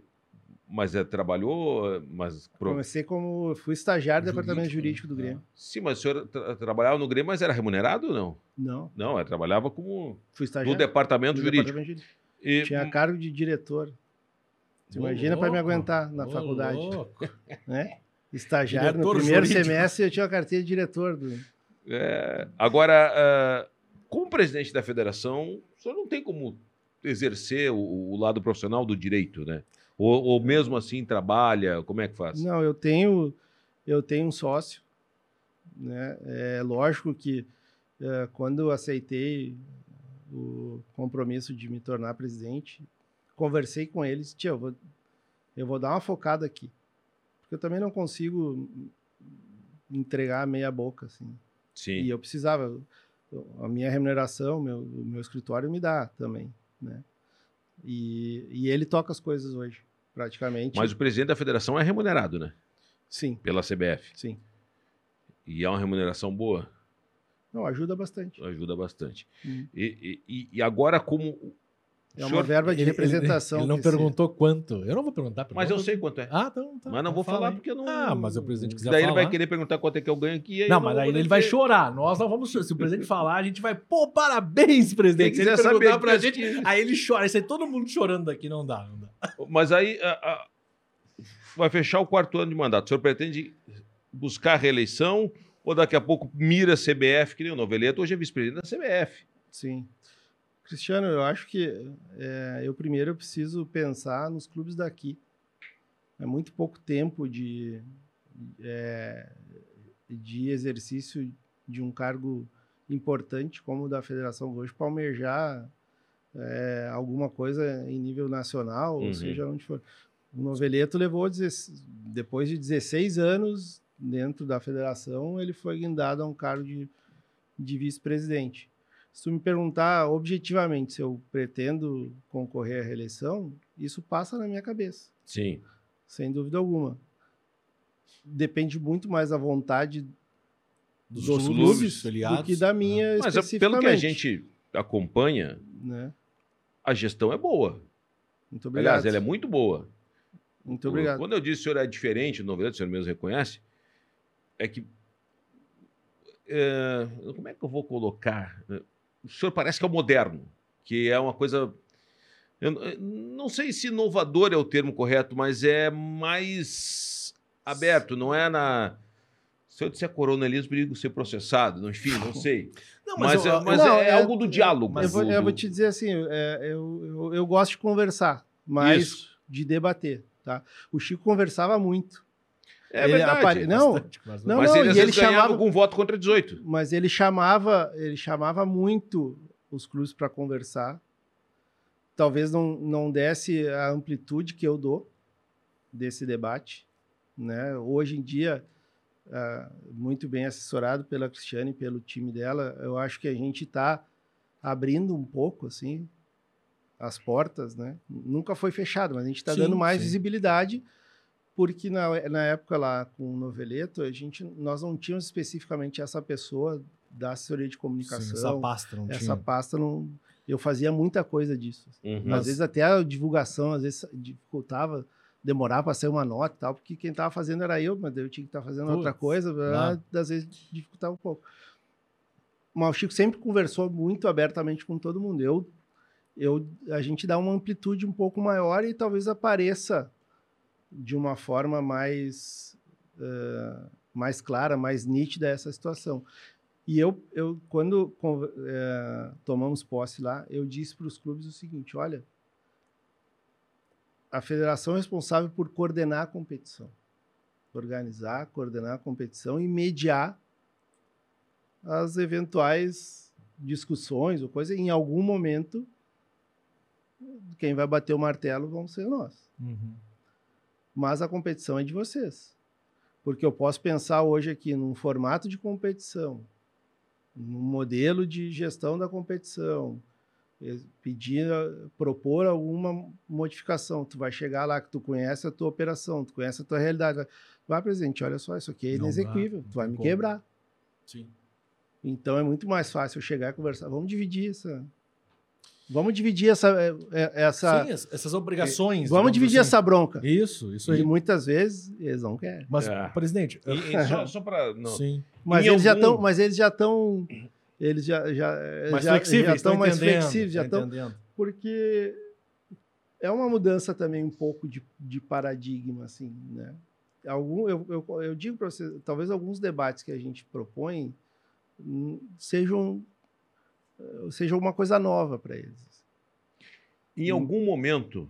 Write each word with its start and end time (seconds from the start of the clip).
mas 0.67 0.93
é, 0.95 1.03
trabalhou, 1.03 2.01
mas... 2.09 2.47
pro- 2.59 2.71
Comecei 2.71 3.03
como. 3.03 3.55
Fui 3.55 3.73
estagiário 3.73 4.25
do 4.25 4.31
departamento 4.31 4.69
Jurídico, 4.69 5.05
jurídico 5.05 5.07
do 5.07 5.15
né? 5.15 5.21
Grêmio. 5.23 5.43
Sim, 5.55 5.79
mas 5.81 5.99
o 5.99 6.01
senhor 6.01 6.27
tra- 6.27 6.55
trabalhava 6.57 6.97
no 6.97 7.07
Grêmio, 7.07 7.27
mas 7.27 7.41
era 7.41 7.53
remunerado 7.53 8.07
ou 8.07 8.13
não? 8.13 8.37
Não, 8.57 8.91
Não, 8.95 9.15
ele 9.17 9.25
trabalhava 9.27 9.69
como 9.71 10.19
fui 10.33 10.43
no 10.43 10.45
estagiário. 10.45 10.77
departamento 10.77 11.35
do 11.35 11.43
jurídico. 11.43 11.65
departamento 11.67 11.87
jurídico. 12.01 12.21
E, 12.43 12.63
Tinha 12.63 12.89
cargo 12.89 13.17
de 13.17 13.31
diretor. 13.31 13.93
Ô, 14.93 14.99
imagina 14.99 15.37
para 15.37 15.49
me 15.51 15.57
aguentar 15.57 16.11
na 16.11 16.27
faculdade. 16.27 16.75
louco. 16.77 17.29
Né? 17.65 17.99
Estagiário, 18.31 18.91
Diretor 18.91 19.13
no 19.13 19.19
primeiro 19.19 19.45
jurídico. 19.45 19.65
semestre 19.65 20.05
eu 20.05 20.11
tinha 20.11 20.25
a 20.25 20.29
carteira 20.29 20.63
de 20.63 20.67
diretor. 20.67 21.17
Do... 21.17 21.37
é, 21.87 22.47
agora, 22.57 23.11
ah, 23.13 23.67
como 24.07 24.29
presidente 24.29 24.71
da 24.71 24.81
federação, 24.81 25.61
o 25.77 25.81
senhor 25.81 25.95
não 25.95 26.07
tem 26.07 26.23
como 26.23 26.57
exercer 27.03 27.71
o, 27.71 27.77
o 27.77 28.17
lado 28.17 28.41
profissional 28.41 28.85
do 28.85 28.95
direito, 28.95 29.45
né? 29.45 29.63
Ou, 29.97 30.23
ou 30.23 30.43
mesmo 30.43 30.75
assim 30.75 31.03
trabalha, 31.05 31.83
como 31.83 32.01
é 32.01 32.07
que 32.07 32.15
faz? 32.15 32.41
Não, 32.43 32.61
eu 32.61 32.73
tenho, 32.73 33.33
eu 33.85 34.01
tenho 34.01 34.27
um 34.27 34.31
sócio, 34.31 34.81
né? 35.75 36.17
É 36.25 36.61
lógico 36.63 37.13
que 37.13 37.45
é, 37.99 38.27
quando 38.33 38.59
eu 38.59 38.71
aceitei 38.71 39.55
o 40.31 40.81
compromisso 40.93 41.53
de 41.53 41.69
me 41.69 41.79
tornar 41.79 42.13
presidente, 42.13 42.81
conversei 43.35 43.85
com 43.85 44.03
eles, 44.03 44.33
tio, 44.33 44.49
eu 44.49 44.57
vou, 44.57 44.75
eu 45.55 45.67
vou 45.67 45.79
dar 45.79 45.91
uma 45.91 46.01
focada 46.01 46.45
aqui, 46.45 46.69
eu 47.51 47.57
também 47.59 47.79
não 47.79 47.91
consigo 47.91 48.69
entregar 49.89 50.47
meia 50.47 50.71
boca, 50.71 51.05
assim. 51.05 51.37
Sim. 51.73 52.01
E 52.01 52.09
eu 52.09 52.17
precisava, 52.19 52.81
a 53.59 53.67
minha 53.67 53.89
remuneração, 53.89 54.61
meu, 54.61 54.79
o 54.79 55.05
meu 55.05 55.21
escritório 55.21 55.69
me 55.69 55.79
dá 55.79 56.07
também, 56.07 56.53
né? 56.81 57.03
E, 57.83 58.47
e 58.51 58.69
ele 58.69 58.85
toca 58.85 59.11
as 59.11 59.19
coisas 59.19 59.53
hoje, 59.55 59.81
praticamente. 60.13 60.77
Mas 60.77 60.91
o 60.91 60.97
presidente 60.97 61.27
da 61.29 61.35
federação 61.35 61.79
é 61.79 61.83
remunerado, 61.83 62.37
né? 62.39 62.53
Sim, 63.09 63.35
Pela 63.35 63.61
CBF. 63.61 64.11
sim. 64.15 64.39
E 65.45 65.63
é 65.65 65.69
uma 65.69 65.79
remuneração 65.79 66.33
boa, 66.33 66.69
Não, 67.51 67.65
ajuda 67.65 67.95
bastante. 67.95 68.41
ajuda 68.43 68.75
bastante. 68.75 69.27
Hum. 69.45 69.67
E, 69.73 70.21
e- 70.27 70.49
e 70.53 70.61
agora, 70.61 70.99
como. 70.99 71.53
É 72.17 72.25
uma 72.25 72.43
verba 72.43 72.75
de 72.75 72.81
Ele- 72.81 72.91
representação. 72.91 73.59
Ele, 73.59 73.63
ele 73.63 73.69
não 73.69 73.77
que 73.77 73.83
perguntou 73.83 74.27
quanto. 74.27 74.83
Eu 74.85 74.95
não 74.95 75.01
vou 75.03 75.13
perguntar. 75.13 75.47
Mas 75.53 75.69
eu 75.69 75.79
sei 75.79 75.95
quanto 75.97 76.19
é. 76.19 76.27
Ah, 76.29 76.49
então 76.51 76.77
tá. 76.79 76.89
Mas 76.89 76.93
não 76.95 76.99
então 76.99 77.13
vou 77.13 77.23
fala 77.23 77.37
falar 77.37 77.49
aí. 77.49 77.55
porque 77.55 77.71
eu 77.71 77.75
não. 77.75 77.87
Ah, 77.87 78.13
mas 78.13 78.35
o 78.35 78.43
presidente 78.43 78.75
quiser 78.75 78.91
Daí 78.91 79.01
falar... 79.03 79.13
ele 79.13 79.21
vai 79.23 79.31
querer 79.31 79.47
perguntar 79.47 79.77
quanto 79.77 79.95
é 79.95 80.01
que 80.01 80.09
eu 80.09 80.15
ganho 80.15 80.35
aqui. 80.35 80.63
Aí 80.63 80.69
Não, 80.69 80.81
mas 80.81 80.93
vou 80.93 81.01
aí 81.01 81.07
poder 81.07 81.19
ele 81.19 81.29
vai 81.29 81.41
chorar. 81.41 81.93
Nós 81.95 82.19
não 82.19 82.27
vamos. 82.29 82.51
Se 82.51 82.57
o 82.73 82.75
presidente 82.75 83.07
falar, 83.07 83.35
a 83.35 83.43
gente 83.43 83.61
vai. 83.61 83.73
Pô, 83.75 84.07
parabéns, 84.09 84.93
presidente. 84.93 85.35
Quem 85.35 85.43
Se 85.45 85.49
ele 85.49 85.51
quiser 85.51 85.63
perguntar 85.69 85.91
saber 85.93 86.01
pra 86.01 86.19
que- 86.19 86.19
gente. 86.41 86.61
Aí 86.65 86.81
ele 86.81 86.95
chora. 87.07 87.25
Isso 87.25 87.37
aí 87.37 87.43
todo 87.43 87.65
mundo 87.65 87.87
chorando 87.89 88.25
daqui. 88.25 88.49
Não 88.49 88.65
dá, 88.65 88.85
não 88.89 88.99
dá. 88.99 89.07
Mas 89.49 89.71
aí 89.71 89.97
a- 90.01 90.09
a- 90.11 90.47
vai 91.55 91.69
fechar 91.69 91.99
o 92.01 92.07
quarto 92.07 92.37
ano 92.39 92.51
de 92.51 92.57
mandato. 92.57 92.85
O 92.85 92.87
senhor 92.89 92.99
pretende 92.99 93.53
buscar 94.11 94.53
a 94.53 94.57
reeleição 94.57 95.31
ou 95.63 95.73
daqui 95.73 95.95
a 95.95 96.01
pouco 96.01 96.29
mira 96.33 96.73
a 96.73 96.77
CBF, 96.77 97.35
que 97.35 97.43
nem 97.43 97.53
o 97.53 97.55
Noveleto, 97.55 98.01
hoje 98.01 98.13
é 98.13 98.17
vice-presidente 98.17 98.61
da 98.61 98.67
CBF. 98.67 99.23
Sim. 99.51 99.87
Cristiano, 100.63 101.07
eu 101.07 101.21
acho 101.23 101.47
que 101.47 101.91
é, 102.17 102.61
eu 102.63 102.73
primeiro 102.73 103.15
preciso 103.15 103.65
pensar 103.65 104.29
nos 104.29 104.47
clubes 104.47 104.75
daqui. 104.75 105.19
É 106.19 106.25
muito 106.25 106.53
pouco 106.53 106.79
tempo 106.79 107.27
de, 107.27 107.81
é, 108.59 109.31
de 110.09 110.49
exercício 110.49 111.31
de 111.67 111.81
um 111.81 111.91
cargo 111.91 112.47
importante 112.89 113.61
como 113.61 113.83
o 113.85 113.89
da 113.89 114.01
Federação 114.01 114.53
hoje 114.55 114.73
para 114.73 114.85
almejar 114.87 115.69
é, 116.35 116.89
alguma 116.93 117.29
coisa 117.29 117.83
em 117.89 117.99
nível 117.99 118.29
nacional, 118.29 118.97
Uhum. 118.99 119.07
ou 119.07 119.13
seja, 119.13 119.47
onde 119.47 119.65
for. 119.65 119.81
O 120.33 120.41
Noveleto 120.41 120.97
levou, 120.97 121.29
16 121.29 121.83
depois 122.13 122.47
de 122.47 122.57
16 122.57 123.17
anos 123.17 123.81
dentro 123.97 124.45
da 124.45 124.59
federação, 124.59 125.39
ele 125.41 125.51
foi 125.53 125.79
guindado 125.79 126.23
a 126.23 126.27
um 126.27 126.33
cargo 126.33 126.63
de, 126.63 126.89
de 127.59 127.77
vice-presidente. 127.77 128.69
Se 129.11 129.23
tu 129.23 129.31
me 129.31 129.39
perguntar 129.39 130.09
objetivamente 130.09 130.93
se 130.93 131.01
eu 131.01 131.21
pretendo 131.31 132.15
concorrer 132.29 132.81
à 132.81 132.85
reeleição, 132.85 133.53
isso 133.77 134.01
passa 134.01 134.37
na 134.37 134.47
minha 134.47 134.61
cabeça, 134.61 135.09
Sim. 135.25 135.61
sem 136.07 136.31
dúvida 136.31 136.57
alguma. 136.57 136.97
Depende 138.23 138.79
muito 138.79 139.09
mais 139.09 139.29
da 139.29 139.37
vontade 139.37 140.07
Dos, 141.09 141.25
dos 141.25 141.45
clubes, 141.45 141.63
clubes 141.65 142.01
filiados. 142.01 142.37
do 142.39 142.43
que 142.45 142.55
da 142.55 142.73
minha 142.73 143.17
Mas 143.19 143.35
é, 143.35 143.59
pelo 143.59 143.79
que 143.79 143.85
a 143.87 143.95
gente 143.97 144.45
acompanha, 144.73 145.59
Né? 145.83 146.13
a 146.83 146.93
gestão 146.93 147.33
é 147.33 147.37
boa. 147.37 147.83
Muito 148.49 148.67
obrigado. 148.69 148.93
Aliás, 148.93 149.05
ela 149.05 149.17
é 149.17 149.19
muito 149.19 149.45
boa. 149.47 149.89
Muito 150.63 150.87
obrigado. 150.87 151.17
Quando 151.17 151.33
eu 151.33 151.39
disse 151.41 151.63
que 151.63 151.69
o 151.69 151.73
senhor 151.73 151.83
é 151.83 151.87
diferente 151.87 152.41
do 152.41 152.45
Noveleto, 152.45 152.75
o 152.75 152.77
senhor 152.77 152.89
mesmo 152.89 153.07
reconhece, 153.07 153.59
é 154.57 154.67
que. 154.67 154.85
é, 156.47 157.07
como 157.35 157.47
é 157.47 157.53
que 157.53 157.63
eu 157.63 157.69
vou 157.69 157.83
colocar? 157.83 158.63
O 159.23 159.29
senhor 159.29 159.51
parece 159.51 159.79
que 159.79 159.85
é 159.85 159.87
o 159.87 159.91
moderno, 159.91 160.47
que 160.83 161.09
é 161.09 161.19
uma 161.19 161.33
coisa. 161.33 161.73
Eu 162.59 162.71
não 162.99 163.49
sei 163.49 163.73
se 163.73 163.87
inovador 163.87 164.53
é 164.53 164.57
o 164.57 164.63
termo 164.63 164.93
correto, 164.93 165.35
mas 165.35 165.63
é 165.63 165.89
mais 165.89 167.33
aberto, 167.65 168.15
não 168.15 168.33
é 168.33 168.49
na. 168.49 168.97
Se 169.67 169.83
eu 169.83 169.89
disser 169.89 170.09
coronelismo, 170.09 170.69
perigo 170.69 170.95
ser 170.95 171.09
processado, 171.11 171.89
enfim, 171.89 172.11
não 172.19 172.33
sei. 172.33 172.71
Não, 173.03 173.17
Mas, 173.17 173.43
eu- 173.43 173.57
é, 173.57 173.63
mas 173.65 173.77
não, 173.79 173.97
é, 173.97 174.07
é- 174.07 174.11
algo 174.13 174.37
do 174.37 174.47
diálogo. 174.47 174.97
eu, 175.01 175.09
vou, 175.09 175.25
do- 175.25 175.31
eu 175.31 175.43
vou 175.43 175.51
te 175.51 175.67
dizer 175.67 175.87
assim, 175.87 176.07
é, 176.29 176.59
eu, 176.61 177.03
eu, 177.05 177.33
eu 177.35 177.45
gosto 177.45 177.71
de 177.71 177.77
conversar, 177.79 178.45
mas 178.65 179.01
Isso. 179.01 179.37
de 179.49 179.65
debater. 179.65 180.23
Tá? 180.45 180.63
O 180.93 180.97
Chico 180.99 181.21
conversava 181.21 181.77
muito. 181.77 182.23
É 182.93 183.03
ele 183.05 183.13
verdade. 183.13 183.39
apare- 183.39 183.67
Não, 183.67 183.93
Bastante, 183.93 184.21
mas- 184.25 184.43
não, 184.43 184.57
mas 184.57 184.69
não, 184.71 184.77
ele, 184.77 184.99
ele 184.99 185.11
chamava- 185.13 185.57
com 185.57 185.71
voto 185.71 185.95
contra 185.95 186.17
18. 186.17 186.61
mas 186.63 186.91
ele 186.91 187.07
chamava, 187.07 187.91
ele 187.95 188.17
chamava 188.17 188.65
muito 188.65 189.37
os 189.71 189.85
clubes 189.85 190.11
para 190.13 190.27
conversar. 190.29 191.01
Talvez 192.15 192.51
não, 192.51 192.75
não 192.79 193.09
desse 193.09 193.67
a 193.69 193.89
amplitude 193.89 194.53
que 194.53 194.67
eu 194.67 194.77
dou 194.77 195.09
desse 195.91 196.25
debate, 196.25 196.85
né? 197.37 197.75
Hoje 197.77 198.17
em 198.17 198.21
dia, 198.21 198.63
ah, 199.31 199.71
muito 199.91 200.27
bem 200.27 200.45
assessorado 200.45 201.05
pela 201.05 201.29
Cristiane 201.29 201.71
e 201.71 201.73
pelo 201.73 201.99
time 202.01 202.31
dela, 202.31 202.77
eu 202.81 202.97
acho 202.97 203.19
que 203.19 203.27
a 203.27 203.33
gente 203.33 203.63
está 203.63 204.03
abrindo 204.61 205.15
um 205.15 205.23
pouco 205.23 205.67
assim 205.67 206.07
as 206.99 207.17
portas, 207.17 207.75
né? 207.75 207.95
Nunca 208.09 208.53
foi 208.53 208.71
fechado, 208.71 209.15
mas 209.15 209.23
a 209.23 209.27
gente 209.27 209.37
está 209.37 209.55
dando 209.55 209.75
mais 209.75 209.97
sim. 209.99 210.03
visibilidade 210.03 210.83
porque 211.61 211.91
na, 211.91 212.27
na 212.27 212.43
época 212.43 212.75
lá 212.75 213.05
com 213.05 213.35
o 213.35 213.37
Noveleto, 213.37 214.01
a 214.01 214.11
gente, 214.11 214.43
nós 214.43 214.81
não 214.81 214.97
tínhamos 214.97 215.25
especificamente 215.25 216.01
essa 216.01 216.19
pessoa 216.19 216.83
da 217.07 217.33
assessoria 217.33 217.67
de 217.67 217.75
Sim, 217.75 217.81
comunicação. 217.81 218.33
essa 218.35 218.57
pasta 218.59 218.95
não 218.95 219.05
essa 219.07 219.19
tinha. 219.19 219.37
pasta 219.37 219.77
não. 219.77 220.09
Eu 220.47 220.57
fazia 220.57 220.91
muita 220.91 221.23
coisa 221.23 221.55
disso. 221.55 221.87
Uhum. 222.03 222.33
Às 222.33 222.47
vezes 222.47 222.61
até 222.61 222.81
a 222.81 223.03
divulgação, 223.03 223.73
às 223.73 223.83
vezes 223.83 224.03
dificultava, 224.11 225.05
demorava 225.43 225.83
para 225.83 225.93
sair 225.93 226.09
uma 226.09 226.25
nota 226.25 226.55
e 226.55 226.59
tal, 226.59 226.73
porque 226.73 226.95
quem 226.95 227.11
estava 227.11 227.29
fazendo 227.29 227.63
era 227.63 227.79
eu, 227.79 227.95
mas 227.95 228.17
eu 228.17 228.27
tinha 228.27 228.43
que 228.43 228.49
estar 228.49 228.63
fazendo 228.63 228.91
outra 228.91 229.11
Putz, 229.11 229.19
coisa, 229.19 229.53
claro. 229.53 230.01
às 230.15 230.29
vezes 230.29 230.47
dificultava 230.71 231.13
um 231.13 231.17
pouco. 231.17 231.43
Mas 232.73 232.89
o 232.89 232.93
Chico 232.93 233.13
sempre 233.13 233.39
conversou 233.39 233.87
muito 233.87 234.27
abertamente 234.27 234.83
com 234.83 234.97
todo 234.97 235.21
mundo. 235.21 235.43
Eu, 235.43 235.69
eu, 236.35 236.67
a 236.89 237.03
gente 237.03 237.27
dá 237.27 237.37
uma 237.37 237.51
amplitude 237.51 238.03
um 238.07 238.11
pouco 238.11 238.41
maior 238.41 238.83
e 238.83 238.95
talvez 238.95 239.27
apareça 239.27 240.11
de 240.91 241.15
uma 241.15 241.35
forma 241.35 241.81
mais, 241.81 242.77
eh, 243.19 243.89
mais 244.13 244.41
clara, 244.41 244.75
mais 244.75 245.05
nítida 245.05 245.47
essa 245.47 245.71
situação. 245.71 246.23
E 246.87 246.99
eu, 246.99 247.23
eu 247.31 247.61
quando 247.69 248.13
eh, 248.67 249.31
tomamos 249.45 249.83
posse 249.83 250.21
lá, 250.21 250.45
eu 250.49 250.65
disse 250.65 250.95
para 250.95 251.07
os 251.07 251.17
clubes 251.17 251.45
o 251.45 251.51
seguinte: 251.51 251.95
olha, 251.95 252.23
a 254.31 254.41
federação 254.41 254.95
é 254.95 254.97
responsável 254.97 255.49
por 255.49 255.69
coordenar 255.69 256.23
a 256.23 256.27
competição, 256.27 256.89
organizar, 257.73 258.47
coordenar 258.47 258.95
a 258.95 258.97
competição 258.97 259.59
e 259.59 259.67
mediar 259.67 260.39
as 261.83 262.17
eventuais 262.17 263.31
discussões 263.57 264.41
ou 264.41 264.49
coisa. 264.49 264.75
Em 264.75 264.89
algum 264.89 265.21
momento, 265.21 265.87
quem 267.57 267.73
vai 267.73 267.85
bater 267.85 268.13
o 268.13 268.19
martelo 268.19 268.67
vão 268.67 268.87
ser 268.87 269.05
nós 269.05 269.49
Uhum. 269.61 269.93
Mas 270.95 271.21
a 271.21 271.27
competição 271.27 271.79
é 271.79 271.83
de 271.83 271.93
vocês. 271.93 272.55
Porque 273.23 273.45
eu 273.45 273.51
posso 273.51 273.79
pensar 273.81 274.23
hoje 274.23 274.49
aqui 274.49 274.75
num 274.75 274.95
formato 274.95 275.47
de 275.47 275.57
competição, 275.57 276.43
num 277.35 277.59
modelo 277.59 278.25
de 278.25 278.51
gestão 278.51 278.97
da 278.97 279.07
competição, 279.07 280.01
eh, 280.61 280.79
pedir, 281.01 281.47
eh, 281.47 281.87
propor 281.97 282.45
alguma 282.47 283.09
modificação. 283.29 284.03
Tu 284.03 284.17
vai 284.17 284.31
chegar 284.31 284.65
lá 284.65 284.81
que 284.81 284.89
tu 284.89 284.99
conhece 284.99 285.45
a 285.45 285.51
tua 285.51 285.69
operação, 285.69 286.25
tu 286.25 286.33
conhece 286.33 286.61
a 286.61 286.65
tua 286.65 286.79
realidade. 286.79 287.27
Vai, 287.67 287.81
presidente, 287.81 288.23
olha 288.23 288.39
só, 288.39 288.57
isso 288.57 288.71
aqui 288.71 288.87
é 288.87 288.95
inexequível, 288.95 289.59
não 289.59 289.69
tu 289.69 289.75
vai 289.75 289.87
me 289.87 289.95
como. 289.95 290.09
quebrar. 290.09 290.43
Sim. 291.05 291.27
Então 292.03 292.37
é 292.37 292.43
muito 292.43 292.67
mais 292.67 292.91
fácil 292.91 293.19
eu 293.19 293.21
chegar 293.21 293.51
e 293.51 293.53
conversar. 293.53 293.87
Vamos 293.87 294.09
dividir 294.09 294.49
essa. 294.49 294.83
Vamos 295.91 296.13
dividir 296.13 296.49
essa. 296.49 296.69
eh, 296.69 296.95
eh, 297.11 297.31
essa 297.35 297.83
Sim, 297.85 297.91
es- 297.91 298.07
essas 298.11 298.33
obrigações. 298.33 299.09
vamos 299.09 299.31
dividir 299.31 299.59
assim. 299.59 299.67
essa 299.67 299.81
bronca. 299.81 300.21
Isso, 300.25 300.73
isso 300.73 300.91
E 300.93 300.97
aí. 300.97 301.03
muitas 301.03 301.45
vezes 301.45 301.91
eles 301.99 302.21
não 302.21 302.37
querem. 302.37 302.65
Mas, 302.69 302.87
É. 302.87 303.09
presidente, 303.09 303.59
E- 303.67 303.95
e 303.95 304.07
só, 304.07 304.25
só 304.27 304.41
para. 304.41 304.73
sim. 304.97 305.23
Mas 305.43 305.65
eles, 305.65 305.81
já 305.81 305.91
algum- 305.91 306.01
tão, 306.01 306.17
mas 306.17 306.39
eles 306.39 306.55
já 306.55 306.67
estão. 306.69 307.27
Eles 307.79 308.05
já, 308.05 308.31
já, 308.33 308.55
Mais 308.91 309.03
já, 309.03 309.11
flexíveis, 309.11 309.45
já 309.47 309.55
estão 309.55 309.75
mais 309.75 309.97
flexíveis, 309.97 310.53
já 310.53 310.63
estão. 310.63 310.89
Porque 311.35 312.13
é 313.19 313.29
uma 313.31 313.49
mudança 313.49 313.93
também 313.93 314.23
um 314.23 314.29
pouco 314.29 314.67
de, 314.67 314.83
de 314.99 315.19
paradigma, 315.19 316.05
assim, 316.05 316.31
né? 316.51 316.73
Algum, 317.27 317.67
eu, 317.69 317.85
eu, 317.89 318.21
eu 318.23 318.35
digo 318.35 318.57
para 318.57 318.69
você, 318.71 318.89
talvez 319.05 319.29
alguns 319.29 319.59
debates 319.59 320.03
que 320.03 320.11
a 320.11 320.17
gente 320.17 320.43
propõe 320.45 321.13
hum, 321.79 322.19
sejam, 322.37 323.03
eh, 324.27 324.31
sejam 324.31 324.57
uma 324.57 324.73
coisa 324.73 324.97
nova 324.99 325.37
para 325.39 325.55
eles. 325.57 326.03
Em 327.15 327.29
algum 327.29 327.65
momento, 327.65 328.29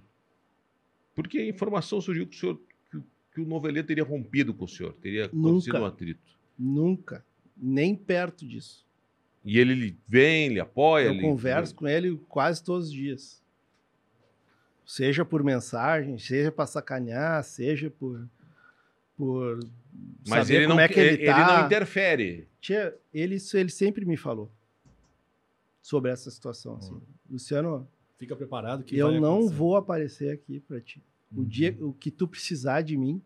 porque 1.16 1.38
a 1.40 1.48
informação 1.48 2.02
surgiu 2.02 2.26
que 2.28 2.36
o 2.36 2.40
senhor 2.40 2.60
que, 2.92 3.00
que 3.34 3.42
o 3.42 3.46
Novelê 3.46 3.84
teria 3.84 4.04
rompido 4.04 4.54
com 4.54 4.66
o 4.66 4.68
senhor, 4.68 4.94
teria 4.94 5.26
acontecido 5.26 5.74
Nunca. 5.74 5.82
um 5.82 5.86
atrito. 5.86 6.32
Nunca, 6.58 7.26
nem 7.56 7.96
perto 7.96 8.46
disso. 8.48 8.86
E 9.44 9.58
ele 9.60 9.98
vem, 10.08 10.50
lhe 10.50 10.60
apoia, 10.60 11.06
Eu 11.08 11.14
lhe- 11.14 11.22
converso 11.22 11.74
com 11.76 11.88
ele 11.88 12.20
quase 12.30 12.64
todos 12.64 12.88
os 12.88 12.94
dias. 12.94 13.42
Seja 14.86 15.24
por 15.24 15.44
mensagem, 15.44 16.18
seja 16.20 16.52
para 16.52 16.66
sacanear, 16.66 17.44
seja 17.44 17.90
por 17.90 18.28
por 19.18 19.60
Mas 20.28 20.48
saber 20.48 20.56
ele 20.56 20.64
não, 20.64 20.72
como 20.72 20.80
é 20.82 20.88
que 20.88 21.00
ele, 21.00 21.10
ele 21.22 21.26
tá. 21.26 21.60
não 21.60 21.66
interfere. 21.68 22.48
Tia, 22.60 22.98
ele, 23.14 23.38
ele 23.54 23.70
sempre 23.70 24.04
me 24.04 24.18
falou 24.18 24.52
sobre 25.82 26.12
essa 26.12 26.30
situação. 26.30 26.76
Assim. 26.78 27.02
Luciano, 27.30 27.88
Fica 28.18 28.36
preparado 28.36 28.84
que 28.84 28.96
eu 28.96 29.20
não 29.20 29.38
acontecer. 29.38 29.56
vou 29.56 29.76
aparecer 29.76 30.32
aqui 30.32 30.60
para 30.60 30.80
ti. 30.80 31.04
O 31.36 31.40
Uhum. 31.40 31.46
dia 31.48 31.76
o 31.82 31.92
que 31.94 32.12
tu 32.12 32.28
precisar 32.28 32.82
de 32.82 32.96
mim, 32.96 33.22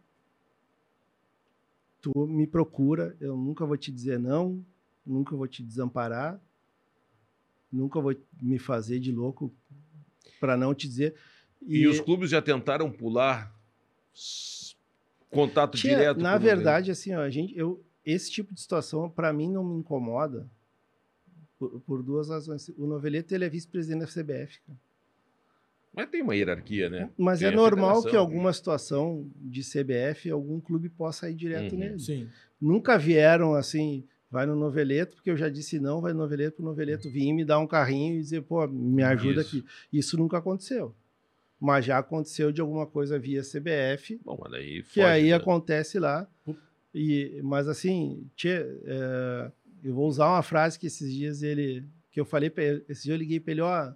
tu 2.02 2.12
me 2.28 2.48
procura. 2.48 3.16
Eu 3.20 3.36
nunca 3.36 3.66
vou 3.66 3.76
te 3.76 3.92
dizer 3.92 4.18
não, 4.20 4.64
nunca 5.06 5.36
vou 5.36 5.48
te 5.48 5.62
desamparar, 5.62 6.40
nunca 7.72 8.00
vou 8.00 8.16
me 8.42 8.58
fazer 8.58 9.00
de 9.00 9.12
louco 9.12 9.52
para 10.40 10.56
não 10.56 10.74
te 10.74 10.88
dizer. 10.88 11.16
E, 11.68 11.88
os 11.88 12.00
clubes 12.00 12.30
já 12.30 12.42
tentaram 12.42 12.92
pular 12.92 13.54
contato 15.30 15.78
Tia, 15.78 15.98
direto 15.98 16.22
na 16.22 16.38
verdade, 16.38 16.92
assim, 16.92 17.14
ó, 17.14 17.22
a 17.22 17.30
gente, 17.30 17.58
eu, 17.58 17.84
esse 18.06 18.32
tipo 18.32 18.54
de 18.54 18.62
situação 18.62 19.10
para 19.10 19.34
mim 19.34 19.52
não 19.52 19.64
me 19.64 19.76
incomoda 19.80 20.50
por, 21.60 21.80
por 21.82 22.04
duas 22.04 22.30
razões. 22.30 22.70
O 22.78 22.86
Noveleto 22.86 23.34
ele 23.34 23.46
é 23.46 23.50
vice-presidente 23.50 24.00
da 24.02 24.08
CBF. 24.08 24.60
cara. 24.66 24.80
Mas 25.94 26.10
tem 26.10 26.22
uma 26.22 26.36
hierarquia, 26.36 26.90
né? 26.90 27.10
Mas 27.18 27.40
Tem 27.40 27.48
é 27.48 27.52
normal 27.52 28.04
que 28.04 28.16
alguma 28.18 28.52
situação 28.52 29.30
de 29.38 29.62
CBF, 29.62 30.30
algum 30.30 30.60
clube 30.60 30.90
possa 30.90 31.30
ir 31.30 31.36
direto 31.36 31.72
Uhum. 31.74 31.80
nele. 31.80 32.00
Sim. 32.00 32.28
Nunca 32.60 32.98
vieram 32.98 33.54
assim, 33.56 34.04
vai 34.30 34.46
no 34.46 34.58
Noveleto, 34.58 35.16
porque 35.16 35.30
eu 35.32 35.38
já 35.38 35.48
disse 35.48 35.80
não, 35.80 36.02
vai 36.02 36.12
no 36.12 36.20
Noveleto, 36.20 36.58
pro 36.58 36.66
Noveleto 36.66 37.10
vir 37.10 37.32
me 37.32 37.46
dar 37.46 37.60
um 37.60 37.68
carrinho 37.68 38.16
e 38.16 38.20
dizer, 38.22 38.42
pô, 38.42 38.68
me 38.68 39.04
ajuda 39.04 39.40
Isso. 39.42 39.58
aqui. 39.58 39.66
Isso 39.94 40.18
nunca 40.18 40.38
aconteceu. 40.38 40.94
Mas 41.58 41.86
já 41.86 41.98
aconteceu 41.98 42.52
de 42.52 42.60
alguma 42.60 42.86
coisa 42.86 43.18
via 43.18 43.42
CBF, 43.42 44.20
Bom, 44.26 44.38
mas 44.42 44.52
daí 44.52 44.84
que 44.84 44.90
foge, 44.96 45.02
aí 45.06 45.30
né? 45.30 45.34
acontece 45.36 45.98
lá. 45.98 46.28
E, 46.94 47.40
mas 47.42 47.70
assim, 47.70 48.30
tchê, 48.36 48.66
é, 48.86 49.52
eu 49.86 49.94
vou 49.94 50.08
usar 50.08 50.28
uma 50.28 50.42
frase 50.44 50.78
que 50.80 50.88
esses 50.88 51.12
dias 51.14 51.42
ele. 51.44 51.86
Que 52.12 52.20
eu 52.20 52.26
falei 52.26 52.50
pra 52.50 52.64
ele. 52.64 52.86
Esse 52.90 53.04
dia 53.04 53.14
eu 53.14 53.18
liguei 53.18 53.40
pra 53.40 53.52
ele, 53.52 53.62
ó, 53.62 53.92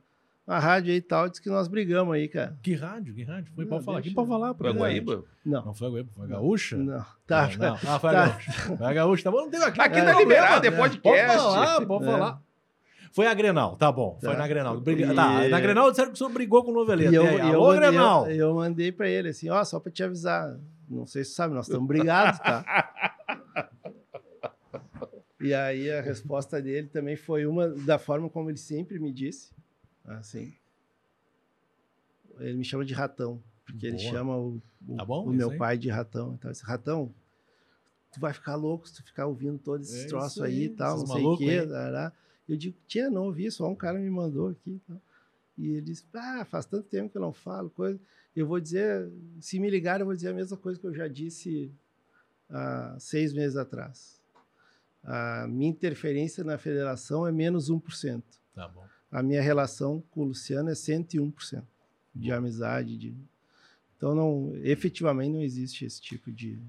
a 0.46 0.60
rádio 0.60 0.92
aí 0.92 0.98
e 0.98 1.02
tal, 1.02 1.30
disse 1.30 1.42
que 1.42 1.50
nós 1.50 1.68
brigamos 1.68 2.14
aí, 2.14 2.28
cara. 2.28 2.58
Que 2.62 2.74
rádio? 2.76 3.14
Que 3.14 3.24
rádio? 3.24 3.52
Foi 3.56 3.64
Não, 3.66 3.70
pra 3.70 3.82
falar. 3.82 4.02
Quem 4.02 4.14
pode 4.14 4.28
falar? 4.28 4.54
Foi 4.56 4.70
a? 4.70 4.72
Guaíba? 4.74 5.24
Não. 5.46 5.66
Não 5.66 5.74
foi 5.74 5.88
a 5.88 5.92
Guaíba, 5.92 6.10
foi 6.14 6.26
a 6.26 6.28
Gaúcha? 6.28 6.76
Não. 6.78 7.06
Tá. 7.28 7.48
Não, 7.58 7.68
não. 7.70 7.74
Ah, 7.88 8.00
foi 8.00 8.10
a 8.10 8.14
Tá. 8.14 8.28
Gaúcha. 8.28 8.52
Foi 8.78 8.88
a 8.88 8.94
Gaúcha, 8.94 9.24
tá 9.24 9.32
bom? 9.32 9.38
Não 9.42 9.50
tem 9.50 9.64
aqui. 9.64 9.82
Aqui 9.82 10.02
não 10.02 10.14
tá 10.14 10.20
liberado, 10.20 10.68
é 10.68 10.72
problema. 10.72 10.78
podcast. 10.90 11.38
Pode 11.38 11.54
falar, 11.54 11.86
pode 11.86 12.04
É. 12.04 12.12
falar. 12.12 12.42
Foi 13.12 13.26
a 13.28 13.34
Grenal, 13.34 13.76
tá 13.76 13.92
bom. 13.92 14.18
Foi 14.22 14.32
Tá. 14.34 14.38
na 14.38 14.48
Grenal. 14.48 14.80
Briga- 14.82 15.12
E- 15.12 15.16
Tá, 15.16 15.48
na 15.48 15.60
Grenal 15.60 15.90
disseram 15.90 16.10
que 16.10 16.16
o 16.16 16.18
senhor 16.18 16.30
brigou 16.32 16.64
com 16.64 16.72
o 16.72 16.74
Noveleto. 16.76 17.12
E 17.12 17.16
eu, 17.16 17.24
E 17.24 17.28
aí, 17.28 17.36
e 17.36 17.40
eu, 17.40 17.46
Alô, 17.56 17.68
mandei- 17.68 17.80
Grenal. 17.90 18.28
eu, 18.30 18.36
eu 18.50 18.54
mandei 18.56 18.92
pra 18.92 19.08
ele 19.10 19.30
assim, 19.30 19.50
ó, 19.50 19.64
só 19.64 19.80
pra 19.80 19.92
te 19.92 20.04
avisar. 20.04 20.56
Não 20.90 21.06
sei 21.08 21.24
se 21.24 21.32
tu 21.32 21.36
sabe, 21.36 21.54
nós 21.56 21.68
estamos 21.68 21.88
brigados, 21.88 22.40
tá? 22.40 22.64
E 25.42 25.54
aí 25.54 25.90
a 25.90 26.02
resposta 26.02 26.62
dele 26.62 26.88
também 26.88 27.16
foi 27.16 27.46
uma 27.46 27.70
da 27.70 27.98
forma 27.98 28.30
como 28.30 28.50
ele 28.50 28.58
sempre 28.58 29.00
me 29.00 29.12
disse, 29.12 29.52
assim. 30.06 30.54
Ele 32.40 32.58
me 32.58 32.64
chama 32.66 32.84
de 32.86 32.94
ratão, 32.94 33.42
porque 33.66 33.88
ele 33.88 33.98
Boa. 33.98 34.10
chama 34.12 34.38
o, 34.38 34.62
o, 34.88 34.96
Tá 34.98 35.06
bom, 35.06 35.26
o 35.26 35.34
meu 35.34 35.52
aí. 35.52 35.58
pai 35.58 35.78
de 35.78 35.90
ratão. 35.90 36.34
Então, 36.34 36.52
esse 36.52 36.64
ratão, 36.64 37.14
tu 38.12 38.20
vai 38.20 38.34
ficar 38.34 38.56
louco 38.56 38.88
se 38.88 38.96
tu 38.96 39.04
ficar 39.04 39.28
ouvindo 39.28 39.58
todos 39.60 39.90
esses 39.90 40.06
É 40.06 40.08
troços 40.08 40.42
aí 40.42 40.66
e 40.66 40.70
tal, 40.70 40.98
não 41.00 41.08
sei 41.08 41.24
o 41.24 41.38
quê. 41.38 41.62
Eu 42.48 42.58
digo, 42.58 42.76
tia, 42.88 43.10
não 43.10 43.26
ouvi, 43.26 43.50
só 43.52 43.68
um 43.70 43.76
cara 43.76 44.00
me 44.00 44.10
mandou 44.10 44.50
aqui. 44.50 44.72
e 44.72 44.80
tal. 44.88 45.02
E 45.58 45.68
ele 45.72 45.82
disse, 45.82 46.04
ah, 46.14 46.46
faz 46.46 46.66
tanto 46.66 46.88
tempo 46.88 47.10
que 47.12 47.18
eu 47.18 47.22
não 47.22 47.34
falo, 47.34 47.70
coisa. 47.70 48.00
Eu 48.36 48.48
vou 48.48 48.60
dizer, 48.60 49.10
se 49.40 49.60
me 49.60 49.70
ligar, 49.70 50.00
eu 50.00 50.06
vou 50.06 50.16
dizer 50.16 50.30
a 50.30 50.34
mesma 50.34 50.58
coisa 50.58 50.80
que 50.80 50.88
eu 50.88 50.94
já 50.94 51.08
disse 51.08 51.72
há 52.50 52.96
seis 53.00 53.34
meses 53.34 53.56
atrás. 53.58 54.19
A 55.04 55.48
minha 55.48 55.70
interferência 55.70 56.44
na 56.44 56.58
federação 56.58 57.26
é 57.26 57.32
menos 57.32 57.72
1%. 57.72 58.22
Tá 58.54 58.68
bom. 58.68 58.86
A 59.12 59.24
minha 59.24 59.42
relação 59.42 60.04
com 60.12 60.22
o 60.22 60.26
Luciano 60.26 60.70
é 60.70 60.74
101% 60.74 61.64
de 62.14 62.32
amizade. 62.32 62.98
De... 62.98 63.16
Então, 63.98 64.14
não, 64.14 64.56
efetivamente, 64.64 65.34
não 65.34 65.42
existe 65.42 65.86
esse 65.86 66.02
tipo 66.02 66.32
de. 66.32 66.60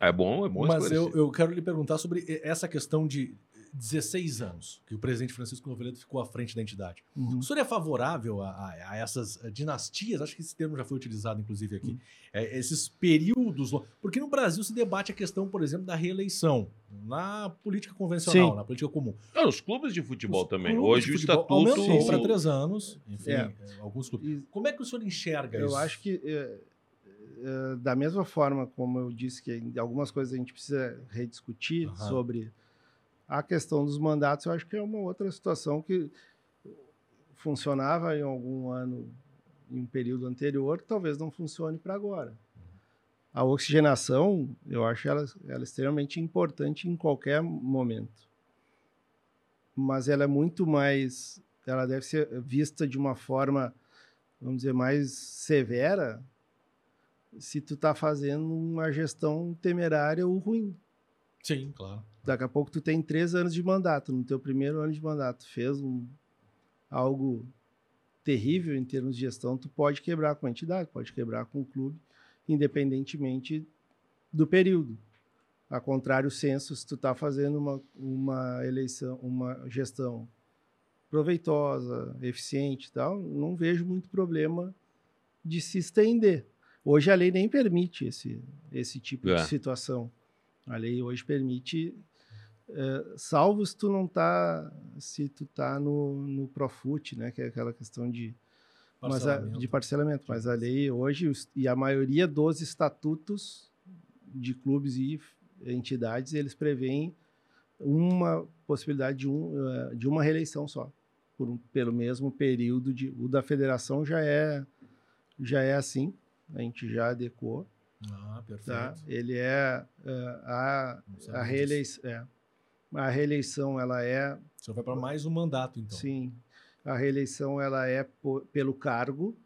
É 0.00 0.10
bom, 0.10 0.46
é 0.46 0.48
bom 0.48 0.66
Mas 0.66 0.90
eu, 0.90 1.10
eu 1.14 1.30
quero 1.30 1.52
lhe 1.52 1.60
perguntar 1.60 1.98
sobre 1.98 2.24
essa 2.42 2.66
questão 2.66 3.06
de 3.06 3.34
16 3.72 4.42
anos, 4.42 4.80
que 4.86 4.94
o 4.94 4.98
presidente 4.98 5.32
Francisco 5.32 5.68
Noveleto 5.68 5.98
ficou 5.98 6.20
à 6.20 6.26
frente 6.26 6.54
da 6.56 6.62
entidade. 6.62 7.02
Uhum. 7.16 7.38
O 7.38 7.42
senhor 7.42 7.60
é 7.60 7.64
favorável 7.64 8.42
a, 8.42 8.50
a- 8.50 8.90
a 8.92 8.96
essas 8.96 9.42
eh, 9.44 9.50
dinastias? 9.50 10.20
Acho 10.20 10.34
que 10.34 10.42
esse 10.42 10.54
termo 10.56 10.76
já 10.76 10.84
foi 10.84 10.96
utilizado, 10.96 11.40
inclusive, 11.40 11.76
aqui. 11.76 11.98
É, 12.32 12.58
esses 12.58 12.88
períodos. 12.88 13.70
Porque 14.00 14.18
no 14.20 14.28
Brasil 14.28 14.62
se 14.64 14.72
debate 14.74 15.12
a 15.12 15.14
questão, 15.14 15.48
por 15.48 15.62
exemplo, 15.62 15.86
da 15.86 15.94
reeleição. 15.94 16.68
Na 17.04 17.50
política 17.62 17.94
convencional, 17.94 18.50
Sim. 18.50 18.56
na 18.56 18.64
política 18.64 18.88
comum. 18.88 19.14
Não, 19.34 19.48
os 19.48 19.60
clubes 19.60 19.94
de 19.94 20.02
futebol 20.02 20.42
Os 20.42 20.48
também. 20.48 20.76
Hoje 20.76 21.10
o 21.10 21.18
futebol 21.18 21.42
estatuto. 21.44 21.52
Aumentou 21.80 22.06
para 22.06 22.20
três 22.22 22.46
anos. 22.46 22.98
Enfim, 23.08 23.30
É. 23.30 23.34
eh, 23.60 23.78
alguns 23.80 24.08
clubes. 24.08 24.28
E 24.28 24.40
Como 24.50 24.66
é 24.66 24.72
que 24.72 24.82
o 24.82 24.84
senhor 24.84 25.02
enxerga 25.04 25.58
eu 25.58 25.66
isso? 25.66 25.76
acho 25.76 26.00
que, 26.00 26.20
é, 26.24 26.58
da 27.80 27.94
mesma 27.96 28.24
forma 28.24 28.66
como 28.66 28.98
eu 28.98 29.10
disse 29.12 29.42
que 29.42 29.78
algumas 29.78 30.10
coisas 30.10 30.34
a 30.34 30.36
gente 30.36 30.52
precisa 30.52 31.00
rediscutir 31.08 31.88
Aham. 31.88 32.08
sobre 32.08 32.52
a 33.30 33.44
questão 33.44 33.84
dos 33.84 33.96
mandatos, 33.96 34.44
eu 34.44 34.52
acho 34.52 34.66
que 34.66 34.76
é 34.76 34.82
uma 34.82 34.98
outra 34.98 35.30
situação 35.30 35.80
que 35.80 36.10
funcionava 37.36 38.16
em 38.16 38.22
algum 38.22 38.70
ano, 38.70 39.08
em 39.70 39.78
um 39.78 39.86
período 39.86 40.26
anterior, 40.26 40.82
talvez 40.82 41.16
não 41.16 41.30
funcione 41.30 41.78
para 41.78 41.94
agora. 41.94 42.36
A 43.32 43.44
oxigenação, 43.44 44.50
eu 44.66 44.84
acho 44.84 45.08
ela, 45.08 45.24
ela 45.46 45.62
extremamente 45.62 46.18
importante 46.18 46.88
em 46.88 46.96
qualquer 46.96 47.40
momento. 47.40 48.28
Mas 49.76 50.08
ela 50.08 50.24
é 50.24 50.26
muito 50.26 50.66
mais, 50.66 51.40
ela 51.64 51.86
deve 51.86 52.04
ser 52.04 52.28
vista 52.40 52.84
de 52.84 52.98
uma 52.98 53.14
forma, 53.14 53.72
vamos 54.40 54.56
dizer, 54.56 54.74
mais 54.74 55.12
severa 55.12 56.20
se 57.38 57.60
tu 57.60 57.76
tá 57.76 57.94
fazendo 57.94 58.52
uma 58.52 58.90
gestão 58.90 59.56
temerária 59.62 60.26
ou 60.26 60.36
ruim. 60.38 60.76
Sim, 61.44 61.70
claro. 61.70 62.09
Daqui 62.24 62.44
a 62.44 62.48
pouco 62.48 62.70
tu 62.70 62.80
tem 62.80 63.00
três 63.02 63.34
anos 63.34 63.54
de 63.54 63.62
mandato. 63.62 64.12
No 64.12 64.22
teu 64.24 64.38
primeiro 64.38 64.80
ano 64.80 64.92
de 64.92 65.00
mandato, 65.02 65.46
fez 65.48 65.80
um, 65.80 66.06
algo 66.90 67.46
terrível 68.22 68.76
em 68.76 68.84
termos 68.84 69.14
de 69.16 69.22
gestão, 69.22 69.56
tu 69.56 69.68
pode 69.68 70.02
quebrar 70.02 70.34
com 70.34 70.46
a 70.46 70.50
entidade, 70.50 70.88
pode 70.92 71.12
quebrar 71.12 71.46
com 71.46 71.62
o 71.62 71.64
clube, 71.64 71.98
independentemente 72.46 73.66
do 74.32 74.46
período. 74.46 74.96
A 75.70 75.80
contrário 75.80 76.30
senso, 76.30 76.76
se 76.76 76.86
tu 76.86 76.96
está 76.96 77.14
fazendo 77.14 77.56
uma, 77.58 77.80
uma 77.96 78.66
eleição, 78.66 79.16
uma 79.22 79.66
gestão 79.68 80.28
proveitosa, 81.08 82.16
eficiente 82.22 82.88
e 82.88 82.92
tal, 82.92 83.20
não 83.20 83.56
vejo 83.56 83.84
muito 83.84 84.08
problema 84.08 84.74
de 85.44 85.60
se 85.60 85.78
estender. 85.78 86.46
Hoje 86.84 87.10
a 87.10 87.14
lei 87.14 87.30
nem 87.30 87.48
permite 87.48 88.04
esse, 88.04 88.40
esse 88.70 89.00
tipo 89.00 89.28
É. 89.28 89.36
de 89.36 89.48
situação. 89.48 90.10
A 90.66 90.76
lei 90.76 91.02
hoje 91.02 91.24
permite, 91.24 91.94
eh, 92.74 93.12
salvo 93.16 93.64
se 93.66 93.76
tu 93.76 93.90
não 93.90 94.06
tá, 94.06 94.72
se 94.98 95.28
tu 95.28 95.44
tá 95.46 95.78
no, 95.80 96.26
no 96.26 96.48
Profut, 96.48 97.16
né, 97.18 97.30
que 97.30 97.42
é 97.42 97.46
aquela 97.46 97.72
questão 97.72 98.10
de 98.10 98.34
mas 99.00 99.26
a, 99.26 99.36
Parcelamento. 99.36 99.58
de 99.58 99.68
parcelamento. 99.68 100.24
Mas 100.28 100.46
a 100.46 100.52
lei 100.54 100.90
hoje 100.90 101.32
e 101.56 101.66
a 101.66 101.74
maioria 101.74 102.28
dos 102.28 102.60
estatutos 102.60 103.70
de 104.26 104.52
clubes 104.54 104.96
e 104.96 105.18
entidades 105.64 106.34
eles 106.34 106.54
prevêem 106.54 107.14
uma 107.78 108.46
possibilidade 108.66 109.18
de, 109.18 109.28
um, 109.28 109.68
eh, 109.70 109.94
de 109.94 110.06
uma 110.06 110.22
reeleição 110.22 110.68
só 110.68 110.92
por 111.36 111.48
um- 111.48 111.56
pelo 111.72 111.92
mesmo 111.92 112.30
período 112.30 112.92
de 112.92 113.08
o 113.18 113.26
da 113.26 113.42
federação 113.42 114.04
já 114.04 114.20
é 114.20 114.64
já 115.40 115.62
é 115.62 115.74
assim 115.74 116.12
a 116.54 116.60
gente 116.60 116.86
já 116.92 117.08
adequou 117.08 117.66
Ah, 118.10 118.42
perfeito. 118.46 118.66
tá 118.66 118.94
ele 119.06 119.36
é 119.38 119.82
eh, 120.04 120.40
a 120.44 121.02
a 121.32 121.42
reeleição 121.42 122.08
é, 122.10 122.22
a 122.94 123.08
reeleição 123.08 123.78
ela 123.80 124.02
é 124.04 124.36
senhor 124.56 124.74
vai 124.74 124.84
para 124.84 124.96
mais 124.96 125.24
um 125.24 125.30
mandato, 125.30 125.78
então. 125.80 125.96
Sim. 125.96 126.32
A 126.84 126.96
reeleição 126.96 127.60
ela 127.60 127.86
é 127.86 128.04
po- 128.04 128.40
pelo 128.52 128.74
cargo. 128.74 129.36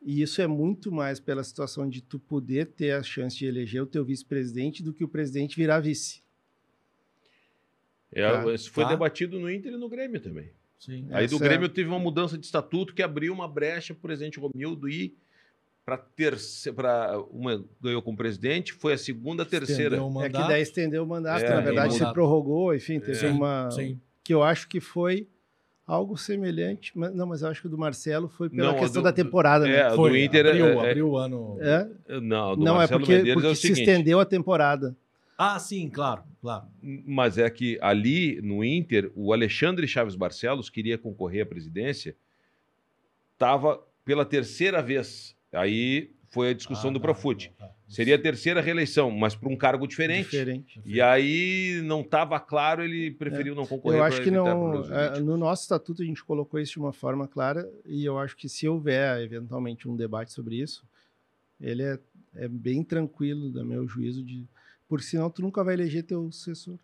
E 0.00 0.22
isso 0.22 0.40
é 0.40 0.46
muito 0.46 0.92
mais 0.92 1.18
pela 1.18 1.42
situação 1.42 1.88
de 1.88 2.00
tu 2.00 2.18
poder 2.18 2.66
ter 2.68 2.92
a 2.92 3.02
chance 3.02 3.36
de 3.36 3.46
eleger 3.46 3.82
o 3.82 3.86
teu 3.86 4.04
vice-presidente 4.04 4.82
do 4.82 4.92
que 4.92 5.02
o 5.04 5.08
presidente 5.08 5.56
virar 5.56 5.80
vice. 5.80 6.22
É, 8.12 8.22
Tá, 8.30 8.54
isso 8.54 8.70
foi 8.70 8.84
tá. 8.84 8.90
debatido 8.90 9.38
no 9.38 9.50
Inter 9.50 9.72
e 9.72 9.76
no 9.76 9.88
Grêmio 9.88 10.20
também. 10.20 10.50
Sim. 10.78 11.06
Aí 11.10 11.26
do 11.26 11.34
Essa 11.34 11.44
é- 11.44 11.48
Grêmio 11.48 11.68
teve 11.68 11.88
uma 11.88 11.98
mudança 11.98 12.38
de 12.38 12.46
estatuto 12.46 12.94
que 12.94 13.02
abriu 13.02 13.32
uma 13.32 13.48
brecha 13.48 13.92
para 13.92 13.98
o 13.98 14.02
presidente 14.02 14.38
Romildo 14.38 14.88
ir 14.88 15.16
para 15.88 15.96
terceira, 15.96 16.76
para 16.76 17.18
uma 17.30 17.64
ganhou 17.80 18.02
como 18.02 18.14
presidente, 18.14 18.74
foi 18.74 18.92
a 18.92 18.98
segunda, 18.98 19.42
a 19.42 19.46
terceira. 19.46 19.96
É 20.22 20.26
que 20.28 20.32
daí 20.46 20.60
estendeu 20.60 21.02
o 21.02 21.06
mandato, 21.06 21.42
É, 21.42 21.48
na 21.48 21.62
verdade 21.62 21.94
se 21.94 22.12
prorrogou, 22.12 22.74
enfim, 22.74 23.00
teve 23.00 23.14
Sim, 23.14 23.28
uma. 23.28 23.70
sim. 23.70 23.98
Que 24.22 24.34
eu 24.34 24.42
acho 24.42 24.68
que 24.68 24.80
foi 24.80 25.26
algo 25.86 26.14
semelhante. 26.18 26.92
Mas, 26.94 27.14
não, 27.14 27.24
mas 27.26 27.40
eu 27.40 27.48
acho 27.48 27.62
que 27.62 27.68
o 27.68 27.70
do 27.70 27.78
Marcelo 27.78 28.28
foi 28.28 28.50
pela 28.50 28.72
Não, 28.72 28.78
questão 28.78 29.00
do- 29.00 29.04
da 29.06 29.12
temporada, 29.14 29.66
É, 29.66 29.70
né? 29.72 29.82
a 29.84 29.88
do 29.88 29.96
Foi, 29.96 30.22
Inter 30.22 30.44
é- 30.44 30.48
abriu, 30.50 30.66
é- 30.66 30.90
abriu 30.90 31.08
o 31.08 31.16
ano. 31.16 31.56
É? 31.58 31.88
Não, 32.20 32.54
do 32.54 32.62
Não, 32.66 32.74
é 32.74 32.78
Marcelo 32.80 33.00
porque, 33.00 33.16
Medeiros 33.16 33.32
porque 33.42 33.48
é 33.48 33.50
o 33.52 33.56
se 33.56 33.62
seguinte, 33.62 33.80
estendeu 33.80 34.20
a 34.20 34.26
temporada. 34.26 34.94
Ah, 35.38 35.58
sim, 35.58 35.88
claro, 35.88 36.22
claro. 36.42 36.66
mas 36.82 37.38
é 37.38 37.48
que 37.48 37.78
ali 37.80 38.42
no 38.42 38.62
Inter, 38.62 39.10
o 39.16 39.32
Alexandre 39.32 39.88
Chaves 39.88 40.14
Barcelos 40.14 40.68
queria 40.68 40.98
concorrer 40.98 41.44
à 41.44 41.46
presidência, 41.46 42.14
estava 43.32 43.80
pela 44.04 44.26
terceira 44.26 44.82
vez. 44.82 45.34
Aí 45.52 46.10
foi 46.30 46.50
a 46.50 46.54
discussão 46.54 46.90
Ah, 46.90 46.92
do 46.92 46.98
tá, 46.98 47.04
Profute. 47.04 47.52
tá, 47.58 47.66
tá. 47.66 47.72
Seria 47.88 48.16
a 48.16 48.18
terceira 48.20 48.60
reeleição, 48.60 49.10
mas 49.10 49.34
para 49.34 49.48
um 49.48 49.56
cargo 49.56 49.86
diferente. 49.86 50.24
Diferente. 50.30 50.78
E 50.84 51.00
aí 51.00 51.80
não 51.84 52.02
estava 52.02 52.38
claro, 52.38 52.84
ele 52.84 53.10
preferiu 53.12 53.54
não 53.54 53.66
concorrer. 53.66 53.98
Eu 54.00 54.04
acho 54.04 54.20
que 54.22 54.30
não. 54.30 54.84
é, 54.92 55.20
no 55.20 55.38
nosso 55.38 55.62
estatuto 55.62 56.02
a 56.02 56.04
gente 56.04 56.22
colocou 56.22 56.60
isso 56.60 56.72
de 56.72 56.78
uma 56.80 56.92
forma 56.92 57.26
clara 57.26 57.66
e 57.86 58.04
eu 58.04 58.18
acho 58.18 58.36
que 58.36 58.46
se 58.46 58.68
houver 58.68 59.22
eventualmente 59.22 59.88
um 59.88 59.96
debate 59.96 60.32
sobre 60.34 60.56
isso, 60.56 60.84
ele 61.58 61.82
é, 61.82 61.98
é 62.36 62.46
bem 62.46 62.82
tranquilo, 62.84 63.48
do 63.48 63.64
meu 63.64 63.88
juízo, 63.88 64.22
de 64.22 64.44
porque 64.86 65.04
senão 65.06 65.30
tu 65.30 65.40
nunca 65.40 65.64
vai 65.64 65.72
eleger 65.74 66.02
teu 66.02 66.30
sucessor. 66.30 66.78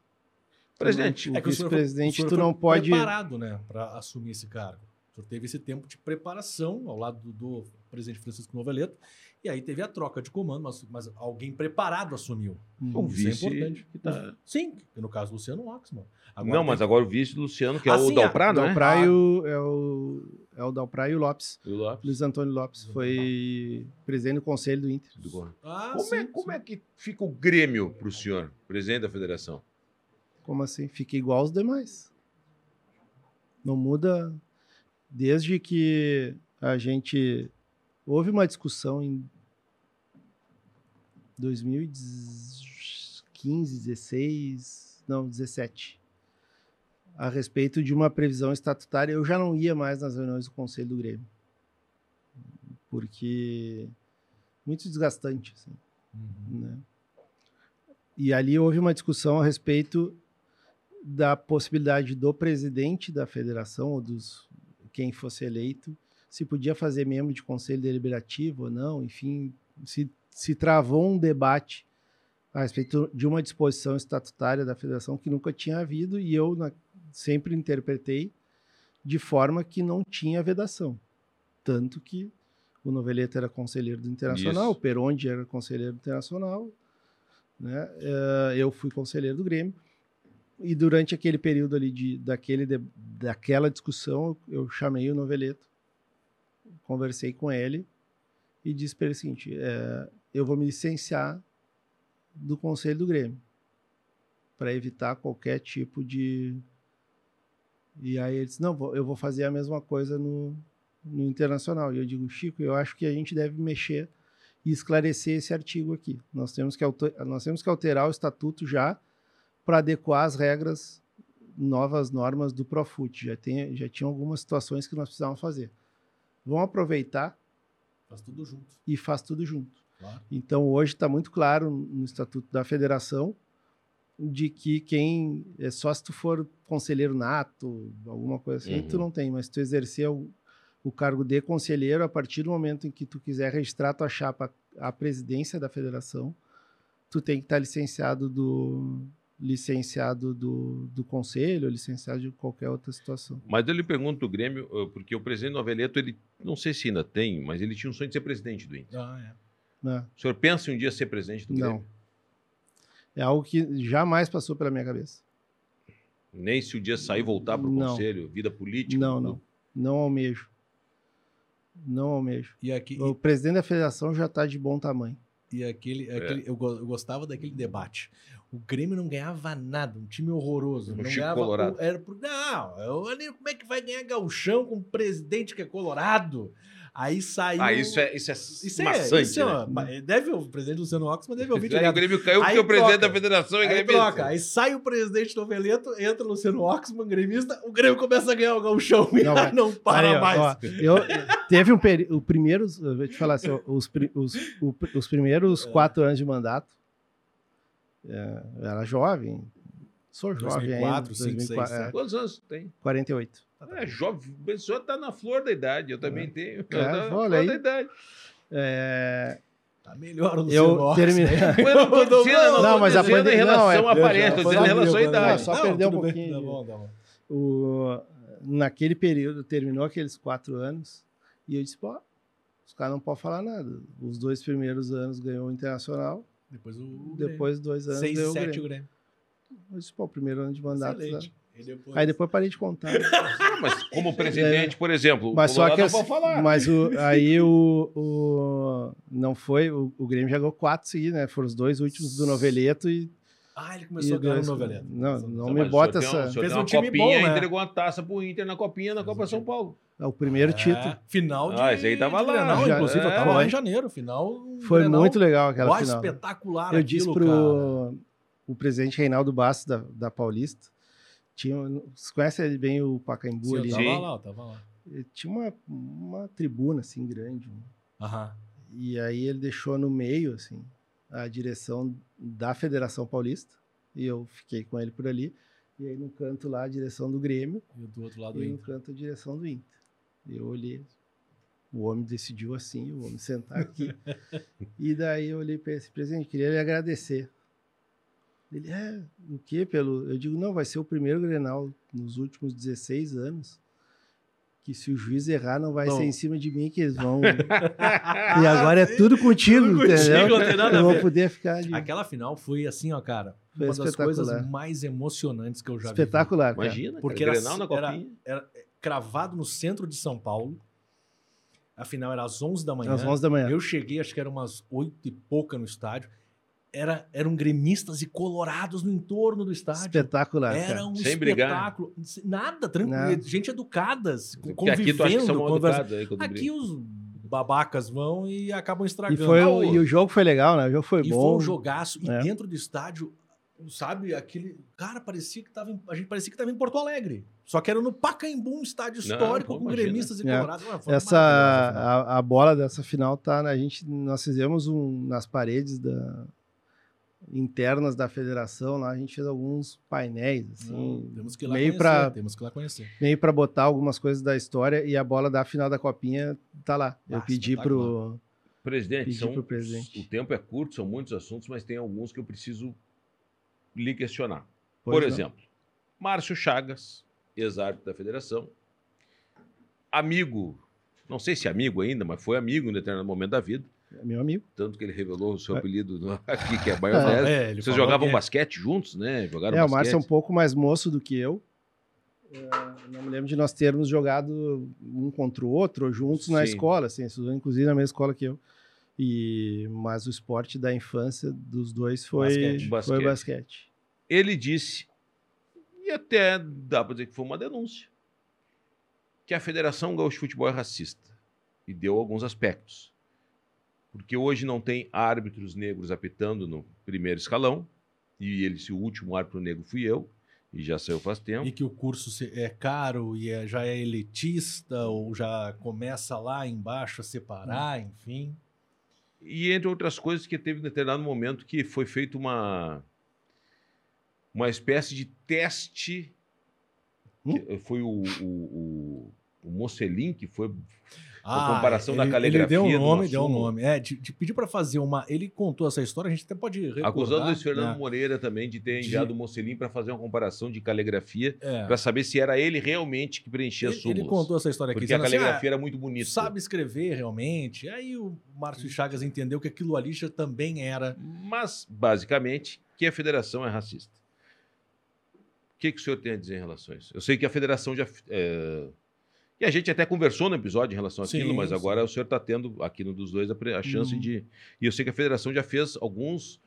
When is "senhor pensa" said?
160.21-160.71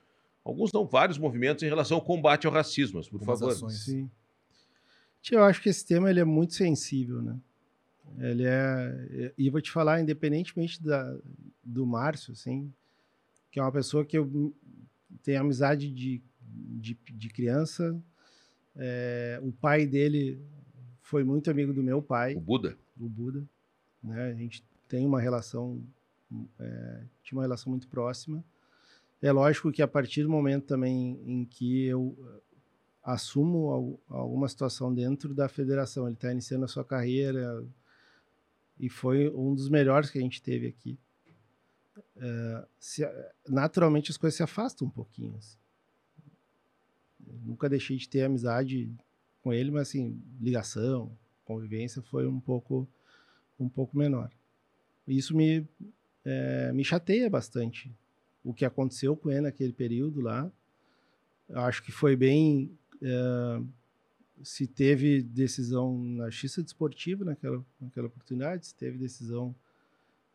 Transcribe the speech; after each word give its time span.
Alguns 0.45 0.71
não, 0.71 0.85
vários 0.85 1.17
movimentos 1.17 1.63
em 1.63 1.67
relação 1.67 1.97
ao 1.97 2.03
combate 2.03 2.45
ao 2.45 2.53
racismo, 2.53 2.97
mas, 2.99 3.09
por 3.09 3.19
Algumas 3.19 3.39
favor. 3.39 3.53
ações. 3.55 3.79
Sim. 3.83 4.09
Eu 5.31 5.43
acho 5.43 5.61
que 5.63 5.67
esse 5.69 5.85
tema 5.85 6.09
ele 6.09 6.19
é 6.19 6.23
muito 6.23 6.53
sensível, 6.53 7.21
né? 7.21 7.37
Ele 8.19 8.43
é. 8.45 9.33
E 9.37 9.49
vou 9.49 9.59
te 9.61 9.71
falar, 9.71 9.99
independentemente 9.99 10.81
da, 10.81 11.17
do 11.63 11.85
Márcio, 11.87 12.31
assim, 12.33 12.71
que 13.51 13.59
é 13.59 13.63
uma 13.63 13.71
pessoa 13.71 14.05
que 14.05 14.17
eu 14.17 14.53
tenho 15.23 15.41
amizade 15.41 15.91
de, 15.91 16.21
de, 16.39 16.97
de 17.11 17.29
criança. 17.29 17.99
É, 18.77 19.39
o 19.43 19.51
pai 19.51 19.85
dele 19.85 20.39
foi 21.01 21.23
muito 21.23 21.49
amigo 21.49 21.73
do 21.73 21.81
meu 21.83 22.01
pai 22.01 22.35
O 22.35 22.39
Buda. 22.41 22.77
o 22.99 23.07
Buda, 23.09 23.43
né? 24.03 24.29
A 24.29 24.33
gente 24.33 24.63
tem 24.87 25.05
uma 25.05 25.19
relação, 25.21 25.81
é, 26.59 27.03
tinha 27.23 27.37
uma 27.37 27.43
relação 27.43 27.69
muito 27.69 27.87
próxima. 27.87 28.43
É 29.21 29.31
lógico 29.31 29.71
que 29.71 29.81
a 29.81 29.87
partir 29.87 30.23
do 30.23 30.29
momento 30.29 30.65
também 30.65 31.19
em 31.25 31.43
que 31.45 31.85
eu 31.85 32.15
eh, 32.19 32.41
assumo 33.03 33.69
al- 33.71 33.99
alguma 34.19 34.47
situação 34.47 34.93
dentro 34.93 35.33
da 35.33 35.49
federação, 35.49 36.05
ele 36.05 36.13
está 36.13 36.31
iniciando 36.31 36.65
a 36.65 36.67
sua 36.67 36.85
carreira 36.85 37.65
e 38.79 38.89
foi 38.89 39.27
um 39.29 39.55
dos 39.55 39.69
melhores 39.69 40.11
que 40.11 40.19
a 40.19 40.21
gente 40.21 40.39
teve 40.41 40.67
aqui. 40.67 40.99
É, 42.15 42.65
se- 42.79 43.09
naturalmente 43.47 44.11
as 44.11 44.17
coisas 44.17 44.37
se 44.37 44.43
afastam 44.43 44.87
um 44.87 44.91
pouquinho. 44.91 45.35
assim. 45.35 45.57
Nunca 47.43 47.69
deixei 47.69 47.97
de 47.97 48.07
ter 48.07 48.23
amizade 48.23 48.89
com 49.41 49.53
ele, 49.53 49.71
mas 49.71 49.89
assim, 49.89 50.21
ligação, 50.41 51.11
convivência 51.45 52.01
foi 52.01 52.27
um 52.27 52.39
pouco 52.39 52.87
um 53.59 53.67
pouco 53.67 53.97
menor. 53.97 54.31
Isso 55.07 55.35
me 55.35 55.65
eh, 56.25 56.71
me 56.73 56.83
chateia 56.83 57.29
bastante 57.29 57.91
o 58.43 58.53
que 58.53 58.65
aconteceu 58.65 59.15
com 59.15 59.31
ele 59.31 59.41
naquele 59.41 59.73
período 59.73 60.21
lá. 60.21 60.51
Eu 61.49 61.61
acho 61.61 61.81
que 61.83 61.91
foi 61.91 62.15
bem 62.15 62.77
eh, 63.01 63.61
se 64.43 64.67
teve 64.67 65.21
decisão 65.21 65.97
na 65.97 66.29
justiça 66.29 66.61
desportiva 66.61 67.25
naquela, 67.25 67.63
naquela 67.79 68.07
oportunidade, 68.07 68.67
se 68.67 68.75
teve 68.75 68.97
decisão 68.97 69.55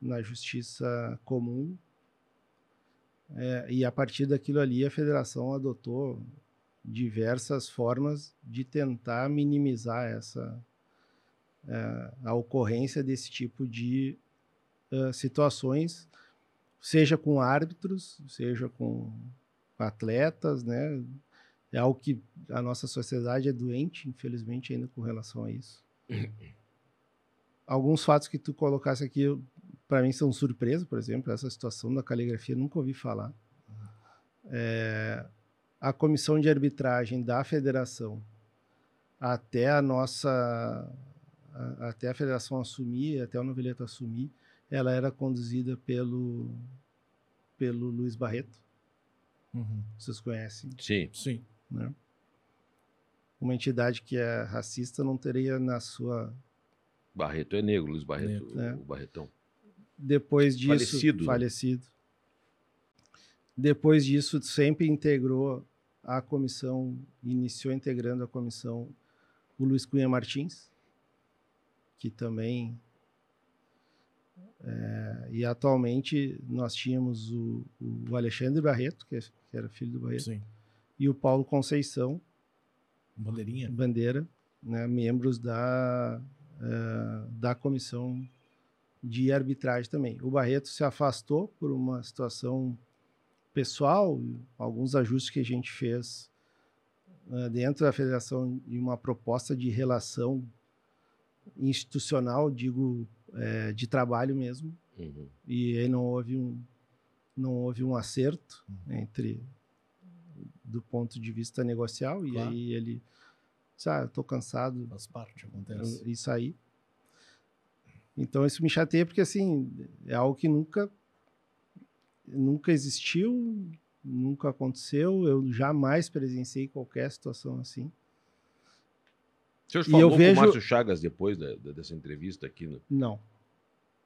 na 0.00 0.20
justiça 0.20 1.18
comum. 1.24 1.76
É, 3.34 3.66
e 3.70 3.84
a 3.84 3.92
partir 3.92 4.26
daquilo 4.26 4.60
ali, 4.60 4.84
a 4.84 4.90
federação 4.90 5.54
adotou 5.54 6.20
diversas 6.84 7.68
formas 7.68 8.34
de 8.42 8.64
tentar 8.64 9.28
minimizar 9.28 10.06
essa 10.06 10.60
é, 11.66 12.12
a 12.24 12.34
ocorrência 12.34 13.04
desse 13.04 13.30
tipo 13.30 13.66
de 13.66 14.18
uh, 14.90 15.12
situações, 15.12 16.08
seja 16.80 17.16
com 17.16 17.40
árbitros, 17.40 18.20
seja 18.28 18.68
com 18.68 19.12
atletas, 19.78 20.64
né? 20.64 21.02
É 21.72 21.78
algo 21.78 21.98
que 21.98 22.20
a 22.50 22.60
nossa 22.60 22.86
sociedade 22.86 23.48
é 23.48 23.52
doente, 23.52 24.08
infelizmente, 24.08 24.74
ainda 24.74 24.88
com 24.88 25.00
relação 25.00 25.44
a 25.44 25.50
isso. 25.50 25.82
Alguns 27.66 28.04
fatos 28.04 28.28
que 28.28 28.38
tu 28.38 28.52
colocasse 28.52 29.04
aqui, 29.04 29.26
para 29.88 30.02
mim, 30.02 30.12
são 30.12 30.32
surpresa, 30.32 30.84
por 30.84 30.98
exemplo, 30.98 31.32
essa 31.32 31.48
situação 31.48 31.94
da 31.94 32.02
caligrafia, 32.02 32.56
nunca 32.56 32.78
ouvi 32.78 32.92
falar. 32.92 33.32
É, 34.46 35.24
a 35.82 35.92
comissão 35.92 36.38
de 36.38 36.48
arbitragem 36.48 37.20
da 37.24 37.42
federação, 37.42 38.24
até 39.18 39.68
a 39.68 39.82
nossa, 39.82 40.30
a, 41.52 41.88
até 41.88 42.08
a 42.08 42.14
federação 42.14 42.60
assumir, 42.60 43.20
até 43.20 43.40
o 43.40 43.42
Noveleto 43.42 43.82
assumir, 43.82 44.30
ela 44.70 44.92
era 44.92 45.10
conduzida 45.10 45.76
pelo, 45.76 46.54
pelo 47.58 47.90
Luiz 47.90 48.14
Barreto. 48.14 48.62
Uhum. 49.52 49.82
Vocês 49.98 50.20
conhecem? 50.20 50.70
Sim. 50.78 51.10
Sim. 51.12 51.44
né? 51.68 51.92
Uma 53.40 53.52
entidade 53.52 54.02
que 54.02 54.16
é 54.16 54.42
racista 54.44 55.02
não 55.02 55.18
teria 55.18 55.58
na 55.58 55.80
sua. 55.80 56.32
Barreto 57.12 57.56
é 57.56 57.60
negro, 57.60 57.90
Luiz 57.90 58.04
Barreto, 58.04 58.60
é. 58.60 58.72
o 58.74 58.84
Barretão. 58.84 59.28
Depois 59.98 60.56
disso. 60.56 60.68
Falecido, 60.68 61.18
né? 61.18 61.26
Falecido. 61.26 61.86
Depois 63.56 64.06
disso, 64.06 64.40
sempre 64.42 64.86
integrou 64.86 65.66
a 66.02 66.20
comissão, 66.20 66.98
iniciou 67.22 67.72
integrando 67.72 68.24
a 68.24 68.28
comissão 68.28 68.88
o 69.58 69.64
Luiz 69.64 69.84
Cunha 69.86 70.08
Martins, 70.08 70.70
que 71.98 72.10
também. 72.10 72.78
é, 74.64 75.28
e 75.30 75.44
atualmente 75.44 76.38
nós 76.48 76.74
tínhamos 76.74 77.30
o, 77.32 77.64
o 77.80 78.16
Alexandre 78.16 78.60
Barreto, 78.60 79.06
que, 79.06 79.16
é- 79.16 79.20
que 79.20 79.56
era 79.56 79.68
filho 79.68 79.92
do 79.92 80.00
Barreto, 80.00 80.24
Sim. 80.24 80.42
e 80.98 81.08
o 81.08 81.14
Paulo 81.14 81.44
Conceição, 81.44 82.20
Bandeirinha. 83.16 83.70
Bandeira, 83.70 84.26
né, 84.62 84.86
membros 84.86 85.38
da, 85.38 86.20
eh, 86.60 87.26
da 87.32 87.54
comissão 87.54 88.26
de 89.02 89.32
arbitragem 89.32 89.90
também. 89.90 90.18
O 90.22 90.30
Barreto 90.30 90.68
se 90.68 90.82
afastou 90.84 91.48
por 91.58 91.70
uma 91.72 92.02
situação 92.02 92.76
pessoal, 93.52 94.20
alguns 94.58 94.94
ajustes 94.94 95.30
que 95.30 95.40
a 95.40 95.44
gente 95.44 95.70
fez 95.70 96.30
eh, 97.30 97.48
dentro 97.50 97.84
da 97.84 97.92
federação 97.92 98.60
e 98.66 98.78
uma 98.78 98.96
proposta 98.96 99.54
de 99.56 99.68
relação 99.70 100.42
institucional, 101.56 102.50
digo, 102.50 103.06
eh, 103.34 103.72
de 103.72 103.86
trabalho 103.86 104.34
mesmo, 104.34 104.76
Uhum. 104.98 105.26
e 105.46 105.78
aí 105.78 105.88
não 105.88 106.04
houve 106.04 106.36
um 106.36 106.62
não 107.34 107.54
houve 107.54 107.82
um 107.82 107.96
acerto 107.96 108.62
Uhum. 108.68 108.94
entre 108.94 109.42
do 110.62 110.82
ponto 110.82 111.18
de 111.18 111.32
vista 111.32 111.64
negocial 111.64 112.26
e 112.26 112.32
Claro. 112.32 112.50
aí 112.50 112.72
ele 112.74 113.02
disse, 113.74 113.88
ah, 113.88 114.06
tô 114.06 114.22
cansado 114.22 114.86
Faz 114.88 115.06
parte, 115.06 115.46
acontece. 115.46 116.08
isso 116.10 116.30
aí 116.30 116.54
então 118.16 118.44
isso 118.44 118.62
me 118.62 118.68
chateia 118.68 119.06
porque 119.06 119.22
assim 119.22 119.70
é 120.06 120.14
algo 120.14 120.36
que 120.36 120.46
nunca 120.46 120.90
nunca 122.26 122.72
existiu 122.72 123.70
nunca 124.04 124.48
aconteceu 124.50 125.26
eu 125.26 125.46
jamais 125.52 126.08
presenciei 126.08 126.68
qualquer 126.68 127.10
situação 127.10 127.60
assim 127.60 127.90
O 129.68 129.72
senhor 129.72 129.84
E 129.86 129.90
falou 129.90 130.10
eu 130.12 130.16
vejo- 130.16 130.34
com 130.34 130.40
o 130.40 130.44
Márcio 130.44 130.60
Chagas 130.60 131.00
depois 131.00 131.36
da- 131.38 131.54
da- 131.56 131.72
dessa 131.72 131.94
entrevista 131.94 132.46
aqui. 132.46 132.66
No... 132.66 132.80
não 132.90 133.18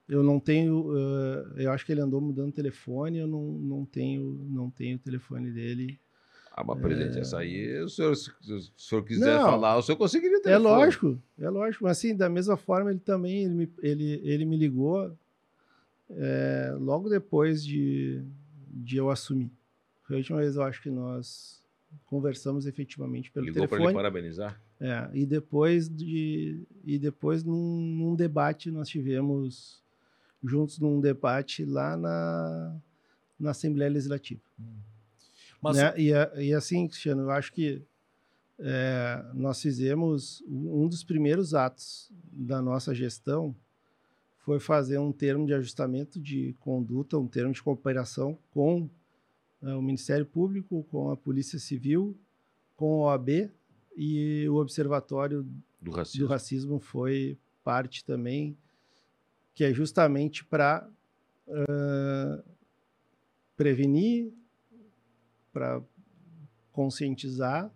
eu 0.08 0.22
não 0.22 0.38
tenho 0.38 0.92
eh, 0.96 1.64
eu 1.64 1.72
acho 1.72 1.84
que 1.84 1.90
ele 1.92 2.00
andou 2.00 2.20
mudando 2.20 2.52
telefone 2.52 3.18
eu 3.18 3.26
não, 3.26 3.42
não 3.52 3.84
tenho 3.84 4.46
não 4.50 4.70
tenho 4.70 4.96
o 4.96 5.00
telefone 5.00 5.50
dele 5.50 5.98
Ah, 6.52 6.62
mas 6.64 6.78
presidente, 6.80 7.18
essa 7.18 7.38
aí, 7.38 7.80
o 7.82 7.88
senhor, 7.88 8.14
se 8.16 8.30
o 8.40 8.60
senhor 8.78 9.02
quiser 9.04 9.38
Não. 9.38 9.44
falar, 9.44 9.76
o 9.76 9.82
senhor 9.82 9.98
conseguiria 9.98 10.40
ter. 10.40 10.52
É 10.52 10.56
lógico, 10.58 11.20
é 11.38 11.50
lógico. 11.50 11.84
Mas 11.84 11.98
assim, 11.98 12.16
da 12.16 12.30
mesma 12.30 12.56
forma, 12.56 12.90
ele 12.90 12.98
também 13.00 13.44
ele 13.44 13.54
me, 13.54 13.72
ele, 13.82 14.20
ele 14.24 14.44
me 14.46 14.56
ligou 14.56 15.14
é, 16.10 16.74
logo 16.78 17.08
depois 17.08 17.64
de, 17.64 18.22
de 18.68 18.96
eu 18.96 19.10
assumir. 19.10 19.50
Foi 20.02 20.16
a 20.16 20.18
última 20.18 20.38
vez, 20.38 20.56
eu 20.56 20.62
acho 20.62 20.82
que 20.82 20.90
nós 20.90 21.62
conversamos 22.06 22.66
efetivamente 22.66 23.30
pelo 23.30 23.46
Ligou 23.46 23.66
para 23.66 23.76
ele 23.76 23.84
telefone. 23.84 23.94
parabenizar? 23.94 24.60
É, 24.78 25.08
e 25.14 25.24
depois 25.24 25.88
de 25.88 26.66
e 26.84 26.98
depois 26.98 27.42
num, 27.42 27.80
num 27.80 28.14
debate 28.14 28.70
nós 28.70 28.88
tivemos 28.90 29.82
juntos 30.44 30.78
num 30.78 31.00
debate 31.00 31.64
lá 31.64 31.96
na, 31.96 32.76
na 33.40 33.50
Assembleia 33.50 33.90
Legislativa. 33.90 34.42
Mas 35.62 35.78
né? 35.78 35.94
e, 35.96 36.10
e 36.42 36.52
assim, 36.52 36.86
Cristiano, 36.86 37.22
eu 37.22 37.30
acho 37.30 37.52
que 37.52 37.82
é, 38.58 39.24
nós 39.34 39.60
fizemos 39.60 40.42
um 40.46 40.86
dos 40.88 41.02
primeiros 41.02 41.54
atos 41.54 42.10
da 42.30 42.60
nossa 42.60 42.94
gestão 42.94 43.56
foi 44.46 44.60
fazer 44.60 44.96
um 44.98 45.10
termo 45.10 45.44
de 45.44 45.52
ajustamento 45.52 46.20
de 46.20 46.54
conduta, 46.60 47.18
um 47.18 47.26
termo 47.26 47.52
de 47.52 47.60
cooperação 47.60 48.38
com 48.52 48.88
é, 49.60 49.74
o 49.74 49.82
Ministério 49.82 50.24
Público, 50.24 50.86
com 50.88 51.10
a 51.10 51.16
Polícia 51.16 51.58
Civil, 51.58 52.16
com 52.76 53.02
a 53.02 53.14
OAB 53.14 53.50
e 53.96 54.48
o 54.48 54.54
Observatório 54.54 55.42
Do 55.42 55.90
do 55.90 55.90
racismo. 55.90 56.26
racismo 56.28 56.78
foi 56.78 57.36
parte 57.64 58.04
também, 58.04 58.56
que 59.52 59.64
é 59.64 59.74
justamente 59.74 60.44
para 60.44 60.88
prevenir, 63.56 64.32
para 65.52 65.82
conscientizar 66.70 67.68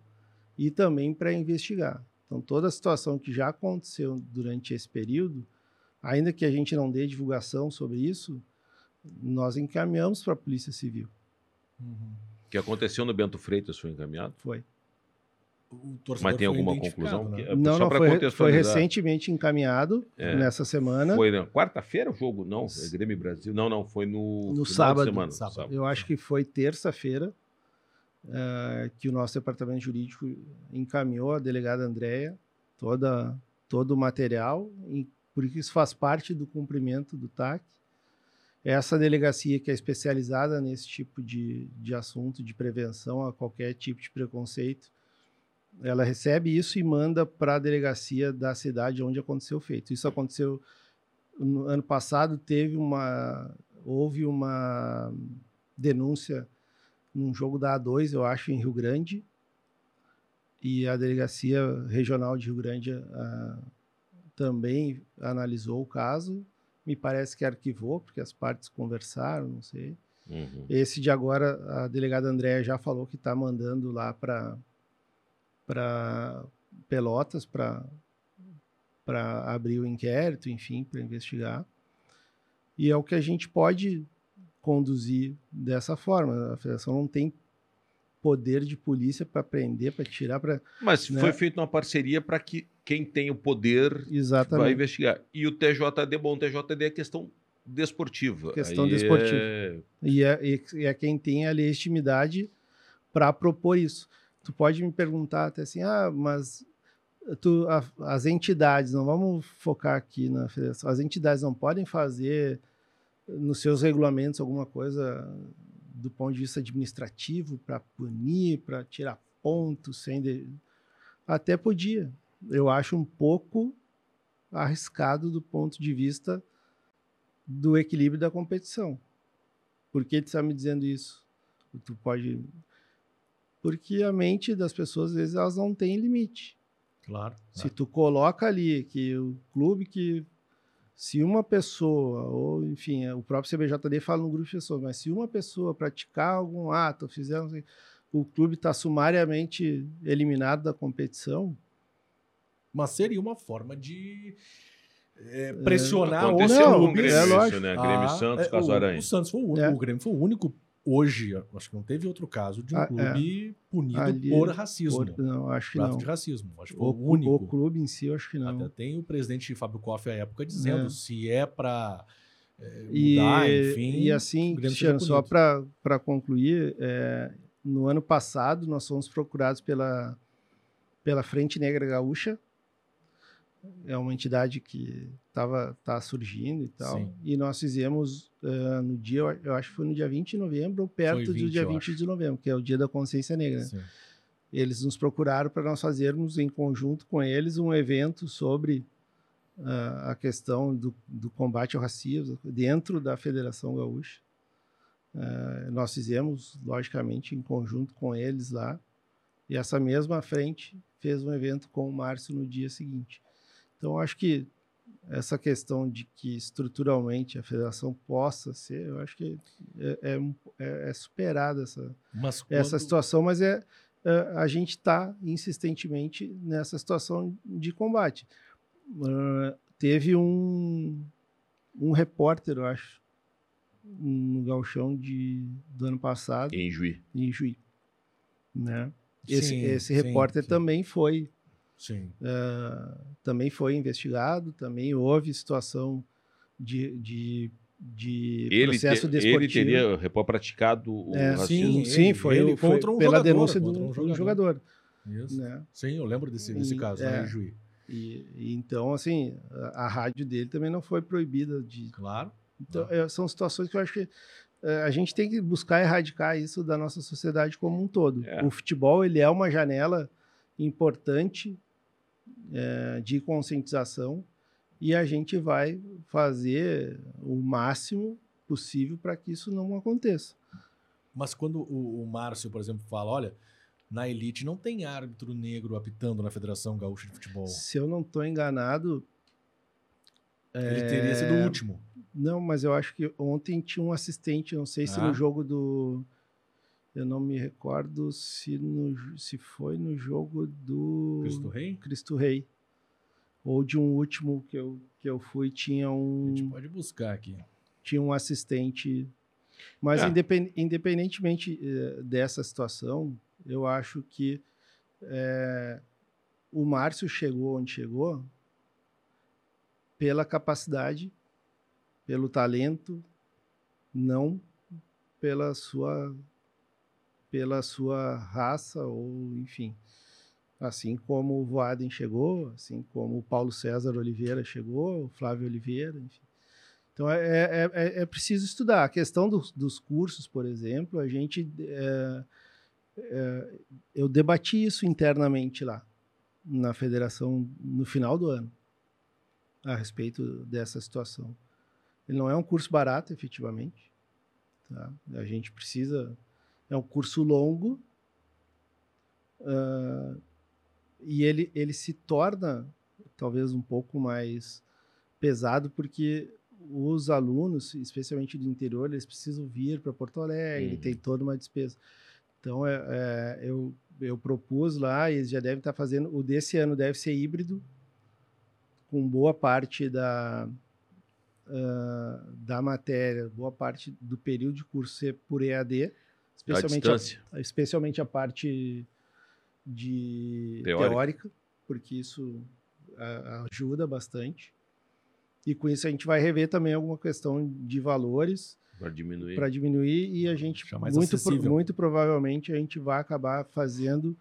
e 0.57 0.71
também 0.71 1.13
para 1.13 1.33
investigar. 1.33 2.01
Então, 2.25 2.39
toda 2.39 2.69
a 2.69 2.71
situação 2.71 3.19
que 3.19 3.33
já 3.33 3.49
aconteceu 3.49 4.21
durante 4.31 4.73
esse 4.73 4.87
período, 4.87 5.45
ainda 6.01 6.31
que 6.33 6.45
a 6.45 6.51
gente 6.51 6.75
não 6.75 6.89
dê 6.89 7.05
divulgação 7.07 7.69
sobre 7.71 7.97
isso, 7.97 8.41
nós 9.21 9.57
encaminhamos 9.57 10.23
para 10.23 10.33
a 10.33 10.35
Polícia 10.35 10.71
Civil. 10.71 11.07
Uhum. 11.79 12.13
O 12.45 12.49
que 12.49 12.57
aconteceu 12.57 13.05
no 13.05 13.13
Bento 13.13 13.37
Freitas 13.37 13.77
foi 13.79 13.91
encaminhado? 13.91 14.33
Foi. 14.37 14.63
Mas 16.21 16.35
tem 16.35 16.47
alguma 16.47 16.77
conclusão? 16.77 17.29
né? 17.29 17.43
Que- 17.43 17.55
Não, 17.55 17.73
só 17.73 17.79
não, 17.79 17.89
pra 17.89 17.97
foi, 17.99 18.29
foi 18.31 18.51
recentemente 18.51 19.31
encaminhado 19.31 20.05
É. 20.17 20.35
nessa 20.35 20.65
semana. 20.65 21.15
Foi 21.15 21.31
na 21.31 21.47
quarta-feira 21.47 22.11
o 22.11 22.13
jogo? 22.13 22.43
Não, 22.43 22.65
é 22.65 22.89
Grêmio 22.89 23.17
Brasil. 23.17 23.53
Não, 23.53 23.69
não, 23.69 23.85
foi 23.85 24.05
no, 24.05 24.47
No 24.47 24.47
final 24.49 24.63
de 24.65 24.73
sábado. 24.73 25.05
semana. 25.05 25.31
Sábado. 25.31 25.73
Eu 25.73 25.85
acho 25.85 26.05
que 26.05 26.17
foi 26.17 26.43
terça-feira 26.43 27.33
eh, 28.27 28.91
que 28.99 29.07
o 29.07 29.13
nosso 29.13 29.33
departamento 29.39 29.79
jurídico 29.79 30.27
encaminhou 30.73 31.31
a 31.31 31.39
delegada 31.39 31.83
Andréia 31.83 32.37
toda, 32.77 33.33
todo 33.69 33.91
o 33.91 33.97
material, 33.97 34.69
porque 35.33 35.59
isso 35.59 35.71
faz 35.71 35.93
parte 35.93 36.33
do 36.33 36.45
cumprimento 36.45 37.17
do 37.17 37.27
TAC. 37.27 37.63
Essa 38.63 38.97
delegacia 38.97 39.59
que 39.59 39.71
é 39.71 39.73
especializada 39.73 40.61
nesse 40.61 40.87
tipo 40.87 41.21
de, 41.21 41.67
de 41.77 41.95
assunto, 41.95 42.43
de 42.43 42.53
prevenção 42.53 43.25
a 43.25 43.33
qualquer 43.33 43.73
tipo 43.73 44.01
de 44.01 44.11
preconceito, 44.11 44.91
ela 45.81 46.03
recebe 46.03 46.55
isso 46.55 46.77
e 46.77 46.83
manda 46.83 47.25
para 47.25 47.55
a 47.55 47.59
delegacia 47.59 48.31
da 48.31 48.53
cidade 48.53 49.01
onde 49.01 49.19
aconteceu 49.19 49.57
o 49.57 49.61
feito. 49.61 49.93
Isso 49.93 50.07
aconteceu 50.07 50.61
no 51.39 51.65
ano 51.65 51.81
passado, 51.81 52.37
teve 52.37 52.75
uma 52.75 53.55
houve 53.83 54.25
uma 54.25 55.11
denúncia 55.75 56.47
num 57.13 57.33
jogo 57.33 57.57
da 57.57 57.79
A2, 57.79 58.13
eu 58.13 58.23
acho, 58.23 58.51
em 58.51 58.57
Rio 58.57 58.71
Grande, 58.71 59.25
e 60.61 60.87
a 60.87 60.95
delegacia 60.95 61.61
regional 61.87 62.37
de 62.37 62.45
Rio 62.45 62.55
Grande 62.55 62.91
também 64.41 64.99
analisou 65.19 65.83
o 65.83 65.85
caso. 65.85 66.43
Me 66.83 66.95
parece 66.95 67.37
que 67.37 67.45
arquivou, 67.45 67.99
porque 67.99 68.19
as 68.19 68.33
partes 68.33 68.67
conversaram, 68.67 69.47
não 69.47 69.61
sei. 69.61 69.95
Uhum. 70.27 70.65
Esse 70.67 70.99
de 70.99 71.11
agora, 71.11 71.83
a 71.83 71.87
delegada 71.87 72.27
Andréa 72.27 72.63
já 72.63 72.79
falou 72.79 73.05
que 73.05 73.17
está 73.17 73.35
mandando 73.35 73.91
lá 73.91 74.13
para 74.13 74.57
para 75.67 76.43
Pelotas 76.89 77.45
para 77.45 77.85
para 79.05 79.53
abrir 79.53 79.79
o 79.79 79.85
inquérito, 79.85 80.49
enfim, 80.49 80.83
para 80.83 81.01
investigar. 81.01 81.63
E 82.77 82.89
é 82.89 82.95
o 82.95 83.03
que 83.03 83.13
a 83.13 83.21
gente 83.21 83.47
pode 83.47 84.03
conduzir 84.59 85.35
dessa 85.51 85.95
forma. 85.95 86.53
A 86.53 86.57
federação 86.57 86.95
não 86.95 87.07
tem 87.07 87.31
poder 88.21 88.63
de 88.63 88.77
polícia 88.77 89.25
para 89.25 89.43
prender, 89.43 89.91
para 89.91 90.05
tirar, 90.05 90.39
para 90.39 90.61
Mas 90.81 91.09
Né? 91.09 91.19
foi 91.19 91.33
feita 91.33 91.59
uma 91.59 91.67
parceria 91.67 92.21
para 92.21 92.39
que 92.39 92.67
quem 92.83 93.05
tem 93.05 93.29
o 93.29 93.35
poder 93.35 93.93
vai 93.93 94.11
exatamente. 94.15 94.73
investigar. 94.73 95.21
E 95.33 95.45
o 95.47 95.51
TJD, 95.51 96.17
bom, 96.17 96.33
o 96.35 96.37
TJD 96.37 96.85
é 96.85 96.89
questão 96.89 97.29
desportiva. 97.65 98.51
Questão 98.53 98.85
Aí 98.85 98.89
desportiva. 98.91 99.41
é- 99.41 99.79
E 100.03 100.23
é, 100.23 100.39
e 100.73 100.85
é 100.85 100.93
quem 100.93 101.17
tem 101.17 101.47
a 101.47 101.51
legitimidade 101.51 102.49
para 103.13 103.31
propor 103.31 103.77
isso. 103.77 104.09
Tu 104.43 104.51
pode 104.51 104.83
me 104.83 104.91
perguntar 104.91 105.45
até 105.45 105.61
assim, 105.61 105.83
ah, 105.83 106.09
mas 106.11 106.65
tu, 107.39 107.67
a- 107.69 107.85
as 108.13 108.25
entidades, 108.25 108.93
não 108.93 109.05
vamos 109.05 109.45
focar 109.45 109.95
aqui 109.95 110.27
na 110.27 110.49
federação, 110.49 110.89
as 110.89 110.99
entidades 110.99 111.43
não 111.43 111.53
podem 111.53 111.85
fazer 111.85 112.59
nos 113.27 113.61
seus 113.61 113.83
regulamentos 113.83 114.39
alguma 114.39 114.65
coisa 114.65 115.23
do 115.93 116.09
ponto 116.09 116.33
de 116.33 116.39
vista 116.39 116.59
administrativo 116.59 117.59
para 117.59 117.79
punir, 117.79 118.57
para 118.59 118.83
tirar 118.83 119.21
pontos, 119.41 120.03
sem 120.03 120.19
de... 120.19 120.47
até 121.27 121.55
podia. 121.55 122.11
Eu 122.49 122.69
acho 122.69 122.97
um 122.97 123.05
pouco 123.05 123.75
arriscado 124.51 125.29
do 125.31 125.41
ponto 125.41 125.81
de 125.81 125.93
vista 125.93 126.43
do 127.45 127.77
equilíbrio 127.77 128.19
da 128.19 128.31
competição. 128.31 128.99
Por 129.91 130.05
que 130.05 130.21
tu 130.21 130.27
está 130.27 130.41
me 130.41 130.53
dizendo 130.53 130.85
isso? 130.85 131.23
Tu 131.85 131.95
pode. 131.97 132.43
Porque 133.61 134.03
a 134.03 134.11
mente 134.11 134.55
das 134.55 134.73
pessoas, 134.73 135.11
às 135.11 135.17
vezes, 135.17 135.35
elas 135.35 135.57
não 135.57 135.75
têm 135.75 135.97
limite. 135.97 136.57
Claro. 137.05 137.35
Se 137.51 137.69
tu 137.69 137.85
coloca 137.85 138.47
ali 138.47 138.83
que 138.83 139.17
o 139.17 139.37
clube 139.51 139.85
que. 139.85 140.25
Se 140.95 141.23
uma 141.23 141.43
pessoa, 141.43 142.27
ou 142.27 142.63
enfim, 142.63 143.09
o 143.09 143.23
próprio 143.23 143.49
CBJD 143.49 143.99
fala 143.99 144.21
no 144.21 144.29
grupo 144.29 144.45
de 144.45 144.51
pessoas, 144.51 144.81
mas 144.81 144.97
se 144.97 145.09
uma 145.09 145.27
pessoa 145.27 145.73
praticar 145.73 146.35
algum 146.35 146.69
ato, 146.69 147.07
fizer, 147.07 147.41
o 148.13 148.23
clube 148.23 148.53
está 148.53 148.71
sumariamente 148.71 149.89
eliminado 150.03 150.61
da 150.61 150.73
competição, 150.75 151.57
Mas 152.73 152.91
seria 152.91 153.19
uma 153.19 153.35
forma 153.35 153.75
de 153.75 154.35
é, 155.17 155.53
pressionar 155.53 156.25
Aconteceu 156.25 156.69
não, 156.69 156.79
outros 156.81 156.85
com 156.85 156.91
o. 156.91 156.93
Grêmio, 156.93 157.15
é 157.17 157.23
isso, 157.25 157.33
lógico. 157.35 157.59
né? 157.59 157.75
Grêmio 157.75 157.99
Ah, 158.05 158.07
Santos, 158.09 158.45
é, 158.45 158.49
Caso 158.49 158.69
o, 158.69 158.73
Aranha. 158.73 158.99
o 158.99 159.03
Santos 159.03 159.29
foi 159.31 159.41
o 159.41 159.45
único, 159.45 159.59
É. 159.65 159.69
o 159.69 159.77
Grêmio 159.77 160.01
foi 160.01 160.13
o 160.13 160.17
único 160.19 160.55
hoje, 160.83 161.35
acho 161.55 161.69
que 161.69 161.75
não 161.75 161.83
teve 161.83 162.07
outro 162.07 162.27
caso 162.27 162.63
de 162.63 162.73
um 162.73 162.77
Ah, 162.79 162.83
é. 162.83 162.87
clube 162.87 163.55
punido 163.69 164.01
Ali- 164.01 164.29
por 164.31 164.49
racismo. 164.49 165.05
por- 165.05 165.17
não, 165.23 165.49
acho 165.49 165.73
que 165.73 165.77
não. 165.77 165.95
de 165.97 166.05
racismo. 166.05 166.51
Acho 166.59 166.73
que 166.73 166.79
foi 166.79 166.87
O, 166.87 166.89
o, 166.89 166.93
clu- 166.95 167.11
único. 167.11 167.33
o 167.35 167.47
clube 167.47 167.79
em 167.79 167.85
si, 167.87 168.07
eu 168.07 168.15
acho 168.15 168.31
que 168.31 168.39
não. 168.39 168.47
Até 168.49 168.67
tem 168.69 168.97
o 168.97 169.03
presidente 169.03 169.53
Fábio 169.53 169.79
Koff 169.79 170.09
à 170.09 170.13
época 170.13 170.43
dizendo 170.45 170.87
É. 170.87 170.89
se 170.89 171.29
é 171.29 171.45
para 171.45 172.03
E, 172.91 173.15
mudar, 173.15 173.49
enfim. 173.49 173.99
e 174.01 174.11
assim, 174.11 174.53
o 174.53 174.55
Cristiano, 174.55 174.99
seja 174.99 175.07
só 175.13 175.21
para 175.21 175.99
concluir, 175.99 176.75
é, 176.79 177.31
no 177.63 177.87
ano 177.87 178.01
passado 178.01 178.65
nós 178.65 178.87
fomos 178.87 179.07
procurados 179.07 179.61
pela, 179.61 180.17
pela 181.03 181.21
Frente 181.21 181.59
Negra 181.59 181.85
Gaúcha, 181.85 182.39
é 183.85 183.95
uma 183.97 184.13
entidade 184.13 184.59
que 184.59 185.09
estava 185.27 185.77
tá 185.83 185.99
surgindo 186.01 186.63
e 186.63 186.69
tal, 186.69 186.97
Sim. 186.97 187.13
e 187.23 187.37
nós 187.37 187.59
fizemos 187.59 188.31
é, 188.43 188.81
no 188.81 188.97
dia, 188.97 189.19
eu- 189.43 189.53
acho 189.53 189.69
que 189.69 189.75
foi 189.75 189.85
no 189.87 189.93
dia 189.93 190.07
20 190.09 190.31
de 190.31 190.37
novembro, 190.37 190.81
ou 190.83 190.87
perto 190.89 191.25
Foi 191.25 191.33
20, 191.33 191.43
do 191.45 191.49
dia 191.51 191.61
eu 191.61 191.67
20 191.69 191.77
acho. 191.91 191.95
de 191.95 192.05
novembro, 192.05 192.37
que 192.41 192.49
é 192.49 192.55
o 192.55 192.61
dia 192.61 192.77
da 192.77 192.87
consciência 192.87 193.37
negra. 193.37 193.59
né? 193.59 193.65
Sim. 193.65 193.81
Eles 194.51 194.83
nos 194.83 194.97
procuraram 194.97 195.49
para 195.49 195.63
nós 195.63 195.79
fazermos, 195.79 196.37
em 196.37 196.49
conjunto 196.49 197.05
com 197.05 197.21
eles, 197.23 197.57
um 197.57 197.73
evento 197.73 198.27
sobre 198.27 198.85
ah, 199.59 200.11
a 200.11 200.15
questão 200.15 200.75
do, 200.75 200.93
do 201.07 201.29
combate 201.29 201.75
ao 201.75 201.81
racismo 201.81 202.37
dentro 202.43 202.99
da 202.99 203.15
Federação 203.15 203.75
Gaúcha. 203.75 204.19
Ah, 205.15 205.69
nós 205.71 205.93
fizemos, 205.93 206.57
logicamente, 206.65 207.35
em 207.35 207.41
conjunto 207.41 207.93
com 207.93 208.15
eles 208.15 208.49
lá. 208.51 208.79
E 209.49 209.55
essa 209.55 209.79
mesma 209.79 210.21
frente 210.21 210.77
fez 210.99 211.23
um 211.23 211.33
evento 211.33 211.69
com 211.69 211.87
o 211.87 211.93
Márcio 211.93 212.33
no 212.35 212.45
dia 212.45 212.69
seguinte. 212.69 213.21
Então, 213.81 213.97
acho 213.97 214.15
que 214.15 214.45
essa 215.09 215.39
questão 215.39 215.89
de 215.89 216.05
que 216.15 216.37
estruturalmente 216.37 217.39
a 217.39 217.41
federação 217.43 217.95
possa 218.05 218.53
ser, 218.53 218.85
eu 218.85 218.99
acho 218.99 219.17
que 219.17 219.39
é, 219.79 219.99
é, 220.03 220.19
é- 220.59 220.89
é 220.91 220.93
superada 220.93 221.63
essa, 221.63 221.95
Mas 222.13 222.45
essa 222.47 222.69
quando- 222.77 222.79
situação, 222.79 223.23
mas 223.23 223.41
é, 223.41 223.63
é, 224.05 224.11
a 224.35 224.45
gente 224.45 224.69
está 224.77 225.15
insistentemente 225.23 226.27
nessa 226.43 226.77
situação 226.77 227.35
de 227.43 227.71
combate. 227.73 228.27
Ah, 229.03 229.57
teve 229.79 230.15
um, 230.15 231.03
um 231.75 231.91
repórter, 231.91 232.57
eu 232.57 232.65
acho, 232.67 233.01
no 233.83 234.43
gauchão 234.43 234.95
de, 234.95 235.43
do 235.69 235.87
ano 235.87 235.97
passado, 235.97 236.53
Em 236.53 236.69
Juí. 236.69 237.01
em 237.15 237.31
Juí. 237.31 237.57
Né? 238.53 238.93
Esse, 239.27 239.49
Sim, 239.49 239.61
esse 239.65 239.87
sim, 239.87 239.93
repórter 239.95 240.43
sim. 240.43 240.49
também 240.49 240.83
foi 240.83 241.27
Sim. 241.83 242.11
ah, 242.23 242.95
também 243.23 243.49
foi 243.49 243.73
investigado, 243.75 244.53
também 244.53 244.93
houve 244.93 245.33
situação 245.33 246.03
de, 246.59 246.91
de, 246.99 247.51
de 247.79 248.47
Ele, 248.51 248.67
processo 248.73 249.09
te- 249.09 249.15
ele 249.15 249.21
desportivo. 249.21 249.53
teria 249.53 249.97
repó 249.97 250.23
praticado 250.23 250.93
o 250.93 251.15
É, 251.15 251.31
racismo. 251.31 251.73
Sim, 251.83 251.85
sim, 251.85 252.03
ele- 252.09 252.13
foi, 252.13 252.37
ele 252.37 252.55
foi 252.55 252.69
contra 252.69 252.91
um 252.91 252.97
pela 252.99 253.17
jogador, 253.17 253.23
denúncia 253.23 253.59
do, 253.59 253.65
contra 253.73 254.03
um 254.03 254.07
do 254.07 254.13
jogador. 254.15 254.53
jogador. 254.53 254.61
Isso. 255.25 255.41
né? 255.41 255.63
Sim, 255.73 255.97
eu 255.97 256.05
lembro 256.05 256.29
desse, 256.29 256.53
desse 256.53 256.75
E- 256.75 256.77
caso, 256.77 257.01
é. 257.03 257.21
né, 257.23 257.25
Juí. 257.27 257.51
E, 257.89 258.27
e 258.35 258.53
então, 258.53 258.93
assim, 258.93 259.35
a, 259.49 259.85
a 259.85 259.87
rádio 259.87 260.23
dele 260.23 260.45
também 260.49 260.69
não 260.69 260.83
foi 260.83 261.01
proibida 261.01 261.63
de. 261.63 261.89
Claro. 261.89 262.31
Então, 262.61 262.87
é, 262.91 263.09
são 263.09 263.27
situações 263.27 263.67
que 263.69 263.75
eu 263.75 263.81
acho 263.81 263.91
que 263.91 264.07
é, 264.61 264.83
a 264.83 264.91
gente 264.91 265.15
tem 265.15 265.27
que 265.27 265.41
buscar 265.41 265.81
erradicar 265.81 266.37
isso 266.37 266.63
da 266.63 266.77
nossa 266.77 267.01
sociedade 267.01 267.57
como 267.57 267.81
um 267.83 267.87
todo. 267.87 268.23
É. 268.27 268.45
O 268.45 268.51
futebol 268.51 269.03
ele 269.03 269.17
é 269.19 269.27
uma 269.27 269.49
janela 269.49 270.07
importante 270.59 271.57
é, 272.53 272.99
de 273.01 273.19
conscientização 273.19 274.23
e 274.79 274.95
a 274.95 275.05
gente 275.05 275.37
vai 275.37 275.79
fazer 276.07 276.99
o 277.21 277.35
máximo 277.35 278.17
possível 278.47 278.97
para 278.97 279.15
que 279.15 279.31
isso 279.31 279.51
não 279.51 279.75
aconteça. 279.75 280.35
Mas 281.13 281.33
quando 281.33 281.61
o, 281.61 282.03
o 282.03 282.07
Márcio, 282.07 282.49
por 282.49 282.59
exemplo, 282.59 282.83
fala, 282.89 283.11
olha, 283.11 283.33
na 283.89 284.07
elite 284.07 284.45
não 284.45 284.55
tem 284.55 284.85
árbitro 284.85 285.33
negro 285.33 285.75
apitando 285.75 286.23
na 286.23 286.31
Federação 286.31 286.77
Gaúcha 286.77 287.07
de 287.07 287.13
Futebol. 287.13 287.47
Se 287.47 287.77
eu 287.77 287.85
não 287.85 288.01
estou 288.01 288.25
enganado, 288.25 289.05
Ele 290.53 290.81
teria 290.81 291.15
sido 291.15 291.33
o 291.33 291.43
último. 291.43 291.79
Não, 292.13 292.41
mas 292.41 292.63
eu 292.63 292.73
acho 292.73 292.93
que 292.95 293.13
ontem 293.17 293.61
tinha 293.61 293.83
um 293.83 293.93
assistente, 293.93 294.55
não 294.55 294.65
sei 294.65 294.85
se 294.87 294.99
Ah. 294.99 295.07
no 295.07 295.13
jogo 295.13 295.43
do. 295.43 296.03
Eu 296.93 297.05
não 297.05 297.19
me 297.19 297.37
recordo 297.37 298.11
se, 298.11 298.57
no, 298.57 299.17
se 299.17 299.37
foi 299.37 299.77
no 299.77 299.97
jogo 299.97 300.45
do 300.47 301.19
Cristo 301.23 301.47
Rei? 301.47 301.75
Cristo 301.77 302.15
Rei. 302.15 302.45
Ou 303.43 303.63
de 303.63 303.77
um 303.77 303.95
último 303.95 304.45
que 304.49 304.57
eu, 304.57 304.79
que 305.01 305.09
eu 305.09 305.17
fui, 305.19 305.49
tinha 305.49 305.87
A 305.89 305.93
gente 306.29 306.43
um, 306.43 306.49
pode 306.49 306.67
buscar 306.67 307.13
aqui. 307.13 307.35
tinha 307.83 308.01
um 308.01 308.11
assistente. 308.11 309.07
Mas 309.81 310.01
É. 310.01 310.07
independ- 310.09 310.51
independentemente 310.55 311.59
eh, 311.63 312.01
dessa 312.03 312.43
situação, 312.43 313.17
eu 313.45 313.65
acho 313.65 314.03
que 314.03 314.41
eh, 315.01 315.79
o 316.51 316.65
Márcio 316.65 317.07
chegou 317.07 317.57
onde 317.57 317.71
chegou 317.71 318.23
pela 319.97 320.25
capacidade, 320.25 321.11
pelo 322.05 322.27
talento, 322.27 323.03
não 323.93 324.41
pela 325.19 325.53
sua 325.53 326.15
pela 327.31 327.61
sua 327.61 328.17
raça 328.17 328.85
ou 328.85 329.33
enfim. 329.37 329.75
Assim 330.59 330.95
como 330.95 331.41
o 331.41 331.45
Voaden 331.45 331.89
chegou, 331.89 332.49
assim 332.49 332.83
como 332.93 333.17
o 333.17 333.23
Paulo 333.23 333.51
César 333.51 333.97
Oliveira 333.97 334.43
chegou, 334.43 335.05
o 335.05 335.09
Flávio 335.09 335.47
Oliveira, 335.47 335.99
enfim. 335.99 336.21
Então 336.93 337.09
é, 337.09 337.17
é, 337.19 337.71
é, 337.73 338.01
é 338.01 338.05
preciso 338.05 338.45
estudar. 338.45 338.83
A 338.83 338.89
questão 338.89 339.27
dos, 339.27 339.51
dos 339.53 339.79
cursos, 339.79 340.27
por 340.27 340.45
exemplo, 340.45 340.99
a 340.99 341.07
gente. 341.07 341.51
é, 341.57 342.23
é, 342.97 343.59
eu 343.95 344.07
debati 344.07 344.63
isso 344.63 344.85
internamente 344.85 345.63
lá, 345.63 345.83
na 346.45 346.73
federação, 346.73 347.49
no 347.59 347.85
final 347.85 348.17
do 348.17 348.29
ano, 348.29 348.51
a 349.65 349.75
respeito 349.75 350.45
dessa 350.45 350.79
situação. 350.79 351.35
Ele 352.07 352.17
não 352.17 352.29
é 352.29 352.35
um 352.35 352.43
curso 352.43 352.69
barato, 352.69 353.13
efetivamente. 353.13 353.91
Tá? 354.69 354.93
A 355.13 355.23
gente 355.23 355.51
precisa. 355.51 356.15
É 356.71 356.75
um 356.77 356.81
curso 356.81 357.21
longo. 357.21 357.79
ah, 359.41 360.15
e 361.03 361.23
ele, 361.23 361.51
ele 361.55 361.73
se 361.73 361.93
torna 361.93 362.67
talvez 363.17 363.53
um 363.53 363.61
pouco 363.61 363.99
mais 363.99 364.63
pesado, 365.19 365.69
porque 365.69 366.31
os 366.69 367.09
alunos, 367.09 367.73
especialmente 367.73 368.37
do 368.37 368.47
interior, 368.47 368.89
eles 368.91 369.05
precisam 369.05 369.47
vir 369.47 369.79
para 369.81 369.91
Porto 369.91 370.21
Alegre, 370.21 370.75
Uhum. 370.75 370.81
tem 370.81 370.95
toda 370.95 371.23
uma 371.23 371.35
despesa. 371.37 371.75
Então, 372.39 372.65
é, 372.67 372.75
é, 372.89 373.39
eu, 373.49 373.73
eu 373.99 374.17
propus 374.17 374.77
lá, 374.77 375.09
e 375.11 375.15
eles 375.15 375.29
já 375.29 375.39
devem 375.39 375.57
estar 375.57 375.73
fazendo, 375.73 376.15
o 376.15 376.21
desse 376.23 376.57
ano 376.57 376.75
deve 376.75 376.97
ser 376.97 377.13
híbrido, 377.13 377.61
com 378.87 379.07
boa 379.07 379.33
parte 379.33 379.89
da, 379.89 380.47
ah, 381.47 382.25
da 382.37 382.61
matéria, 382.61 383.27
boa 383.29 383.51
parte 383.51 383.95
do 383.99 384.17
período 384.17 384.55
de 384.55 384.65
curso 384.65 384.95
ser 384.95 385.15
por 385.27 385.41
EAD, 385.41 385.91
especialmente 386.47 386.89
a, 386.89 386.95
distância. 386.95 387.21
especialmente 387.39 388.01
a 388.01 388.05
parte 388.05 388.85
de 389.65 390.61
Teórica. 390.63 390.89
teórica, 390.89 391.31
porque 391.67 391.95
isso 391.95 392.41
a- 392.97 393.45
ajuda 393.51 393.85
bastante. 393.87 394.53
E 395.45 395.55
com 395.55 395.69
isso 395.69 395.87
a 395.87 395.89
gente 395.91 396.05
vai 396.05 396.19
rever 396.19 396.47
também 396.47 396.73
alguma 396.73 396.97
questão 396.97 397.47
de 397.65 397.79
valores 397.79 398.57
Para 398.77 398.89
diminuir. 398.89 399.35
para 399.35 399.49
diminuir 399.49 400.09
e 400.15 400.27
a 400.27 400.35
gente 400.35 400.61
Deixar 400.63 400.79
mais 400.79 400.95
muito, 400.95 401.17
pro- 401.19 401.43
muito 401.49 401.73
provavelmente 401.73 402.51
a 402.51 402.55
gente 402.55 402.77
vai 402.79 402.99
acabar 402.99 403.43
fazendo 403.45 404.15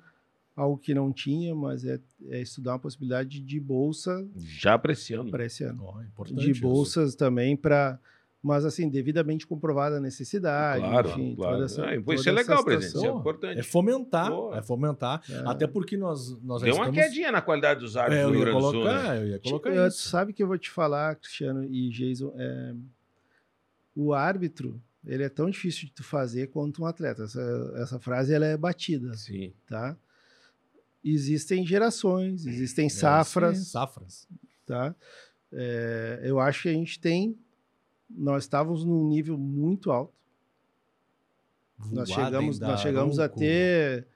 algo 0.56 0.76
que 0.78 0.92
não 0.94 1.12
tinha, 1.12 1.54
mas 1.54 1.84
é, 1.84 1.98
é 2.28 2.40
estudar 2.42 2.72
uma 2.72 2.78
possibilidade 2.78 3.40
de 3.40 3.60
bolsa 3.60 4.26
Já 4.36 4.74
apreciando. 4.74 5.30
para 5.30 5.44
esse 5.44 5.64
ano. 5.64 5.82
Ó, 5.84 6.02
importante 6.02 6.40
De 6.40 6.50
isso. 6.50 6.60
bolsas 6.60 7.14
também 7.14 7.56
para 7.56 7.98
mas 8.42 8.64
assim, 8.64 8.88
devidamente 8.88 9.46
comprovada 9.46 9.98
a 9.98 10.00
necessidade, 10.00 10.82
Claro, 10.82 11.08
enfim, 11.10 11.34
claro. 11.36 11.52
toda 11.54 11.64
essa, 11.66 11.82
Ah, 11.84 11.94
toda 12.02 12.14
isso 12.14 12.28
é 12.28 12.32
essa 12.32 12.32
legal, 12.32 12.64
presidente. 12.64 12.96
Isso 12.96 13.06
é 13.06 13.08
importante. 13.10 13.58
É 13.58 13.62
fomentar, 13.62 14.30
Boa. 14.30 14.56
é 14.58 14.62
fomentar. 14.62 15.22
É. 15.28 15.42
Até 15.46 15.66
porque 15.66 15.96
nós, 15.96 16.40
nós 16.42 16.62
Deu 16.62 16.74
uma 16.74 16.86
estamos... 16.88 17.06
quedinha 17.08 17.30
na 17.32 17.42
qualidade 17.42 17.80
dos 17.80 17.96
árbitros 17.96 18.18
É, 18.20 18.22
do 18.24 18.28
eu 18.28 18.32
Rio 18.32 18.38
ia 18.38 18.44
Grande 18.46 18.58
do 18.58 18.70
Sul, 18.70 18.72
colocar, 18.82 19.02
né? 19.14 19.18
eu 19.22 19.26
ia 19.28 19.38
colocar 19.40 19.70
Eu- 19.70 19.86
isso. 19.88 20.08
Sabe 20.08 20.32
que 20.32 20.42
eu 20.42 20.46
vou 20.46 20.56
te 20.58 20.70
falar, 20.70 21.16
Cristiano 21.16 21.64
e 21.64 21.90
Jason, 21.90 22.32
é, 22.36 22.74
o 23.94 24.14
árbitro, 24.14 24.80
ele 25.06 25.22
é 25.22 25.28
tão 25.28 25.50
difícil 25.50 25.86
de 25.88 25.92
tu 25.92 26.02
fazer 26.02 26.46
quanto 26.48 26.82
um 26.82 26.86
atleta. 26.86 27.24
Essa, 27.24 27.72
essa 27.76 27.98
frase 27.98 28.32
ela 28.32 28.46
é 28.46 28.56
batida, 28.56 29.12
Sim. 29.14 29.52
tá? 29.68 29.96
Existem 31.04 31.66
gerações, 31.66 32.46
existem 32.46 32.86
É, 32.86 32.90
safras, 32.90 33.58
sim, 33.58 33.64
safras. 33.64 34.28
tá? 34.66 34.94
É, 35.52 36.20
eu 36.24 36.38
acho 36.38 36.62
que 36.64 36.68
a 36.68 36.72
gente 36.72 37.00
tem, 37.00 37.34
nós 38.16 38.44
estávamos 38.44 38.84
num 38.84 39.08
nível 39.08 39.36
muito 39.38 39.90
alto. 39.90 40.12
Nós 41.90 42.08
Voaden, 42.10 42.24
chegamos, 42.24 42.60
nós 42.60 42.80
chegamos 42.80 43.18
a 43.18 43.28
ter 43.28 44.06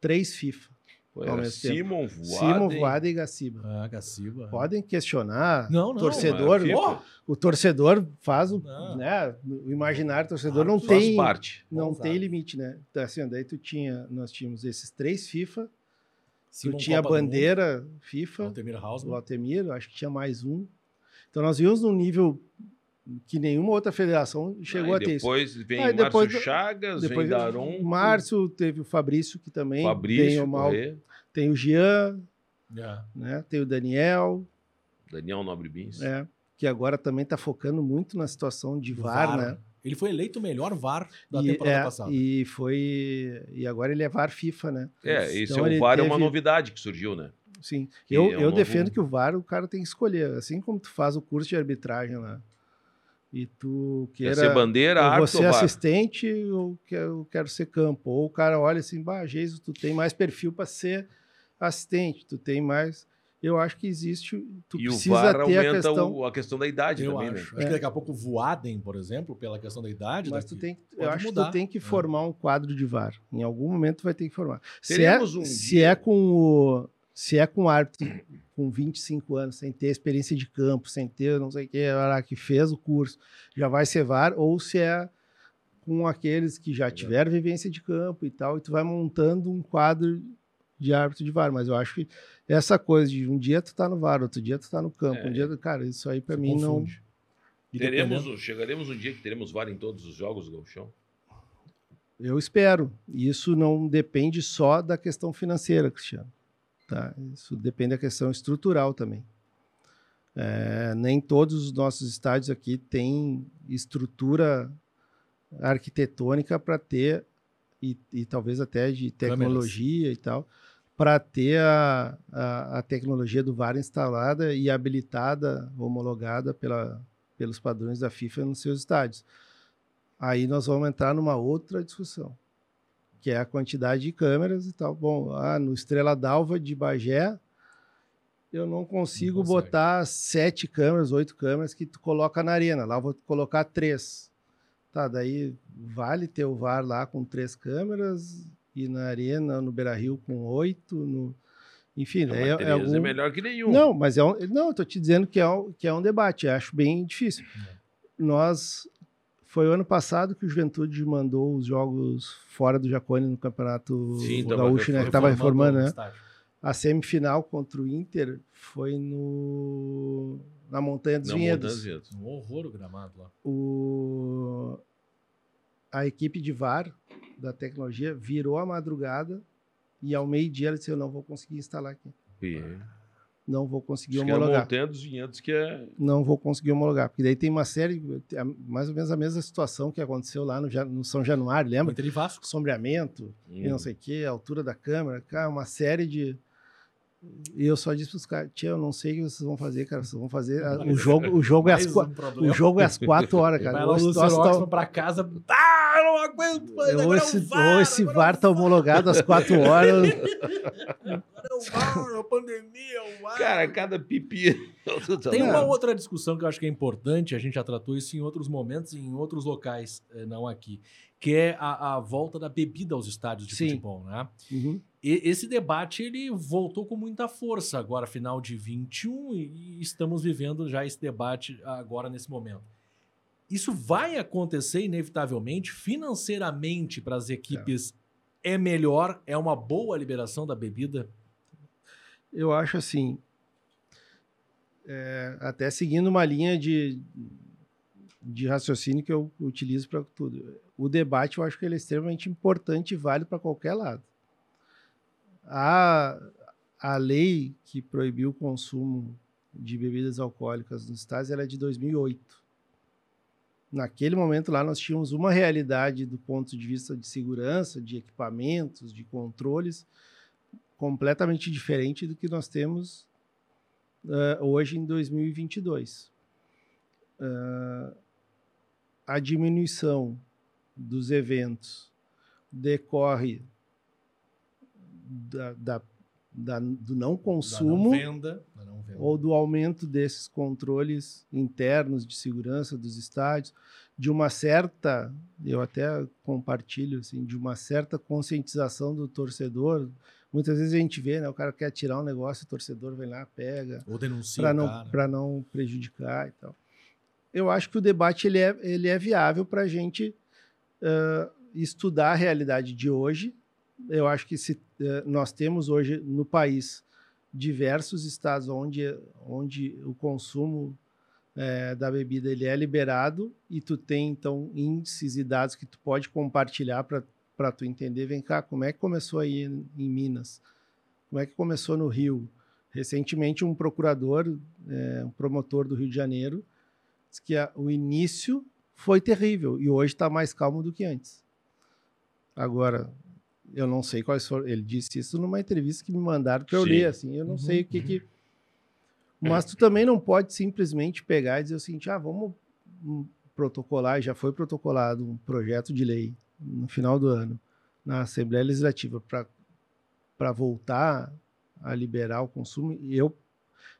três 0.00 0.34
FIFA. 0.34 0.70
Pô, 1.12 1.20
Ao 1.20 1.26
era 1.28 1.36
mesmo 1.42 1.62
tempo. 1.62 1.74
Simon 1.74 2.06
Voaden. 2.08 2.24
Simon, 2.24 2.68
Voada 2.80 3.08
e 3.08 3.12
Gaciba. 3.12 3.60
Ah, 3.64 3.86
Gaciba. 3.88 4.48
Podem 4.48 4.82
questionar. 4.82 5.70
Não, 5.70 5.92
não, 5.92 5.96
torcedor, 6.00 6.60
FIFA- 6.60 7.02
o 7.26 7.36
torcedor 7.36 8.06
faz 8.20 8.50
o, 8.50 8.58
Não. 8.58 8.96
né, 8.96 9.34
o 9.46 9.70
imaginário 9.70 10.28
torcedor 10.28 10.64
não 10.64 10.78
Faz 10.80 10.88
Faz 10.90 11.04
tem, 11.04 11.16
parte. 11.16 11.66
não 11.70 11.94
tem 11.94 12.18
limite, 12.18 12.56
né? 12.56 12.78
Então, 12.90 13.02
assim, 13.02 13.28
daí 13.28 13.44
tu 13.44 13.56
tinha, 13.58 14.06
nós 14.10 14.32
tínhamos 14.32 14.64
esses 14.64 14.90
três 14.90 15.28
FIFA, 15.28 15.68
Simon 16.50 16.76
tu 16.76 16.80
tinha 16.80 16.98
a 16.98 17.02
Copa 17.02 17.16
do 17.18 17.22
Mundo, 17.24 17.90
FIFA, 18.00 18.44
Altemir 18.46 18.74
o 18.74 18.78
Hausmann. 18.78 19.14
Altemir, 19.16 19.70
acho 19.70 19.88
que 19.90 19.94
tinha 19.94 20.10
mais 20.10 20.42
um. 20.42 20.66
Então 21.30 21.42
nós 21.42 21.60
íamos 21.60 21.82
num 21.82 21.92
nível 21.94 22.40
que 23.26 23.38
nenhuma 23.38 23.70
outra 23.70 23.92
federação 23.92 24.56
chegou 24.62 24.94
Aí 24.94 24.96
a 25.02 25.04
ter 25.04 25.16
isso. 25.16 25.24
depois 25.26 25.54
vem 25.56 25.82
Aí 25.84 25.92
depois- 25.92 26.26
Márcio 26.32 26.40
Chagas, 26.42 27.02
Depois 27.02 27.28
vem 27.28 27.38
Daron, 27.38 27.76
o 27.78 27.84
Márcio, 27.84 28.48
teve 28.48 28.80
o 28.80 28.84
Fabrício, 28.84 29.38
que 29.38 29.50
também 29.50 29.80
tem 29.80 29.86
Fabrício, 29.88 30.44
o, 30.44 30.46
mal, 30.46 30.64
Corrêa, 30.70 30.96
tem 31.32 31.50
o 31.50 31.56
Jean, 31.56 32.18
É. 32.76 32.98
né? 33.14 33.44
tem 33.48 33.60
o 33.60 33.66
Daniel, 33.66 34.46
Daniel 35.10 35.42
Nobre 35.42 35.68
Bins. 35.68 35.98
né? 36.00 36.26
que 36.56 36.66
agora 36.68 36.96
também 36.96 37.24
está 37.24 37.36
focando 37.36 37.82
muito 37.82 38.16
na 38.16 38.26
situação 38.28 38.78
de 38.80 38.92
VAR, 38.94 39.36
né? 39.36 39.58
Ele 39.84 39.96
foi 39.96 40.08
eleito 40.08 40.38
o 40.38 40.42
melhor 40.42 40.72
VAR 40.74 41.06
da 41.30 41.42
e, 41.42 41.46
temporada 41.48 41.76
é, 41.76 41.82
passada. 41.84 42.10
e 42.12 42.44
foi 42.46 43.42
e 43.52 43.66
agora 43.66 43.92
ele 43.92 44.02
é 44.02 44.08
VAR 44.08 44.30
FIFA, 44.30 44.70
né? 44.72 44.90
É, 45.04 45.24
esse 45.36 45.52
Então 45.52 45.66
é 45.66 45.68
o 45.68 45.72
ele 45.72 45.78
VAR 45.78 45.98
é 45.98 46.02
uma 46.02 46.10
teve- 46.14 46.24
novidade 46.24 46.72
que 46.72 46.80
surgiu, 46.80 47.14
né? 47.14 47.30
Sim. 47.60 47.88
Que 48.06 48.14
Eu, 48.14 48.22
é 48.22 48.26
um 48.28 48.30
eu 48.32 48.40
novo- 48.42 48.56
defendo 48.56 48.90
que 48.90 49.00
o 49.00 49.04
VAR 49.06 49.34
o 49.36 49.42
cara 49.42 49.66
tem 49.68 49.82
que 49.82 49.88
escolher, 49.88 50.30
assim 50.36 50.60
como 50.60 50.78
tu 50.78 50.88
faz 50.90 51.16
o 51.16 51.20
curso 51.20 51.48
de 51.48 51.56
arbitragem 51.56 52.16
lá. 52.16 52.40
E 53.36 53.46
tu 53.46 54.08
Quer 54.12 54.16
queira 54.26 54.34
ser 54.36 54.54
bandeira, 54.54 55.00
eu 55.00 55.04
vou 55.04 55.12
árbitro 55.12 55.38
ser 55.38 55.44
ou 55.46 55.52
VAR? 55.52 55.64
assistente, 55.64 56.26
eu 56.28 56.78
quero, 56.86 57.04
eu 57.20 57.28
quero 57.28 57.48
ser 57.48 57.66
campo. 57.66 58.08
Ou 58.10 58.26
o 58.26 58.30
cara 58.30 58.60
olha 58.60 58.78
assim, 58.78 59.02
bah, 59.02 59.26
Jesus, 59.26 59.58
tu 59.58 59.72
tem 59.72 59.92
mais 59.92 60.12
perfil 60.12 60.52
para 60.52 60.66
ser 60.66 61.08
assistente, 61.58 62.24
tu 62.26 62.38
tem 62.38 62.60
mais. 62.60 63.06
Eu 63.42 63.58
acho 63.58 63.76
que 63.76 63.86
existe, 63.86 64.38
tu 64.68 64.80
E 64.80 64.88
o 64.88 64.92
precisa 64.92 65.16
VAR 65.16 65.32
ter 65.34 65.38
a 65.40 65.42
aumenta 65.42 65.72
questão. 65.72 66.12
o- 66.14 66.24
a 66.24 66.32
questão 66.32 66.58
da 66.58 66.66
idade 66.66 67.04
Eu 67.04 67.12
também, 67.12 67.28
acho. 67.28 67.54
né? 67.54 67.58
Acho 67.58 67.66
que 67.66 67.72
daqui 67.72 67.84
a 67.84 67.90
pouco 67.90 68.12
o 68.12 68.14
Voaden, 68.14 68.80
por 68.80 68.96
exemplo, 68.96 69.34
pela 69.36 69.58
questão 69.58 69.82
da 69.82 69.90
idade. 69.90 70.30
Mas 70.30 70.44
daqui- 70.44 70.54
tu 70.54 70.60
tem, 70.60 70.78
eu 70.96 71.10
acho 71.10 71.18
que 71.18 71.30
mudar. 71.30 71.46
tu 71.46 71.52
tem 71.52 71.66
que 71.66 71.76
É. 71.78 71.80
formar 71.80 72.22
um 72.26 72.32
quadro 72.32 72.74
de 72.74 72.86
VAR. 72.86 73.14
Em 73.32 73.42
algum 73.42 73.70
momento 73.70 74.02
vai 74.02 74.14
ter 74.14 74.28
que 74.28 74.34
formar. 74.34 74.62
Se 74.80 74.94
é, 74.94 74.96
Teremos 74.96 75.34
um 75.34 75.44
se 75.44 75.70
dia- 75.70 75.88
é 75.90 75.94
com 75.96 76.14
o 76.16 76.88
se 77.12 77.36
é 77.38 77.46
com 77.46 77.64
o 77.64 77.68
árbitro 77.68 78.08
com 78.54 78.70
25 78.70 79.36
anos, 79.36 79.56
sem 79.56 79.72
ter 79.72 79.88
experiência 79.88 80.36
de 80.36 80.48
campo, 80.48 80.88
sem 80.88 81.08
ter 81.08 81.38
não 81.40 81.50
sei 81.50 81.64
o 81.66 81.68
que, 81.68 81.78
que 82.28 82.36
fez 82.36 82.70
o 82.72 82.76
curso, 82.76 83.18
já 83.56 83.68
vai 83.68 83.84
ser 83.84 84.04
VAR, 84.04 84.32
ou 84.36 84.58
se 84.60 84.78
é 84.78 85.08
com 85.80 86.06
aqueles 86.06 86.56
que 86.56 86.72
já 86.72 86.90
tiveram 86.90 87.30
vivência 87.32 87.68
de 87.68 87.82
campo 87.82 88.24
e 88.24 88.30
tal, 88.30 88.56
e 88.56 88.60
tu 88.60 88.70
vai 88.72 88.82
montando 88.84 89.50
um 89.50 89.60
quadro 89.60 90.22
de 90.78 90.94
árbitro 90.94 91.24
de 91.24 91.30
VAR. 91.30 91.52
Mas 91.52 91.68
eu 91.68 91.74
acho 91.74 91.94
que 91.96 92.08
essa 92.48 92.78
coisa 92.78 93.10
de 93.10 93.28
um 93.28 93.36
dia 93.38 93.60
tu 93.60 93.74
tá 93.74 93.88
no 93.88 93.98
VAR, 93.98 94.22
outro 94.22 94.40
dia 94.40 94.58
tu 94.58 94.70
tá 94.70 94.80
no 94.80 94.90
campo, 94.90 95.18
É. 95.20 95.28
um 95.28 95.32
dia, 95.32 95.56
cara, 95.58 95.84
isso 95.86 96.08
aí 96.08 96.20
pra 96.20 96.36
Se 96.36 96.40
mim 96.40 96.54
não. 96.60 96.74
confunde. 96.80 97.02
E 97.72 97.78
Teremos, 97.78 98.08
dependendo- 98.22 98.38
chegaremos 98.40 98.88
um 98.88 98.96
dia 98.96 99.12
que 99.12 99.20
teremos 99.20 99.50
VAR 99.50 99.68
em 99.68 99.76
todos 99.76 100.06
os 100.06 100.14
jogos 100.14 100.46
do 100.46 100.52
Gauchão. 100.52 100.92
Eu 102.20 102.38
espero. 102.38 102.92
E 103.12 103.28
Isso 103.28 103.56
não 103.56 103.88
depende 103.88 104.40
só 104.40 104.80
da 104.80 104.96
questão 104.96 105.32
financeira, 105.32 105.90
Cristiano. 105.90 106.32
Tá? 106.94 107.12
Isso 107.32 107.56
depende 107.56 107.90
da 107.90 107.98
questão 107.98 108.30
estrutural 108.30 108.94
também. 108.94 109.26
É, 110.36 110.94
nem 110.94 111.20
todos 111.20 111.64
os 111.64 111.72
nossos 111.72 112.08
estádios 112.08 112.50
aqui 112.50 112.78
têm 112.78 113.50
estrutura 113.68 114.72
arquitetônica 115.60 116.56
para 116.56 116.78
ter, 116.78 117.26
e, 117.82 117.98
e 118.12 118.24
talvez 118.24 118.60
até 118.60 118.92
de 118.92 119.10
tecnologia 119.10 120.12
e 120.12 120.16
tal, 120.16 120.48
para 120.96 121.18
ter 121.18 121.58
a, 121.58 122.16
a, 122.30 122.78
a 122.78 122.82
tecnologia 122.82 123.42
do 123.42 123.52
VAR 123.52 123.76
instalada 123.76 124.54
e 124.54 124.70
habilitada, 124.70 125.72
homologada 125.76 126.54
pela, 126.54 127.04
pelos 127.36 127.58
padrões 127.58 127.98
da 127.98 128.08
FIFA 128.08 128.44
nos 128.44 128.60
seus 128.60 128.78
estádios. 128.78 129.24
Aí 130.16 130.46
nós 130.46 130.66
vamos 130.66 130.88
entrar 130.88 131.12
numa 131.12 131.34
outra 131.34 131.82
discussão, 131.82 132.38
que 133.24 133.30
é 133.30 133.38
a 133.38 133.46
quantidade 133.46 134.02
de 134.02 134.12
câmeras 134.12 134.66
e 134.66 134.72
tal. 134.74 134.94
Bom, 134.94 135.32
ah, 135.32 135.58
no 135.58 135.72
Estrela 135.72 136.14
d'Alva 136.14 136.60
de 136.60 136.74
Bagé, 136.74 137.38
eu 138.52 138.66
não 138.66 138.84
consigo 138.84 139.38
consegue. 139.38 139.64
botar 139.64 140.04
sete 140.04 140.68
câmeras, 140.68 141.10
oito 141.10 141.34
câmeras 141.34 141.72
que 141.72 141.86
tu 141.86 141.98
coloca 142.00 142.42
na 142.42 142.52
arena. 142.52 142.84
Lá 142.84 142.96
eu 142.96 143.00
vou 143.00 143.14
colocar 143.24 143.64
três. 143.64 144.30
Tá, 144.92 145.08
daí 145.08 145.54
vale 145.74 146.28
ter 146.28 146.44
o 146.44 146.54
VAR 146.54 146.84
lá 146.84 147.06
com 147.06 147.24
três 147.24 147.56
câmeras 147.56 148.46
e 148.76 148.88
na 148.88 149.04
arena, 149.06 149.58
no 149.58 149.72
Beira-Rio 149.72 150.20
com 150.26 150.44
oito, 150.44 150.94
no... 150.94 151.34
Enfim, 151.96 152.24
É, 152.24 152.26
mas 152.26 152.38
é, 152.40 152.50
é 152.50 152.56
três 152.56 152.70
algum... 152.72 152.94
é 152.94 153.00
melhor 153.00 153.32
que 153.32 153.40
nenhum. 153.40 153.72
Não, 153.72 153.94
mas 153.94 154.18
é 154.18 154.22
um, 154.22 154.36
não, 154.50 154.68
eu 154.68 154.74
tô 154.74 154.84
te 154.84 155.00
dizendo 155.00 155.26
que 155.26 155.40
é 155.40 155.48
um, 155.48 155.72
que 155.72 155.88
é 155.88 155.94
um 155.94 156.02
debate, 156.02 156.44
eu 156.44 156.52
acho 156.52 156.76
bem 156.76 157.06
difícil. 157.06 157.42
Nós 158.18 158.86
foi 159.54 159.68
o 159.68 159.72
ano 159.72 159.84
passado 159.84 160.34
que 160.34 160.44
o 160.44 160.48
Juventude 160.48 161.04
mandou 161.04 161.54
os 161.54 161.64
jogos 161.66 162.40
fora 162.48 162.76
do 162.76 162.88
Jacone 162.88 163.24
no 163.24 163.36
Campeonato 163.36 164.18
Sim, 164.18 164.42
tava 164.42 164.56
Gaúcho, 164.64 164.90
né? 164.90 165.04
Que 165.04 165.12
tava 165.12 165.30
reformando, 165.30 165.78
né? 165.78 165.92
A 166.60 166.74
semifinal 166.74 167.40
contra 167.44 167.80
o 167.80 167.86
Inter 167.86 168.40
foi 168.50 168.98
no 168.98 170.40
na 170.68 170.80
Montanha 170.80 171.20
dos 171.20 171.30
Não, 171.30 171.36
Vinhedos. 171.36 171.66
Montanha 171.66 171.74
dos 171.76 171.84
Vinhedos. 171.84 172.14
Um 172.16 172.26
horror 172.26 172.66
o 172.66 172.72
gramado 172.72 173.12
lá. 173.16 173.30
O 173.44 174.76
a 175.92 176.04
equipe 176.04 176.40
de 176.40 176.50
VAR 176.50 176.92
da 177.38 177.52
tecnologia 177.52 178.12
virou 178.12 178.58
a 178.58 178.66
madrugada 178.66 179.40
e 180.02 180.16
ao 180.16 180.26
meio-dia 180.26 180.66
ela 180.66 180.76
disse: 180.76 180.90
Eu 180.90 180.96
não 180.96 181.08
vou 181.12 181.22
conseguir 181.22 181.58
instalar 181.58 181.92
aqui. 181.92 182.12
E- 182.42 182.60
Não 183.46 183.66
vou 183.66 183.82
conseguir 183.82 184.16
Acho 184.16 184.24
que 184.24 184.30
era 184.30 184.38
homologar. 184.40 184.62
Montanha 184.62 184.86
dos 184.86 185.02
Vinhedos 185.02 185.38
que 185.40 185.52
é... 185.52 185.86
não 185.98 186.24
vou 186.24 186.38
conseguir 186.38 186.72
homologar. 186.72 187.10
Porque 187.10 187.22
daí 187.22 187.36
tem 187.36 187.50
uma 187.50 187.64
série, 187.66 188.02
é 188.32 188.42
mais 188.66 188.88
ou 188.88 188.94
menos 188.94 189.10
a 189.10 189.16
mesma 189.18 189.42
situação 189.42 189.92
que 189.92 190.00
aconteceu 190.00 190.44
lá 190.44 190.60
no, 190.60 190.68
no 190.86 191.04
São 191.04 191.22
Januário, 191.22 191.70
lembra? 191.70 191.92
Inter 191.92 192.06
e 192.06 192.10
Vasco. 192.10 192.46
Sombreamento 192.46 193.34
e 193.50 193.66
Hum. 193.66 193.70
não 193.72 193.78
sei 193.78 193.92
o 193.92 193.96
que, 193.96 194.24
altura 194.24 194.62
da 194.64 194.74
câmera, 194.74 195.20
cara, 195.20 195.48
uma 195.50 195.66
série 195.66 196.06
de. 196.06 196.36
E 197.54 197.64
eu 197.66 197.74
só 197.76 197.94
disse 197.94 198.10
pros 198.10 198.26
caras, 198.26 198.50
tia, 198.54 198.68
eu 198.68 198.76
não 198.76 198.92
sei 198.92 199.12
o 199.12 199.14
que 199.16 199.22
vocês 199.30 199.40
vão 199.46 199.56
fazer, 199.56 199.86
cara. 199.86 200.02
Vocês 200.04 200.18
vão 200.20 200.28
fazer. 200.28 200.62
a- 200.62 200.78
O 200.84 200.92
jogo, 200.96 201.26
o 201.34 201.42
jogo, 201.42 201.70
é 201.70 201.72
às, 201.72 201.86
qua- 201.86 202.06
um 202.36 202.50
o 202.50 202.52
jogo 202.52 202.80
é 202.80 202.84
às 202.84 202.98
quatro 202.98 203.38
horas, 203.38 203.62
cara. 203.62 203.78
Vai 203.78 203.86
lá 203.86 203.92
o 203.92 204.08
Oxman 204.10 204.60
tá- 204.60 204.66
pra 204.66 204.84
casa. 204.84 205.30
Ah, 205.48 205.73
eu 205.98 206.04
não 206.04 206.18
aguento 206.18 206.74
mais. 206.74 206.94
ou 206.94 207.00
agora 207.00 207.18
é 207.18 207.22
o 207.22 207.26
esse, 207.26 207.38
VAR, 207.40 207.74
ou 207.74 207.80
esse 207.80 208.02
agora 208.02 208.16
VAR 208.16 208.36
tá 208.36 208.50
homologado 208.50 209.10
às 209.10 209.20
quatro 209.20 209.60
horas. 209.60 210.08
é 210.08 211.54
o 211.54 211.60
VAR, 211.70 212.14
é 212.14 212.18
a 212.18 212.24
pandemia, 212.24 212.96
é 212.96 213.18
o 213.18 213.22
VAR. 213.22 213.38
Cara, 213.38 213.68
cada 213.68 213.98
pipi... 213.98 214.74
Tem 215.30 215.42
uma 215.42 215.62
outra 215.62 215.94
discussão 215.94 216.36
que 216.36 216.44
eu 216.44 216.48
acho 216.48 216.60
que 216.60 216.66
é 216.66 216.68
importante, 216.68 217.34
a 217.34 217.38
gente 217.38 217.54
já 217.54 217.64
tratou 217.64 217.96
isso 217.96 218.16
em 218.16 218.20
outros 218.20 218.48
momentos 218.48 218.92
e 218.92 218.98
em 218.98 219.14
outros 219.14 219.44
locais, 219.44 220.02
eh, 220.14 220.26
não 220.26 220.46
aqui, 220.46 220.80
que 221.18 221.34
é 221.34 221.56
a, 221.58 221.94
a 221.94 222.00
volta 222.00 222.38
da 222.38 222.50
bebida 222.50 222.94
aos 222.94 223.06
estádios 223.06 223.48
de 223.48 223.56
Sim. 223.56 223.68
futebol, 223.70 224.04
né? 224.04 224.28
Uhum. 224.52 224.80
E- 225.02 225.22
esse 225.24 225.46
debate 225.46 226.02
ele 226.02 226.30
voltou 226.30 226.84
com 226.84 226.96
muita 226.96 227.28
força 227.28 227.78
agora, 227.78 228.06
final 228.06 228.40
de 228.42 228.56
21, 228.56 229.34
e, 229.34 229.78
e 229.78 229.80
estamos 229.80 230.22
vivendo 230.22 230.68
já 230.68 230.84
esse 230.84 231.00
debate 231.00 231.58
agora 231.64 232.10
nesse 232.10 232.28
momento. 232.28 232.73
Isso 233.50 233.72
vai 233.72 234.16
acontecer 234.16 234.82
inevitavelmente, 234.82 235.70
financeiramente 235.70 237.00
para 237.00 237.16
as 237.16 237.28
equipes 237.28 237.94
é 238.42 238.58
melhor, 238.58 239.22
é 239.26 239.36
uma 239.36 239.56
boa 239.56 239.96
liberação 239.96 240.46
da 240.46 240.54
bebida? 240.54 241.08
Eu 242.32 242.52
acho 242.52 242.76
assim, 242.76 243.18
é, 244.86 245.36
até 245.40 245.70
seguindo 245.70 246.08
uma 246.08 246.24
linha 246.24 246.58
de, 246.58 247.00
de 248.20 248.46
raciocínio 248.46 249.02
que 249.02 249.12
eu 249.12 249.30
utilizo 249.40 249.88
para 249.88 250.02
tudo. 250.02 250.60
O 250.76 250.88
debate 250.88 251.38
eu 251.38 251.44
acho 251.44 251.58
que 251.58 251.64
ele 251.64 251.74
é 251.74 251.78
extremamente 251.78 252.28
importante 252.28 252.92
e 252.92 252.96
válido 252.96 253.26
para 253.26 253.38
qualquer 253.38 253.74
lado. 253.74 254.02
A, 255.44 256.18
a 256.78 256.96
lei 256.96 257.54
que 257.64 257.80
proibiu 257.80 258.30
o 258.30 258.34
consumo 258.34 259.18
de 259.52 259.78
bebidas 259.78 260.18
alcoólicas 260.18 260.86
nos 260.88 260.98
estados 260.98 261.30
ela 261.30 261.44
é 261.44 261.46
de 261.46 261.58
2008. 261.58 262.43
Naquele 263.74 264.14
momento 264.14 264.52
lá 264.52 264.62
nós 264.62 264.78
tínhamos 264.78 265.10
uma 265.10 265.32
realidade 265.32 266.06
do 266.06 266.16
ponto 266.16 266.56
de 266.56 266.64
vista 266.64 266.96
de 266.96 267.04
segurança, 267.08 267.82
de 267.82 267.96
equipamentos, 267.96 268.94
de 268.94 269.02
controles, 269.02 269.84
completamente 270.76 271.50
diferente 271.50 272.06
do 272.06 272.14
que 272.14 272.28
nós 272.28 272.46
temos 272.46 273.04
uh, 274.04 274.44
hoje 274.44 274.78
em 274.78 274.86
2022. 274.86 276.08
Uh, 277.18 277.96
a 279.04 279.18
diminuição 279.18 280.16
dos 280.76 281.10
eventos 281.10 281.92
decorre 282.52 283.42
da, 285.04 285.52
da, 285.54 285.82
da, 286.34 286.58
do 286.58 286.96
não 286.96 287.16
consumo 287.16 287.90
da 287.90 287.96
não 287.96 288.12
venda, 288.12 288.44
da 288.56 288.64
não 288.64 288.82
venda. 288.82 288.98
ou 288.98 289.16
do 289.16 289.32
aumento 289.32 289.86
desses 289.86 290.26
controles 290.26 291.24
internos 291.32 292.04
de 292.04 292.16
segurança 292.16 292.76
dos 292.76 292.96
estádios, 292.96 293.54
de 293.96 294.10
uma 294.10 294.28
certa, 294.28 295.14
eu 295.44 295.60
até 295.60 296.04
compartilho, 296.24 296.98
assim, 296.98 297.24
de 297.24 297.36
uma 297.36 297.54
certa 297.54 297.96
conscientização 297.96 298.94
do 298.94 299.06
torcedor. 299.06 299.88
Muitas 300.32 300.58
vezes 300.58 300.74
a 300.74 300.78
gente 300.78 301.00
vê, 301.00 301.20
né, 301.20 301.28
o 301.28 301.34
cara 301.34 301.52
quer 301.52 301.70
tirar 301.70 302.00
um 302.00 302.04
negócio, 302.04 302.44
o 302.44 302.48
torcedor 302.48 302.96
vem 302.96 303.08
lá, 303.08 303.24
pega, 303.36 303.84
Ou 303.86 303.96
denuncia 303.96 304.42
para 304.42 304.52
não, 304.52 305.36
não 305.36 305.46
prejudicar 305.52 306.28
e 306.28 306.32
tal. 306.32 306.56
Eu 307.32 307.50
acho 307.50 307.70
que 307.70 307.78
o 307.78 307.80
debate 307.80 308.26
ele 308.26 308.38
é, 308.38 308.56
ele 308.62 308.88
é 308.88 308.98
viável 308.98 309.44
para 309.44 309.62
a 309.62 309.68
gente 309.68 310.14
uh, 310.82 311.30
estudar 311.54 312.12
a 312.12 312.16
realidade 312.16 312.72
de 312.72 312.90
hoje. 312.90 313.34
Eu 313.88 314.06
acho 314.06 314.26
que 314.26 314.38
se, 314.38 314.52
uh, 314.52 314.58
nós 315.06 315.32
temos 315.32 315.68
hoje 315.68 315.98
no 315.98 316.24
país 316.24 316.84
diversos 317.32 318.04
estados 318.04 318.48
onde, 318.48 318.96
onde 319.26 319.76
o 319.84 319.94
consumo 319.94 320.78
é, 321.36 321.74
da 321.74 321.90
bebida 321.90 322.30
ele 322.30 322.44
é 322.44 322.54
liberado 322.54 323.34
e 323.50 323.60
tu 323.60 323.76
tem 323.76 324.10
então 324.10 324.50
índices 324.54 325.16
e 325.16 325.24
dados 325.24 325.56
que 325.56 325.66
tu 325.66 325.78
pode 325.80 326.08
compartilhar 326.08 326.84
para 326.84 327.52
tu 327.52 327.64
entender. 327.64 328.06
Vem 328.06 328.22
cá, 328.22 328.40
como 328.40 328.62
é 328.62 328.72
que 328.72 328.78
começou 328.78 329.18
aí 329.18 329.42
em, 329.42 329.68
em 329.76 329.90
Minas? 329.90 330.40
Como 331.10 331.20
é 331.20 331.26
que 331.26 331.34
começou 331.34 331.76
no 331.76 331.88
Rio? 331.88 332.28
Recentemente 332.70 333.44
um 333.44 333.54
procurador, 333.54 334.38
é, 334.68 335.04
um 335.04 335.10
promotor 335.10 335.66
do 335.66 335.74
Rio 335.74 335.88
de 335.88 335.94
Janeiro, 335.94 336.44
disse 337.10 337.22
que 337.22 337.36
a, 337.36 337.50
o 337.54 337.70
início 337.70 338.44
foi 338.76 339.00
terrível 339.00 339.60
e 339.60 339.68
hoje 339.68 339.94
está 339.94 340.08
mais 340.08 340.32
calmo 340.32 340.62
do 340.62 340.72
que 340.72 340.84
antes. 340.84 341.22
Agora, 342.34 342.92
eu 343.54 343.66
não 343.66 343.82
sei 343.82 344.02
quais 344.02 344.26
foram. 344.26 344.46
Ele 344.48 344.62
disse 344.62 344.98
isso 344.98 345.18
numa 345.18 345.40
entrevista 345.40 345.84
que 345.84 345.92
me 345.92 345.98
mandaram 345.98 346.44
para 346.44 346.58
eu 346.58 346.62
Sim. 346.64 346.68
ler, 346.68 346.86
assim. 346.86 347.16
Eu 347.16 347.24
não 347.24 347.32
Uhum, 347.32 347.38
sei 347.38 347.60
o 347.62 347.64
que 347.64 347.80
que. 347.82 348.02
Mas 349.20 349.44
tu 349.44 349.56
também 349.56 349.86
não 349.86 349.98
pode 349.98 350.34
simplesmente 350.34 351.02
pegar 351.02 351.40
e 351.40 351.44
dizer 351.44 351.54
o 351.54 351.60
seguinte: 351.60 351.88
ah, 351.88 351.96
vamos 351.98 352.34
protocolar. 353.34 354.00
Já 354.02 354.14
foi 354.14 354.32
protocolado 354.32 355.04
um 355.04 355.16
projeto 355.16 355.72
de 355.72 355.84
lei 355.84 356.14
no 356.38 356.68
final 356.68 356.98
do 356.98 357.08
ano 357.08 357.38
na 357.84 358.02
Assembleia 358.02 358.44
Legislativa 358.44 359.02
para 360.18 360.32
voltar 360.32 361.12
a 361.62 361.74
liberar 361.74 362.22
o 362.22 362.28
consumo. 362.28 362.72
Eu 362.82 363.16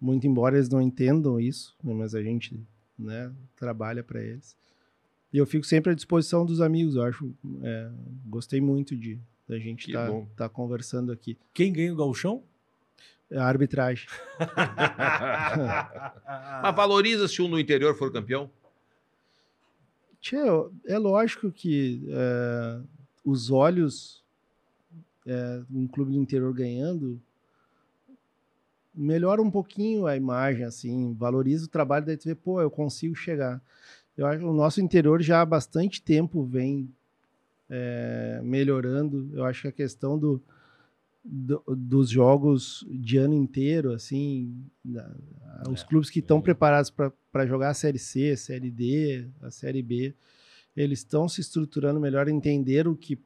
muito 0.00 0.26
embora 0.26 0.56
eles 0.56 0.68
não 0.68 0.80
entendam 0.80 1.38
isso, 1.38 1.76
né, 1.82 1.94
mas 1.94 2.14
a 2.14 2.22
gente 2.22 2.60
né, 2.98 3.32
trabalha 3.54 4.02
para 4.02 4.20
eles. 4.20 4.56
E 5.32 5.38
eu 5.38 5.46
fico 5.46 5.64
sempre 5.64 5.92
à 5.92 5.94
disposição 5.94 6.44
dos 6.44 6.60
amigos. 6.60 6.96
Eu 6.96 7.02
acho, 7.02 7.34
é, 7.62 7.90
gostei 8.26 8.60
muito 8.60 8.96
de 8.96 9.18
da 9.48 9.58
gente 9.58 9.86
estar 9.86 10.08
bom. 10.08 10.28
conversando 10.52 11.12
aqui. 11.12 11.38
Quem 11.52 11.72
ganha 11.72 11.92
o 11.92 11.96
gauchão? 11.96 12.42
A 13.32 13.44
arbitragem. 13.44 14.06
Mas 16.62 16.76
valoriza 16.76 17.26
se 17.26 17.42
um 17.42 17.48
no 17.48 17.58
interior 17.58 17.96
for 17.96 18.12
campeão? 18.12 18.48
Tchê, 20.20 20.36
é 20.86 20.98
lógico 20.98 21.50
que 21.50 22.06
é, 22.08 22.80
os 23.24 23.50
olhos 23.50 24.22
é, 25.26 25.62
um 25.70 25.88
clube 25.88 26.12
do 26.12 26.18
interior 26.18 26.54
ganhando 26.54 27.20
melhora 28.96 29.42
um 29.42 29.50
pouquinho 29.50 30.06
a 30.06 30.16
imagem, 30.16 30.64
assim, 30.64 31.14
valoriza 31.14 31.66
o 31.66 31.68
trabalho 31.68 32.06
da 32.06 32.16
TV, 32.16 32.34
pô, 32.34 32.60
eu 32.60 32.70
consigo 32.70 33.14
chegar. 33.14 33.62
Eu 34.16 34.26
acho 34.26 34.38
que 34.38 34.44
o 34.46 34.54
nosso 34.54 34.80
interior 34.80 35.20
já 35.20 35.42
há 35.42 35.44
bastante 35.44 36.00
tempo 36.00 36.42
vem 36.42 36.90
é, 37.68 38.40
melhorando. 38.42 39.30
Eu 39.32 39.44
acho 39.44 39.62
que 39.62 39.68
a 39.68 39.72
questão 39.72 40.18
do, 40.18 40.40
do- 41.24 41.62
dos 41.76 42.08
jogos 42.08 42.86
de 42.88 43.16
ano 43.18 43.34
inteiro, 43.34 43.92
assim, 43.92 44.54
da- 44.84 45.14
os 45.70 45.82
É, 45.82 45.86
clubes 45.86 46.10
que 46.10 46.20
estão 46.20 46.38
é. 46.38 46.42
preparados 46.42 46.90
para 46.90 47.46
jogar 47.46 47.70
a 47.70 47.74
Série 47.74 47.98
C, 47.98 48.30
a 48.30 48.36
Série 48.36 48.70
D, 48.70 49.26
a 49.42 49.50
Série 49.50 49.82
B, 49.82 50.14
eles 50.76 51.00
estão 51.00 51.28
se 51.28 51.40
estruturando 51.40 51.98
melhor, 51.98 52.28
entenderam 52.28 52.94
que 52.94 53.18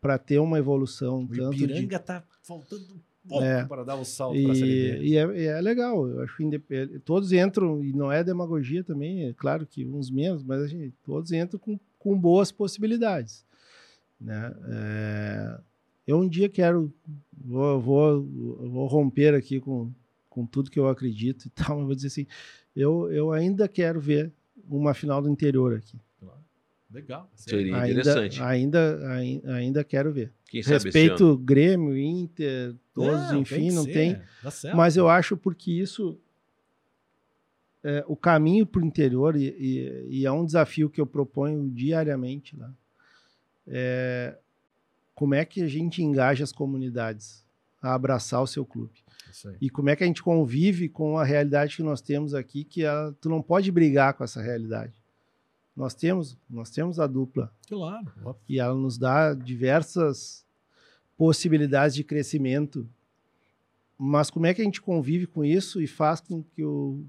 para 0.00 0.16
ter 0.16 0.38
uma 0.38 0.58
evolução 0.58 1.24
O 1.24 1.28
tanto 1.28 1.56
de 1.56 1.64
Ipiranga 1.64 1.98
tá 1.98 2.24
faltando 2.42 2.86
pouco 3.28 3.44
É. 3.44 3.64
para 3.66 3.84
dar 3.84 3.96
o 3.96 4.04
salto 4.04 4.40
para 4.42 4.52
a 4.52 4.54
Série 4.54 4.98
B. 4.98 5.04
e, 5.04 5.16
é, 5.16 5.44
é 5.44 5.60
legal, 5.60 6.08
eu 6.08 6.22
acho 6.22 6.36
que 6.38 6.44
indep- 6.44 7.00
todos 7.04 7.32
entram, 7.32 7.84
e 7.84 7.92
não 7.92 8.10
é 8.10 8.24
demagogia 8.24 8.82
também, 8.82 9.26
é 9.26 9.34
claro 9.34 9.66
que 9.66 9.84
uns 9.84 10.10
menos, 10.10 10.42
mas 10.42 10.70
gente, 10.70 10.94
todos 11.04 11.30
entram 11.32 11.58
com, 11.58 11.78
com 11.98 12.18
boas 12.18 12.50
possibilidades. 12.50 13.44
Né? 14.20 14.54
É, 14.68 15.60
eu 16.06 16.18
um 16.18 16.28
dia 16.28 16.48
quero, 16.48 16.92
vou, 17.32 17.80
vou, 17.80 18.22
vou 18.24 18.86
romper 18.86 19.34
aqui 19.34 19.58
com, 19.60 19.92
com 20.28 20.44
tudo 20.46 20.70
que 20.70 20.78
eu 20.78 20.88
acredito 20.88 21.46
e 21.46 21.50
tal, 21.50 21.78
mas 21.78 21.86
vou 21.86 21.94
dizer 21.94 22.08
assim, 22.08 22.26
eu, 22.76 23.10
eu 23.10 23.32
ainda 23.32 23.66
quero 23.68 24.00
ver 24.00 24.32
uma 24.68 24.92
final 24.94 25.22
do 25.22 25.28
interior 25.30 25.74
aqui. 25.74 25.98
Legal. 26.92 27.30
Seria 27.36 27.76
Ainda, 27.76 28.00
interessante. 28.00 28.42
ainda, 28.42 29.08
ai- 29.12 29.40
ainda 29.44 29.84
quero 29.84 30.12
ver. 30.12 30.32
Quem? 30.48 30.60
Respeito 30.60 31.38
Grêmio, 31.38 31.96
Inter, 31.96 32.74
todos, 32.92 33.30
Não, 33.30 33.40
enfim, 33.40 33.68
que 33.68 33.74
não 33.74 33.84
ser, 33.84 33.92
tem. 33.92 34.20
Dá 34.42 34.50
certo. 34.50 34.76
Mas 34.76 34.96
eu 34.96 35.08
acho 35.08 35.36
porque 35.36 35.70
isso 35.70 36.18
é, 37.84 38.04
o 38.08 38.16
caminho 38.16 38.66
para 38.66 38.82
o 38.82 38.84
interior 38.84 39.36
e, 39.36 39.46
e- 39.56 40.06
e 40.20 40.26
é 40.26 40.32
um 40.32 40.44
desafio 40.44 40.90
que 40.90 41.00
eu 41.00 41.06
proponho 41.06 41.70
diariamente 41.70 42.56
lá. 42.56 42.74
É, 43.66 44.36
como 45.14 45.34
é 45.34 45.44
que 45.44 45.62
a 45.62 45.68
gente 45.68 46.02
engaja 46.02 46.42
as 46.44 46.52
comunidades 46.52 47.44
a 47.82 47.94
abraçar 47.94 48.42
o 48.42 48.46
seu 48.46 48.64
clube? 48.64 49.02
E 49.60 49.70
como 49.70 49.88
é 49.90 49.96
que 49.96 50.02
a 50.02 50.06
gente 50.06 50.22
convive 50.22 50.88
com 50.88 51.16
a 51.18 51.24
realidade 51.24 51.76
que 51.76 51.82
nós 51.82 52.00
temos 52.00 52.34
aqui, 52.34 52.64
que 52.64 52.82
ela- 52.84 53.14
tu 53.20 53.28
não 53.28 53.40
pode 53.40 53.70
brigar 53.70 54.14
com 54.14 54.24
essa 54.24 54.40
realidade. 54.42 54.92
Nós 55.76 55.94
temos, 55.94 56.36
nós 56.48 56.70
temos 56.70 56.98
a 56.98 57.06
dupla 57.06 57.52
Claro. 57.68 58.06
óbvio. 58.24 58.42
e 58.48 58.58
ela 58.58 58.74
nos 58.74 58.98
dá 58.98 59.32
diversas 59.34 60.44
possibilidades 61.16 61.94
de 61.94 62.02
crescimento. 62.02 62.88
Mas 63.96 64.30
como 64.30 64.46
é 64.46 64.54
que 64.54 64.60
a 64.62 64.64
gente 64.64 64.80
convive 64.80 65.26
com 65.26 65.44
isso 65.44 65.80
e 65.80 65.86
faz 65.86 66.20
com 66.20 66.42
que 66.42 66.64
o 66.64 67.04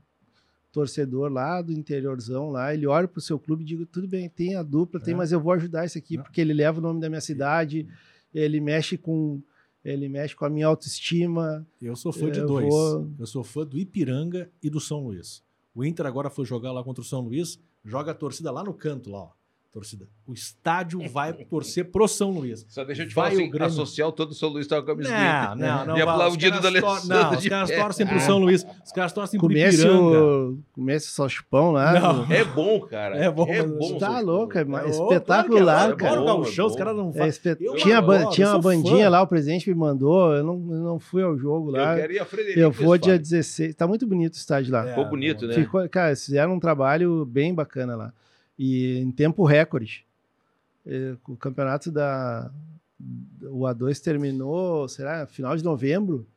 torcedor 0.71 1.31
lá 1.31 1.61
do 1.61 1.71
interiorzão 1.73 2.49
lá, 2.49 2.73
ele 2.73 2.87
olhe 2.87 3.07
para 3.07 3.19
o 3.19 3.21
seu 3.21 3.37
clube 3.37 3.63
e 3.63 3.65
diga, 3.65 3.85
tudo 3.85 4.07
bem, 4.07 4.29
tem 4.29 4.55
a 4.55 4.63
dupla, 4.63 4.99
tem, 4.99 5.13
É. 5.13 5.17
mas 5.17 5.31
eu 5.31 5.39
vou 5.39 5.51
ajudar 5.53 5.85
esse 5.85 5.97
aqui 5.97 6.17
porque 6.17 6.39
ele 6.41 6.53
leva 6.53 6.79
o 6.79 6.81
nome 6.81 6.99
da 7.01 7.09
minha 7.09 7.21
cidade, 7.21 7.87
ele 8.33 8.59
mexe 8.61 8.97
com 8.97 9.41
ele 9.83 10.07
mexe 10.07 10.35
com 10.35 10.45
a 10.45 10.49
minha 10.49 10.67
autoestima. 10.67 11.65
Eu 11.81 11.95
sou 11.95 12.13
fã 12.13 12.29
de 12.29 12.37
Eu 12.39 12.45
dois. 12.45 12.67
vou- 12.69 13.09
Eu 13.17 13.25
sou 13.25 13.43
fã 13.43 13.65
do 13.65 13.79
Ipiranga 13.79 14.47
e 14.61 14.69
do 14.69 14.79
São 14.79 15.03
Luís. 15.05 15.41
O 15.73 15.83
Inter 15.83 16.05
agora 16.05 16.29
foi 16.29 16.45
jogar 16.45 16.71
lá 16.71 16.83
contra 16.83 17.01
o 17.01 17.05
São 17.05 17.21
Luís, 17.21 17.59
joga 17.83 18.11
a 18.11 18.13
torcida 18.13 18.51
lá 18.51 18.63
no 18.63 18.75
canto, 18.75 19.09
lá, 19.09 19.19
ó. 19.23 19.29
Torcida. 19.71 20.05
O 20.27 20.33
estádio 20.33 20.99
vai 21.09 21.31
torcer 21.33 21.85
pro 21.85 22.05
São 22.05 22.29
Luís. 22.31 22.65
Só 22.67 22.83
deixa 22.83 23.03
eu 23.03 23.07
te 23.07 23.15
Vai 23.15 23.29
falar 23.29 23.37
o 23.37 23.41
assim, 23.43 23.51
Grêmio. 23.51 23.73
social 23.73 24.11
todo 24.11 24.33
São 24.33 24.49
Luís 24.49 24.65
estava 24.65 24.83
com 24.83 24.91
a 24.91 24.95
camisa 24.95 25.09
do 25.09 25.15
Não, 25.15 25.53
Inter. 25.53 25.55
não, 25.55 25.85
não. 25.85 25.97
E 25.97 26.01
aplaudido 26.01 26.57
tor- 26.59 26.67
Alessandro 26.67 27.07
Não, 27.07 27.31
os 27.37 27.47
caras 27.47 27.71
torcem 27.71 28.05
pro 28.07 28.19
São 28.19 28.37
Luís. 28.37 28.65
Os 28.85 28.91
caras 28.91 29.13
torcem 29.13 29.39
pro 29.39 29.47
Comece 29.47 29.77
Ipiranga. 29.77 30.01
o 30.23 30.57
comece 30.73 31.07
o 31.07 31.11
salchipão 31.11 31.71
lá. 31.71 31.99
Não. 31.99 32.25
É 32.29 32.43
bom, 32.43 32.81
cara. 32.81 33.15
É 33.15 33.31
bom, 33.31 33.45
É 33.47 33.61
mas 33.65 33.71
bom. 33.71 33.97
Tá 33.97 34.19
louco, 34.19 34.57
é 34.57 34.61
É, 34.61 34.89
espetacular, 34.89 35.91
é, 35.91 35.95
cara. 35.95 36.11
Adoro 36.17 36.21
o 36.21 36.25
gauchão, 36.43 36.65
É 36.65 36.67
os 36.67 36.75
caras 36.75 36.95
não 36.97 37.09
É 37.09 37.13
fazem. 37.31 37.55
tinha, 37.75 37.75
tinha 38.33 38.49
uma 38.49 38.59
bandinha 38.59 39.05
fã. 39.05 39.09
lá, 39.09 39.21
o 39.21 39.27
presidente 39.27 39.69
me 39.69 39.75
mandou, 39.75 40.33
eu 40.33 40.43
não, 40.43 40.53
eu 40.53 40.83
não 40.83 40.99
fui 40.99 41.23
ao 41.23 41.37
jogo 41.37 41.71
lá. 41.71 41.93
Eu 41.95 42.01
quero 42.01 42.13
ir 42.13 42.19
a 42.19 42.25
Frederico. 42.25 42.59
Eu 42.59 42.71
vou 42.71 42.97
dia 42.97 43.13
Westphalen. 43.13 43.19
16. 43.21 43.75
Tá 43.75 43.87
muito 43.87 44.05
bonito 44.05 44.33
o 44.33 44.37
estádio 44.37 44.71
lá. 44.73 44.85
É, 44.85 44.89
Ficou 44.89 45.05
bonito, 45.09 45.47
né? 45.47 45.55
Cara, 45.89 46.13
fizeram 46.15 46.53
um 46.55 46.59
trabalho 46.59 47.25
bem 47.25 47.53
bacana 47.53 47.95
lá. 47.95 48.13
E 48.57 48.97
em 48.99 49.11
tempo 49.11 49.43
recorde. 49.45 50.05
É, 50.85 51.15
O 51.27 51.35
campeonato 51.35 51.91
da. 51.91 52.51
O 53.43 53.61
A2 53.61 53.99
terminou, 53.99 54.87
será? 54.87 55.25
Final 55.25 55.57
de 55.57 55.63
novembro. 55.63 56.27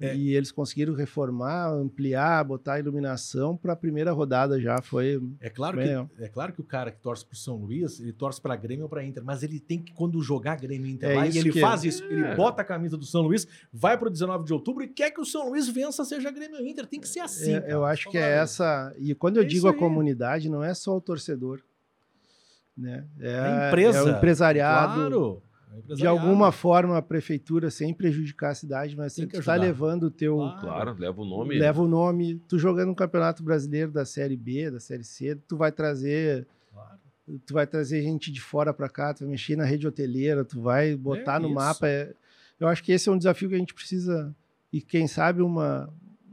É. 0.00 0.14
E 0.14 0.32
eles 0.32 0.52
conseguiram 0.52 0.94
reformar, 0.94 1.72
ampliar, 1.72 2.44
botar 2.44 2.78
iluminação 2.78 3.56
para 3.56 3.72
a 3.72 3.76
primeira 3.76 4.12
rodada 4.12 4.60
já. 4.60 4.80
Foi. 4.80 5.20
É 5.40 5.50
claro, 5.50 5.76
que, 5.76 5.82
legal. 5.84 6.08
é 6.20 6.28
claro 6.28 6.52
que 6.52 6.60
o 6.60 6.64
cara 6.64 6.92
que 6.92 7.00
torce 7.00 7.26
pro 7.26 7.36
São 7.36 7.56
Luís, 7.56 7.98
ele 7.98 8.12
torce 8.12 8.40
pra 8.40 8.54
Grêmio 8.54 8.84
ou 8.84 8.88
pra 8.88 9.02
Inter, 9.04 9.24
mas 9.24 9.42
ele 9.42 9.58
tem 9.58 9.82
que, 9.82 9.92
quando 9.92 10.22
jogar 10.22 10.54
Grêmio 10.56 10.86
e 10.86 10.92
Inter 10.92 11.10
É 11.10 11.14
lá, 11.16 11.26
e 11.26 11.36
ele 11.36 11.50
que- 11.50 11.60
faz 11.60 11.82
isso, 11.82 12.04
ele 12.04 12.22
É. 12.24 12.36
bota 12.36 12.62
a 12.62 12.64
camisa 12.64 12.96
do 12.96 13.04
São 13.04 13.22
Luís, 13.22 13.48
vai 13.72 13.98
pro 13.98 14.08
19 14.08 14.44
de 14.44 14.52
outubro 14.52 14.84
e 14.84 14.88
quer 14.88 15.10
que 15.10 15.20
o 15.20 15.24
São 15.24 15.48
Luís 15.48 15.68
vença, 15.68 16.04
seja 16.04 16.30
Grêmio 16.30 16.58
ou 16.60 16.64
Inter. 16.64 16.86
Tem 16.86 17.00
que 17.00 17.08
ser 17.08 17.18
assim. 17.20 17.54
É, 17.54 17.64
eu 17.72 17.84
acho 17.84 18.08
que 18.08 18.16
é 18.18 18.36
essa. 18.36 18.94
E 18.98 19.16
quando 19.16 19.38
eu 19.38 19.42
É 19.42 19.46
digo 19.46 19.58
isso 19.58 19.68
a 19.68 19.74
comunidade, 19.74 20.48
não 20.48 20.62
é 20.62 20.74
só 20.74 20.96
o 20.96 21.00
torcedor. 21.00 21.60
Né? 22.76 23.04
É, 23.18 23.32
É 23.64 23.66
empresa. 23.68 23.98
é 23.98 24.02
o 24.04 24.08
empresariado. 24.10 24.94
Claro. 24.94 25.42
É 25.88 25.94
De 25.94 26.06
alguma 26.06 26.50
forma, 26.52 26.96
a 26.96 27.02
prefeitura, 27.02 27.70
sem 27.70 27.92
prejudicar 27.94 28.50
a 28.50 28.54
cidade, 28.54 28.96
mas 28.96 29.14
Tem 29.14 29.26
que 29.26 29.36
estar 29.38 29.52
ajudar. 29.52 29.66
levando 29.66 30.04
o 30.04 30.10
teu. 30.10 30.36
Claro. 30.36 30.60
Claro, 30.60 30.96
leva 30.98 31.20
o 31.20 31.24
nome. 31.24 31.58
Leva 31.58 31.82
o 31.82 31.88
nome. 31.88 32.36
Tu 32.48 32.58
jogando 32.58 32.88
no 32.88 32.94
Campeonato 32.94 33.42
Brasileiro 33.42 33.90
da 33.92 34.04
Série 34.04 34.36
B, 34.36 34.70
da 34.70 34.80
Série 34.80 35.04
C, 35.04 35.36
tu 35.46 35.56
vai 35.56 35.70
trazer. 35.72 36.46
Claro. 36.72 36.98
Tu 37.46 37.52
vai 37.54 37.66
trazer 37.66 38.02
gente 38.02 38.32
de 38.32 38.40
fora 38.40 38.72
para 38.72 38.88
cá, 38.88 39.12
tu 39.12 39.20
vai 39.20 39.28
mexer 39.28 39.56
na 39.56 39.64
rede 39.64 39.86
hoteleira, 39.86 40.44
tu 40.44 40.60
vai 40.60 40.96
botar 40.96 41.36
É 41.36 41.38
no 41.40 41.46
isso. 41.48 41.54
mapa. 41.54 41.86
é- 41.88 42.12
Eu 42.58 42.66
acho 42.66 42.82
que 42.82 42.90
esse 42.92 43.08
é 43.08 43.12
um 43.12 43.18
desafio 43.18 43.48
que 43.48 43.54
a 43.54 43.58
gente 43.58 43.74
precisa. 43.74 44.34
E 44.72 44.80
quem 44.80 45.06
sabe 45.06 45.42
uma, 45.42 45.88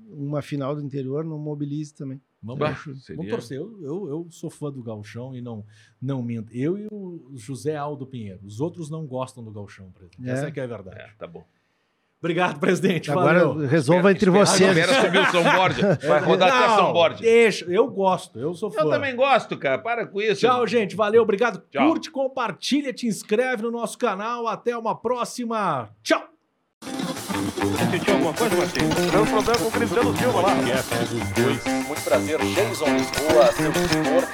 uma 0.09 0.41
final 0.41 0.73
do 0.75 0.81
interior 0.81 1.23
não 1.23 1.37
mobilize 1.37 1.93
também. 1.93 2.19
Vamos, 2.45 2.59
Bah, 2.59 2.77
vamos 2.85 3.03
seria- 3.05 3.29
torcer. 3.29 3.57
Eu, 3.57 3.77
eu, 3.81 4.07
eu 4.09 4.27
sou 4.29 4.49
fã 4.49 4.71
do 4.71 4.83
Galchão 4.83 5.35
e 5.35 5.41
não, 5.41 5.65
não 6.01 6.21
minto. 6.21 6.53
Eu 6.53 6.77
e 6.77 6.87
o 6.91 7.31
José 7.35 7.75
Aldo 7.75 8.05
Pinheiro. 8.05 8.39
Os 8.45 8.59
outros 8.61 8.89
não 8.89 9.05
gostam 9.07 9.43
do 9.43 9.51
Galchão, 9.51 9.91
presidente. 9.91 10.29
É. 10.29 10.33
Essa 10.33 10.47
é 10.47 10.51
que 10.51 10.59
é 10.59 10.63
a 10.63 10.67
verdade. 10.67 10.97
É, 10.99 11.09
tá 11.17 11.25
bom. 11.27 11.43
Obrigado, 12.19 12.59
presidente. 12.59 13.11
Agora 13.11 13.45
Valeu. 13.47 13.67
resolva 13.67 14.09
entre 14.11 14.29
Espera- 14.29 14.45
vocês. 14.45 14.77
Espera 14.77 15.01
subir 15.01 15.19
o 15.19 15.31
São 15.31 15.43
Borja. 15.43 15.99
Vai 16.07 16.19
rodar 16.21 16.47
até 16.49 16.67
Não, 16.69 16.75
São 16.77 16.93
Borja. 16.93 17.21
Deixa, 17.21 17.65
eu 17.65 17.87
gosto, 17.87 18.39
eu 18.39 18.53
sou 18.55 18.71
fã. 18.71 18.81
Eu 18.81 18.89
também 18.89 19.15
gosto, 19.15 19.55
cara. 19.57 19.77
Para 19.79 20.07
com 20.07 20.19
isso. 20.21 20.41
Tchau, 20.41 20.65
gente. 20.65 20.95
Valeu, 20.95 21.21
obrigado. 21.21 21.61
Tchau. 21.69 21.87
Curte, 21.87 22.09
compartilha, 22.09 22.91
te 22.93 23.05
inscreve 23.05 23.61
no 23.63 23.69
nosso 23.69 23.97
canal. 23.97 24.47
Até 24.47 24.75
uma 24.75 24.95
próxima. 24.95 25.89
Tchau. 26.01 26.27
Sentiu 27.91 28.13
alguma 28.13 28.33
coisa, 28.33 28.55
Martim? 28.55 28.89
Deu 29.11 29.25
problema 29.25 29.59
com 29.59 29.67
o 29.67 29.71
Cristiano 29.71 30.17
Silva 30.17 30.41
lá. 30.41 30.55
Muito 31.87 32.01
prazer, 32.03 32.39
Jason 32.39 32.85
Lisboa, 32.85 33.51
seu 33.53 33.71
tutor. 33.71 34.27